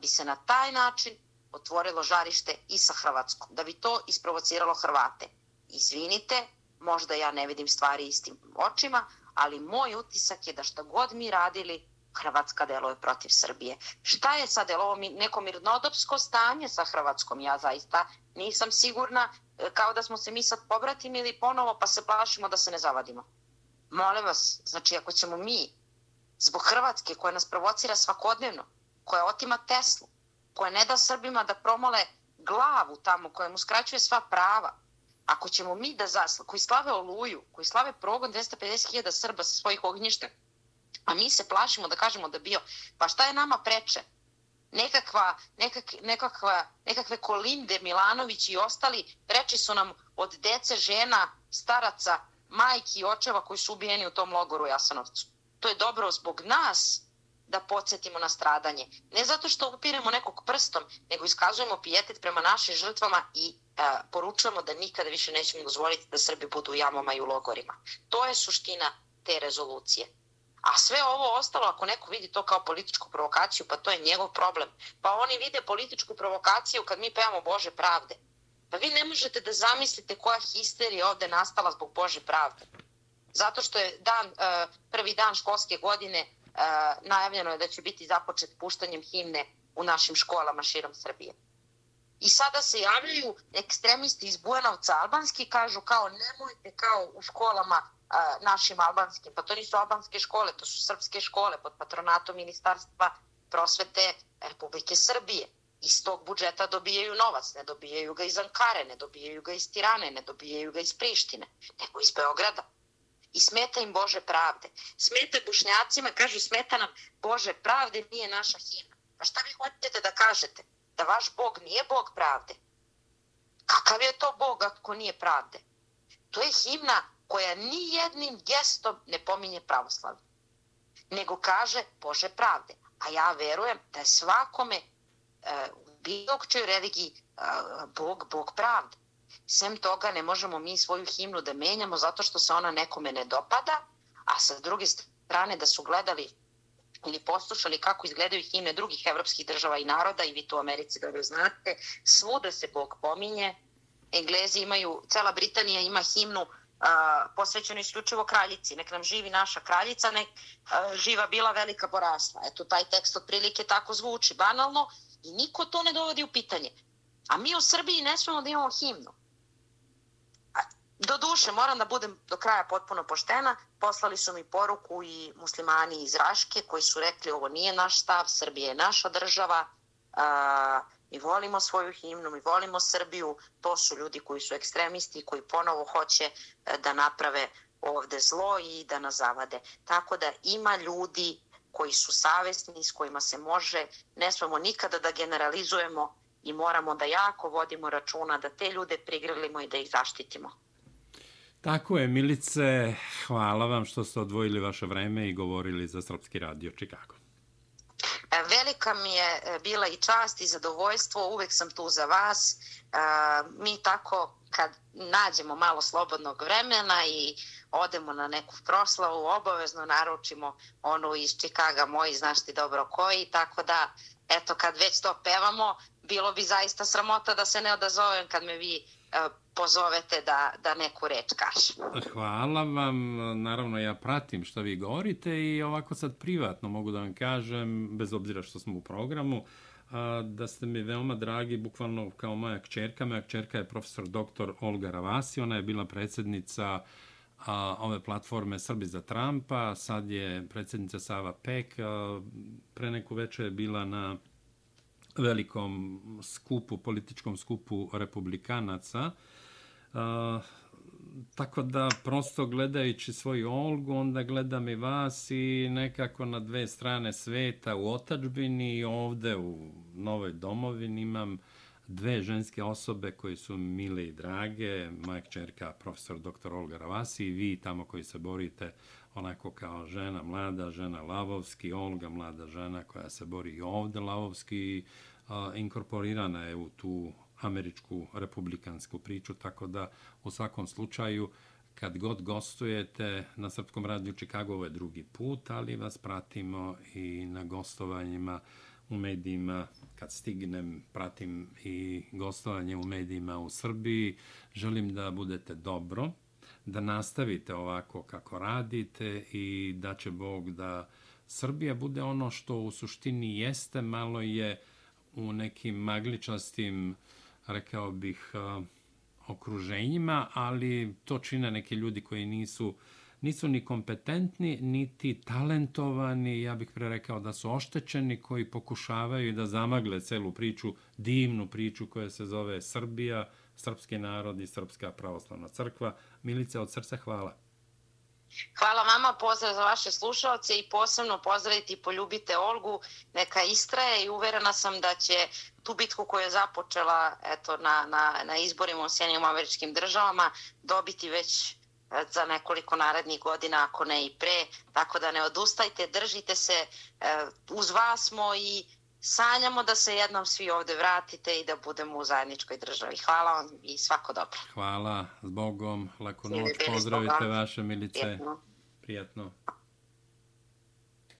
bi 0.00 0.06
se 0.06 0.24
na 0.24 0.36
taj 0.36 0.72
način 0.72 1.12
otvorilo 1.52 2.02
žarište 2.02 2.56
i 2.68 2.78
sa 2.78 2.92
Hrvatskom, 2.92 3.48
da 3.50 3.64
bi 3.64 3.72
to 3.72 4.00
isprovociralo 4.06 4.74
Hrvate. 4.74 5.28
Izvinite, 5.68 6.46
možda 6.80 7.14
ja 7.14 7.32
ne 7.32 7.46
vidim 7.46 7.68
stvari 7.68 8.06
istim 8.06 8.38
očima, 8.54 9.06
ali 9.34 9.60
moj 9.60 9.94
utisak 9.94 10.46
je 10.46 10.52
da 10.52 10.62
šta 10.62 10.82
god 10.82 11.12
mi 11.12 11.30
radili, 11.30 11.88
Hrvatska 12.14 12.66
deluje 12.66 12.96
protiv 13.00 13.28
Srbije. 13.28 13.76
Šta 14.02 14.34
je 14.34 14.46
sad, 14.46 14.70
je 14.70 14.78
ovo 14.78 14.96
neko 14.96 15.40
mirnodopsko 15.40 16.18
stanje 16.18 16.68
sa 16.68 16.84
Hrvatskom? 16.84 17.40
Ja 17.40 17.58
zaista 17.58 18.06
nisam 18.34 18.72
sigurna, 18.72 19.28
e, 19.58 19.70
kao 19.74 19.92
da 19.92 20.02
smo 20.02 20.16
se 20.16 20.30
mi 20.30 20.42
sad 20.42 20.58
pobratili 20.68 21.38
ponovo 21.40 21.78
pa 21.80 21.86
se 21.86 22.06
plašimo 22.06 22.48
da 22.48 22.56
se 22.56 22.70
ne 22.70 22.78
zavadimo. 22.78 23.24
Molim 23.90 24.24
vas, 24.24 24.60
znači 24.64 24.96
ako 24.96 25.12
ćemo 25.12 25.36
mi 25.36 25.72
zbog 26.44 26.62
Hrvatske 26.62 27.14
koja 27.14 27.32
nas 27.32 27.44
provocira 27.44 27.96
svakodnevno, 27.96 28.64
koja 29.04 29.24
otima 29.24 29.58
Teslu, 29.66 30.08
koja 30.54 30.70
ne 30.70 30.84
da 30.84 30.96
Srbima 30.96 31.44
da 31.44 31.54
promole 31.54 32.06
glavu 32.38 32.96
tamo, 32.96 33.32
koja 33.32 33.48
mu 33.48 33.58
skraćuje 33.58 34.00
sva 34.00 34.20
prava, 34.20 34.74
ako 35.26 35.48
ćemo 35.48 35.74
mi 35.74 35.94
da 35.94 36.06
zasla, 36.06 36.44
koji 36.44 36.60
slave 36.60 36.92
oluju, 36.92 37.42
koji 37.52 37.64
slave 37.64 37.92
progon 37.92 38.32
250.000 38.32 39.12
Srba 39.12 39.44
sa 39.44 39.54
svojih 39.54 39.84
ognjišta, 39.84 40.26
a 41.04 41.14
mi 41.14 41.30
se 41.30 41.48
plašimo 41.48 41.88
da 41.88 41.96
kažemo 41.96 42.28
da 42.28 42.38
bio, 42.38 42.60
pa 42.98 43.08
šta 43.08 43.26
je 43.26 43.32
nama 43.32 43.58
preče? 43.64 44.00
Nekakva, 44.72 45.36
nekak, 45.56 45.94
nekakva, 46.02 46.66
nekakve 46.84 47.16
Kolinde, 47.16 47.78
Milanović 47.82 48.48
i 48.48 48.56
ostali 48.56 49.16
preči 49.26 49.58
su 49.58 49.74
nam 49.74 49.92
od 50.16 50.34
dece, 50.34 50.76
žena, 50.76 51.28
staraca, 51.50 52.18
majki 52.48 53.00
i 53.00 53.04
očeva 53.04 53.44
koji 53.44 53.58
su 53.58 53.72
ubijeni 53.72 54.06
u 54.06 54.10
tom 54.10 54.32
logoru 54.32 54.66
Jasanovcu 54.66 55.33
to 55.64 55.68
je 55.68 55.74
dobro 55.74 56.12
zbog 56.12 56.40
nas 56.44 57.00
da 57.48 57.60
podsjetimo 57.60 58.18
na 58.18 58.28
stradanje. 58.28 58.86
Ne 59.12 59.24
zato 59.24 59.48
što 59.48 59.70
upiremo 59.70 60.10
nekog 60.10 60.42
prstom, 60.46 60.82
nego 61.10 61.24
iskazujemo 61.24 61.82
pijetet 61.82 62.20
prema 62.20 62.40
našim 62.40 62.74
žrtvama 62.74 63.22
i 63.34 63.46
e, 63.48 63.82
poručujemo 64.10 64.62
da 64.62 64.74
nikada 64.74 65.10
više 65.10 65.32
nećemo 65.32 65.64
dozvoliti 65.64 66.06
da 66.10 66.18
Srbi 66.18 66.46
budu 66.46 66.72
u 66.72 66.74
jamama 66.74 67.14
i 67.14 67.20
u 67.20 67.24
logorima. 67.24 67.74
To 68.08 68.24
je 68.26 68.34
suština 68.34 68.92
te 69.24 69.38
rezolucije. 69.38 70.06
A 70.62 70.78
sve 70.78 71.04
ovo 71.04 71.32
ostalo, 71.38 71.66
ako 71.66 71.86
neko 71.86 72.10
vidi 72.10 72.32
to 72.32 72.42
kao 72.42 72.64
političku 72.64 73.10
provokaciju, 73.10 73.66
pa 73.68 73.76
to 73.76 73.90
je 73.90 73.98
njegov 73.98 74.32
problem. 74.32 74.68
Pa 75.02 75.12
oni 75.12 75.38
vide 75.38 75.62
političku 75.62 76.14
provokaciju 76.16 76.84
kad 76.84 76.98
mi 76.98 77.14
pevamo 77.14 77.40
Bože 77.40 77.70
pravde. 77.70 78.14
Pa 78.70 78.76
vi 78.76 78.88
ne 78.88 79.04
možete 79.04 79.40
da 79.40 79.52
zamislite 79.52 80.18
koja 80.18 80.40
histerija 80.40 81.08
ovde 81.08 81.28
nastala 81.28 81.70
zbog 81.70 81.94
Bože 81.94 82.20
pravde 82.20 82.83
zato 83.34 83.62
što 83.62 83.78
je 83.78 83.98
dan, 83.98 84.26
e, 84.26 84.66
prvi 84.90 85.14
dan 85.14 85.34
školske 85.34 85.76
godine 85.76 86.18
e, 86.18 86.26
najavljeno 87.02 87.50
je 87.50 87.58
da 87.58 87.68
će 87.68 87.82
biti 87.82 88.06
započet 88.06 88.50
puštanjem 88.60 89.02
himne 89.02 89.46
u 89.74 89.84
našim 89.84 90.16
školama 90.16 90.62
širom 90.62 90.94
Srbije. 90.94 91.32
I 92.20 92.28
sada 92.28 92.62
se 92.62 92.80
javljaju 92.80 93.36
ekstremisti 93.52 94.26
iz 94.26 94.36
Bujanovca 94.36 94.96
albanski, 95.02 95.50
kažu 95.50 95.80
kao 95.80 96.08
nemojte 96.08 96.72
kao 96.76 97.10
u 97.14 97.22
školama 97.22 97.82
e, 97.82 98.16
našim 98.44 98.80
albanskim, 98.80 99.32
pa 99.34 99.42
to 99.42 99.54
nisu 99.54 99.76
albanske 99.76 100.18
škole, 100.18 100.52
to 100.56 100.66
su 100.66 100.86
srpske 100.86 101.20
škole 101.20 101.62
pod 101.62 101.72
patronatom 101.78 102.36
Ministarstva 102.36 103.14
prosvete 103.50 104.14
Republike 104.40 104.96
Srbije. 104.96 105.48
Iz 105.80 106.04
tog 106.04 106.24
budžeta 106.26 106.66
dobijaju 106.66 107.14
novac, 107.14 107.54
ne 107.54 107.64
dobijaju 107.64 108.14
ga 108.14 108.24
iz 108.24 108.38
Ankare, 108.38 108.84
ne 108.84 108.96
dobijaju 108.96 109.42
ga 109.42 109.52
iz 109.52 109.72
Tirane, 109.72 110.10
ne 110.10 110.22
dobijaju 110.22 110.72
ga 110.72 110.80
iz 110.80 110.94
Prištine, 110.94 111.46
nego 111.80 112.00
iz 112.00 112.10
Beograda 112.10 112.64
i 113.34 113.40
smeta 113.40 113.80
im 113.80 113.92
Bože 113.92 114.20
pravde. 114.20 114.68
Smeta 114.96 115.38
bušnjacima, 115.46 116.10
kažu 116.10 116.40
smeta 116.40 116.78
nam 116.78 116.88
Bože 117.22 117.54
pravde 117.54 118.04
nije 118.10 118.28
naša 118.28 118.58
himna. 118.58 118.96
Pa 119.18 119.24
šta 119.24 119.40
vi 119.44 119.52
hoćete 119.52 120.00
da 120.00 120.10
kažete? 120.10 120.62
Da 120.96 121.04
vaš 121.04 121.36
Bog 121.36 121.58
nije 121.62 121.84
Bog 121.88 122.10
pravde? 122.14 122.54
Kakav 123.66 124.02
je 124.02 124.12
to 124.18 124.34
Bog 124.38 124.62
ako 124.62 124.94
nije 124.94 125.18
pravde? 125.18 125.58
To 126.30 126.42
je 126.42 126.50
himna 126.62 127.02
koja 127.28 127.54
ni 127.54 127.94
jednim 127.94 128.38
gestom 128.46 128.96
ne 129.06 129.24
pominje 129.24 129.60
pravoslavlje. 129.60 130.22
Nego 131.10 131.36
kaže 131.36 131.84
Bože 132.00 132.28
pravde. 132.28 132.74
A 132.98 133.08
ja 133.08 133.32
verujem 133.32 133.78
da 133.92 133.98
je 133.98 134.06
svakome 134.06 134.76
e, 134.76 134.82
u 135.86 135.96
bilo 136.00 136.38
čoj 136.48 136.66
religiji 136.66 137.12
e, 137.12 137.42
Bog, 137.86 138.28
Bog 138.30 138.52
pravde. 138.56 138.96
Sem 139.46 139.76
toga 139.76 140.10
ne 140.12 140.22
možemo 140.22 140.58
mi 140.58 140.78
svoju 140.78 141.06
himnu 141.16 141.40
da 141.40 141.52
menjamo 141.52 141.96
zato 141.96 142.22
što 142.22 142.38
se 142.38 142.52
ona 142.52 142.70
nekome 142.70 143.12
ne 143.12 143.24
dopada, 143.24 143.86
a 144.24 144.38
sa 144.38 144.58
druge 144.58 144.86
strane 144.86 145.56
da 145.56 145.66
su 145.66 145.82
gledali 145.82 146.30
ili 147.06 147.18
poslušali 147.24 147.80
kako 147.80 148.06
izgledaju 148.06 148.42
himne 148.52 148.72
drugih 148.72 149.06
evropskih 149.06 149.46
država 149.46 149.78
i 149.78 149.84
naroda 149.84 150.24
i 150.24 150.32
vi 150.32 150.46
to 150.48 150.56
u 150.56 150.60
Americi 150.60 151.00
dobro 151.00 151.22
znate, 151.22 151.76
svuda 152.04 152.52
se 152.52 152.68
Bog 152.74 152.94
pominje. 153.02 153.54
Englezi 154.12 154.60
imaju, 154.60 155.02
cela 155.08 155.32
Britanija 155.32 155.80
ima 155.80 156.02
himnu 156.02 156.46
a, 156.80 157.26
posvećeno 157.36 157.80
isključivo 157.80 158.24
kraljici. 158.24 158.76
Nek 158.76 158.90
nam 158.90 159.02
živi 159.02 159.30
naša 159.30 159.60
kraljica, 159.60 160.10
nek 160.10 160.28
a, 160.70 160.96
živa 160.96 161.26
bila 161.26 161.52
velika 161.52 161.88
porasla. 161.88 162.40
Eto, 162.52 162.64
taj 162.64 162.84
tekst 162.84 163.16
otprilike 163.16 163.64
tako 163.64 163.94
zvuči 163.94 164.34
banalno 164.34 164.88
i 165.22 165.32
niko 165.32 165.64
to 165.64 165.82
ne 165.82 165.92
dovodi 165.92 166.22
u 166.22 166.32
pitanje. 166.32 166.70
A 167.28 167.36
mi 167.36 167.54
u 167.56 167.60
Srbiji 167.60 168.02
ne 168.02 168.16
smemo 168.18 168.42
da 168.42 168.48
imamo 168.48 168.70
himnu. 168.80 169.23
Do 170.98 171.18
duše, 171.18 171.52
moram 171.52 171.78
da 171.78 171.84
budem 171.84 172.20
do 172.28 172.36
kraja 172.36 172.64
potpuno 172.70 173.04
poštena, 173.04 173.56
poslali 173.80 174.16
su 174.16 174.32
mi 174.32 174.44
poruku 174.44 175.02
i 175.02 175.32
muslimani 175.36 176.02
iz 176.02 176.14
Raške 176.14 176.62
koji 176.62 176.82
su 176.82 177.00
rekli 177.00 177.32
ovo 177.32 177.48
nije 177.48 177.72
naš 177.72 178.00
stav, 178.00 178.24
Srbija 178.28 178.68
je 178.68 178.74
naša 178.74 179.08
država, 179.08 179.66
a, 180.12 180.80
mi 181.10 181.18
volimo 181.18 181.60
svoju 181.60 181.92
himnu, 181.92 182.30
mi 182.30 182.40
volimo 182.40 182.80
Srbiju, 182.80 183.36
to 183.60 183.76
su 183.76 183.96
ljudi 183.96 184.20
koji 184.20 184.40
su 184.40 184.54
ekstremisti, 184.54 185.24
koji 185.24 185.42
ponovo 185.42 185.84
hoće 185.84 186.24
e, 186.24 186.78
da 186.78 186.92
naprave 186.92 187.48
ovde 187.80 188.18
zlo 188.20 188.58
i 188.58 188.84
da 188.84 188.98
nas 188.98 189.16
zavade. 189.16 189.60
Tako 189.84 190.16
da 190.16 190.32
ima 190.42 190.76
ljudi 190.76 191.40
koji 191.72 191.92
su 191.92 192.12
savesni, 192.12 192.84
s 192.84 192.92
kojima 192.92 193.20
se 193.20 193.38
može, 193.38 193.86
ne 194.16 194.32
smemo 194.32 194.58
nikada 194.58 194.98
da 194.98 195.10
generalizujemo 195.10 196.14
i 196.42 196.52
moramo 196.52 196.94
da 196.94 197.04
jako 197.04 197.48
vodimo 197.48 197.90
računa 197.90 198.38
da 198.38 198.48
te 198.48 198.70
ljude 198.70 198.98
prigrlimo 198.98 199.60
i 199.60 199.68
da 199.68 199.76
ih 199.76 199.90
zaštitimo. 199.90 200.64
Tako 201.64 201.98
je, 201.98 202.08
Milice, 202.08 202.94
hvala 203.26 203.66
vam 203.66 203.84
što 203.84 204.04
ste 204.04 204.20
odvojili 204.20 204.60
vaše 204.60 204.86
vreme 204.86 205.28
i 205.28 205.32
govorili 205.32 205.88
za 205.88 206.02
Srpski 206.02 206.38
radio 206.38 206.70
Čikago. 206.70 207.14
E, 208.30 208.42
velika 208.48 208.94
mi 208.94 209.14
je 209.14 209.40
e, 209.44 209.58
bila 209.62 209.86
i 209.86 209.96
čast 209.96 210.40
i 210.40 210.46
zadovoljstvo, 210.46 211.28
uvek 211.28 211.52
sam 211.52 211.70
tu 211.70 211.88
za 211.88 212.04
vas. 212.04 212.56
E, 212.56 212.96
mi 213.58 213.82
tako 213.82 214.38
kad 214.50 214.70
nađemo 214.92 215.54
malo 215.54 215.82
slobodnog 215.82 216.42
vremena 216.42 217.06
i 217.06 217.34
odemo 217.70 218.12
na 218.12 218.28
neku 218.28 218.54
proslavu, 218.64 219.26
obavezno 219.26 219.86
naručimo 219.86 220.56
onu 220.82 221.14
iz 221.14 221.30
Čikaga, 221.40 221.86
moji 221.86 222.14
znaš 222.14 222.44
ti 222.44 222.52
dobro 222.52 222.88
koji, 222.90 223.26
tako 223.30 223.62
da 223.62 223.92
eto 224.28 224.54
kad 224.54 224.76
već 224.76 225.00
to 225.00 225.20
pevamo, 225.24 225.76
bilo 226.02 226.32
bi 226.32 226.42
zaista 226.42 226.84
sramota 226.84 227.34
da 227.34 227.44
se 227.44 227.60
ne 227.60 227.72
odazovem 227.72 228.28
kad 228.28 228.44
me 228.44 228.56
vi 228.56 228.86
pozovete 229.54 230.16
da, 230.26 230.52
da 230.62 230.74
neku 230.74 231.08
reč 231.08 231.32
kažem. 231.36 232.02
Hvala 232.12 232.62
vam. 232.62 233.16
Naravno, 233.42 233.78
ja 233.78 233.94
pratim 233.94 234.44
što 234.44 234.62
vi 234.62 234.76
govorite 234.76 235.44
i 235.44 235.62
ovako 235.62 235.94
sad 235.94 236.16
privatno 236.16 236.68
mogu 236.68 236.90
da 236.90 236.98
vam 236.98 237.14
kažem, 237.14 237.98
bez 237.98 238.12
obzira 238.12 238.42
što 238.42 238.58
smo 238.58 238.78
u 238.78 238.80
programu, 238.80 239.44
da 240.24 240.46
ste 240.46 240.66
mi 240.66 240.82
veoma 240.82 241.14
dragi, 241.14 241.56
bukvalno 241.56 242.10
kao 242.10 242.34
moja 242.34 242.62
kćerka. 242.62 243.04
Moja 243.04 243.22
kćerka 243.22 243.58
je 243.58 243.68
profesor 243.68 244.04
dr. 244.08 244.50
Olga 244.60 244.90
Ravasi, 244.90 245.40
ona 245.40 245.56
je 245.56 245.62
bila 245.62 245.84
predsjednica 245.84 246.84
a, 247.46 247.76
ove 247.78 248.00
platforme 248.00 248.58
Srbi 248.58 248.86
za 248.86 249.00
Trumpa, 249.00 249.74
sad 249.74 250.10
je 250.10 250.46
predsjednica 250.48 250.98
Sava 250.98 251.32
Pek, 251.32 251.78
a, 251.78 252.20
pre 252.74 252.90
neku 252.90 253.14
večer 253.14 253.44
je 253.44 253.50
bila 253.50 253.84
na 253.84 254.16
velikom 255.18 256.00
skupu, 256.22 256.78
političkom 256.78 257.36
skupu 257.36 257.90
republikanaca. 257.92 259.10
A, 259.92 260.40
tako 261.34 261.62
da 261.62 261.88
prosto 262.04 262.46
gledajući 262.46 263.12
svoju 263.12 263.50
Olgu, 263.52 263.92
onda 263.92 264.22
gledam 264.22 264.68
i 264.68 264.74
vas 264.74 265.30
i 265.30 265.68
nekako 265.70 266.24
na 266.24 266.40
dve 266.40 266.66
strane 266.66 267.12
sveta 267.12 267.76
u 267.76 267.92
otačbini 267.92 268.76
i 268.76 268.84
ovde 268.84 269.36
u 269.36 269.70
Novoj 269.94 270.32
domovini 270.32 271.02
imam 271.02 271.38
dve 271.88 272.22
ženske 272.22 272.62
osobe 272.62 273.10
koje 273.10 273.36
su 273.36 273.56
mile 273.56 274.04
i 274.04 274.12
drage, 274.12 274.90
moja 275.06 275.20
kćerka 275.20 275.72
profesor 275.72 276.18
dr. 276.18 276.52
Olga 276.52 276.78
Ravasi 276.78 277.24
i 277.24 277.30
vi 277.30 277.56
tamo 277.56 277.84
koji 277.84 278.04
se 278.04 278.18
borite 278.18 278.72
onako 279.14 279.50
kao 279.50 279.86
žena, 279.86 280.22
mlada 280.22 280.70
žena 280.70 281.02
Lavovski, 281.02 281.72
Olga 281.72 282.08
mlada 282.08 282.46
žena 282.46 282.84
koja 282.84 283.10
se 283.10 283.24
bori 283.24 283.50
i 283.50 283.62
ovde 283.62 284.00
Lavovski, 284.00 284.84
a, 285.28 285.52
inkorporirana 285.54 286.42
je 286.42 286.56
u 286.56 286.68
tu 286.68 287.12
američku 287.40 288.06
republikansku 288.14 288.98
priču, 288.98 289.34
tako 289.34 289.66
da 289.66 289.90
u 290.24 290.30
svakom 290.30 290.66
slučaju 290.66 291.30
kad 291.74 291.98
god 291.98 292.22
gostujete 292.22 293.24
na 293.36 293.50
Srpskom 293.50 293.86
radiju 293.86 294.12
Čikago, 294.12 294.54
ovo 294.54 294.64
je 294.64 294.70
drugi 294.70 295.02
put, 295.02 295.50
ali 295.50 295.76
vas 295.76 295.98
pratimo 295.98 296.76
i 296.94 297.26
na 297.26 297.44
gostovanjima 297.44 298.40
u 298.88 298.96
medijima, 298.96 299.66
kad 299.94 300.12
stignem, 300.12 300.84
pratim 300.92 301.50
i 301.64 302.04
gostovanje 302.12 302.76
u 302.76 302.84
medijima 302.84 303.38
u 303.38 303.50
Srbiji. 303.50 304.16
Želim 304.54 304.94
da 304.94 305.10
budete 305.10 305.54
dobro, 305.54 306.12
da 306.66 306.80
nastavite 306.80 307.54
ovako 307.54 308.02
kako 308.02 308.38
radite 308.38 309.24
i 309.32 309.74
da 309.78 309.94
će 309.94 310.10
Bog 310.10 310.50
da 310.50 310.88
Srbija 311.26 311.74
bude 311.74 312.02
ono 312.02 312.30
što 312.30 312.56
u 312.56 312.70
suštini 312.70 313.38
jeste, 313.38 313.82
malo 313.82 314.20
je 314.20 314.60
u 315.16 315.32
nekim 315.32 315.74
magličastim, 315.74 316.96
rekao 317.46 317.92
bih, 317.92 318.32
okruženjima, 319.26 320.28
ali 320.32 320.94
to 321.04 321.18
čine 321.18 321.50
neki 321.50 321.74
ljudi 321.74 322.00
koji 322.00 322.26
nisu 322.26 322.74
nisu 323.24 323.48
ni 323.48 323.64
kompetentni, 323.64 324.58
niti 324.60 325.14
talentovani, 325.24 326.42
ja 326.42 326.54
bih 326.54 326.68
pre 326.74 326.88
rekao 326.88 327.20
da 327.20 327.32
su 327.32 327.50
oštećeni, 327.50 328.16
koji 328.16 328.44
pokušavaju 328.44 329.32
da 329.32 329.46
zamagle 329.46 330.00
celu 330.00 330.32
priču, 330.32 330.74
divnu 330.98 331.46
priču 331.46 331.86
koja 331.86 332.10
se 332.10 332.26
zove 332.26 332.60
Srbija, 332.62 333.28
srpski 333.56 333.98
narod 333.98 334.40
i 334.40 334.46
Srpska 334.46 334.92
pravoslavna 334.92 335.48
crkva. 335.48 335.96
Milice, 336.22 336.60
od 336.60 336.72
srca 336.72 336.96
hvala. 336.96 337.36
Hvala 338.58 338.82
vama, 338.82 339.12
pozdrav 339.20 339.54
za 339.54 339.64
vaše 339.64 339.90
slušalce 339.90 340.58
i 340.58 340.68
posebno 340.68 341.22
pozdravite 341.22 341.72
i 341.72 341.82
poljubite 341.82 342.38
Olgu, 342.38 342.80
neka 343.12 343.42
istraje 343.42 344.04
i 344.04 344.08
uverena 344.08 344.52
sam 344.52 344.80
da 344.80 344.94
će 344.94 345.28
tu 345.62 345.74
bitku 345.74 346.04
koju 346.04 346.22
je 346.22 346.30
započela 346.30 347.16
eto, 347.22 347.56
na, 347.56 347.86
na, 347.88 348.22
na 348.24 348.36
izborima 348.36 348.84
u 348.84 348.88
Sjedinjim 348.88 349.24
američkim 349.24 349.74
državama 349.74 350.30
dobiti 350.62 351.10
već 351.10 351.50
e, 351.50 351.56
za 352.10 352.24
nekoliko 352.24 352.76
narednih 352.76 353.20
godina, 353.20 353.64
ako 353.64 353.84
ne 353.84 354.06
i 354.06 354.14
pre, 354.18 354.46
tako 354.72 354.98
da 354.98 355.12
ne 355.12 355.22
odustajte, 355.22 355.86
držite 355.86 356.34
se, 356.34 356.66
e, 357.00 357.26
uz 357.50 357.70
vas 357.70 358.04
smo 358.08 358.34
i 358.34 358.64
sanjamo 359.04 359.62
da 359.62 359.74
se 359.74 359.94
jednom 359.94 360.26
svi 360.26 360.50
ovde 360.50 360.76
vratite 360.76 361.40
i 361.40 361.44
da 361.44 361.56
budemo 361.64 361.98
u 361.98 362.04
zajedničkoj 362.04 362.56
državi. 362.58 362.96
Hvala 362.96 363.32
vam 363.32 363.50
i 363.62 363.78
svako 363.78 364.12
dobro. 364.12 364.38
Hvala, 364.54 365.06
s 365.22 365.28
Bogom, 365.28 365.90
laku 366.00 366.28
noć, 366.28 366.50
pozdravite 366.66 367.24
vaše 367.24 367.62
milice. 367.62 368.00
Prijetno. 368.00 368.40
Prijetno. 368.82 369.32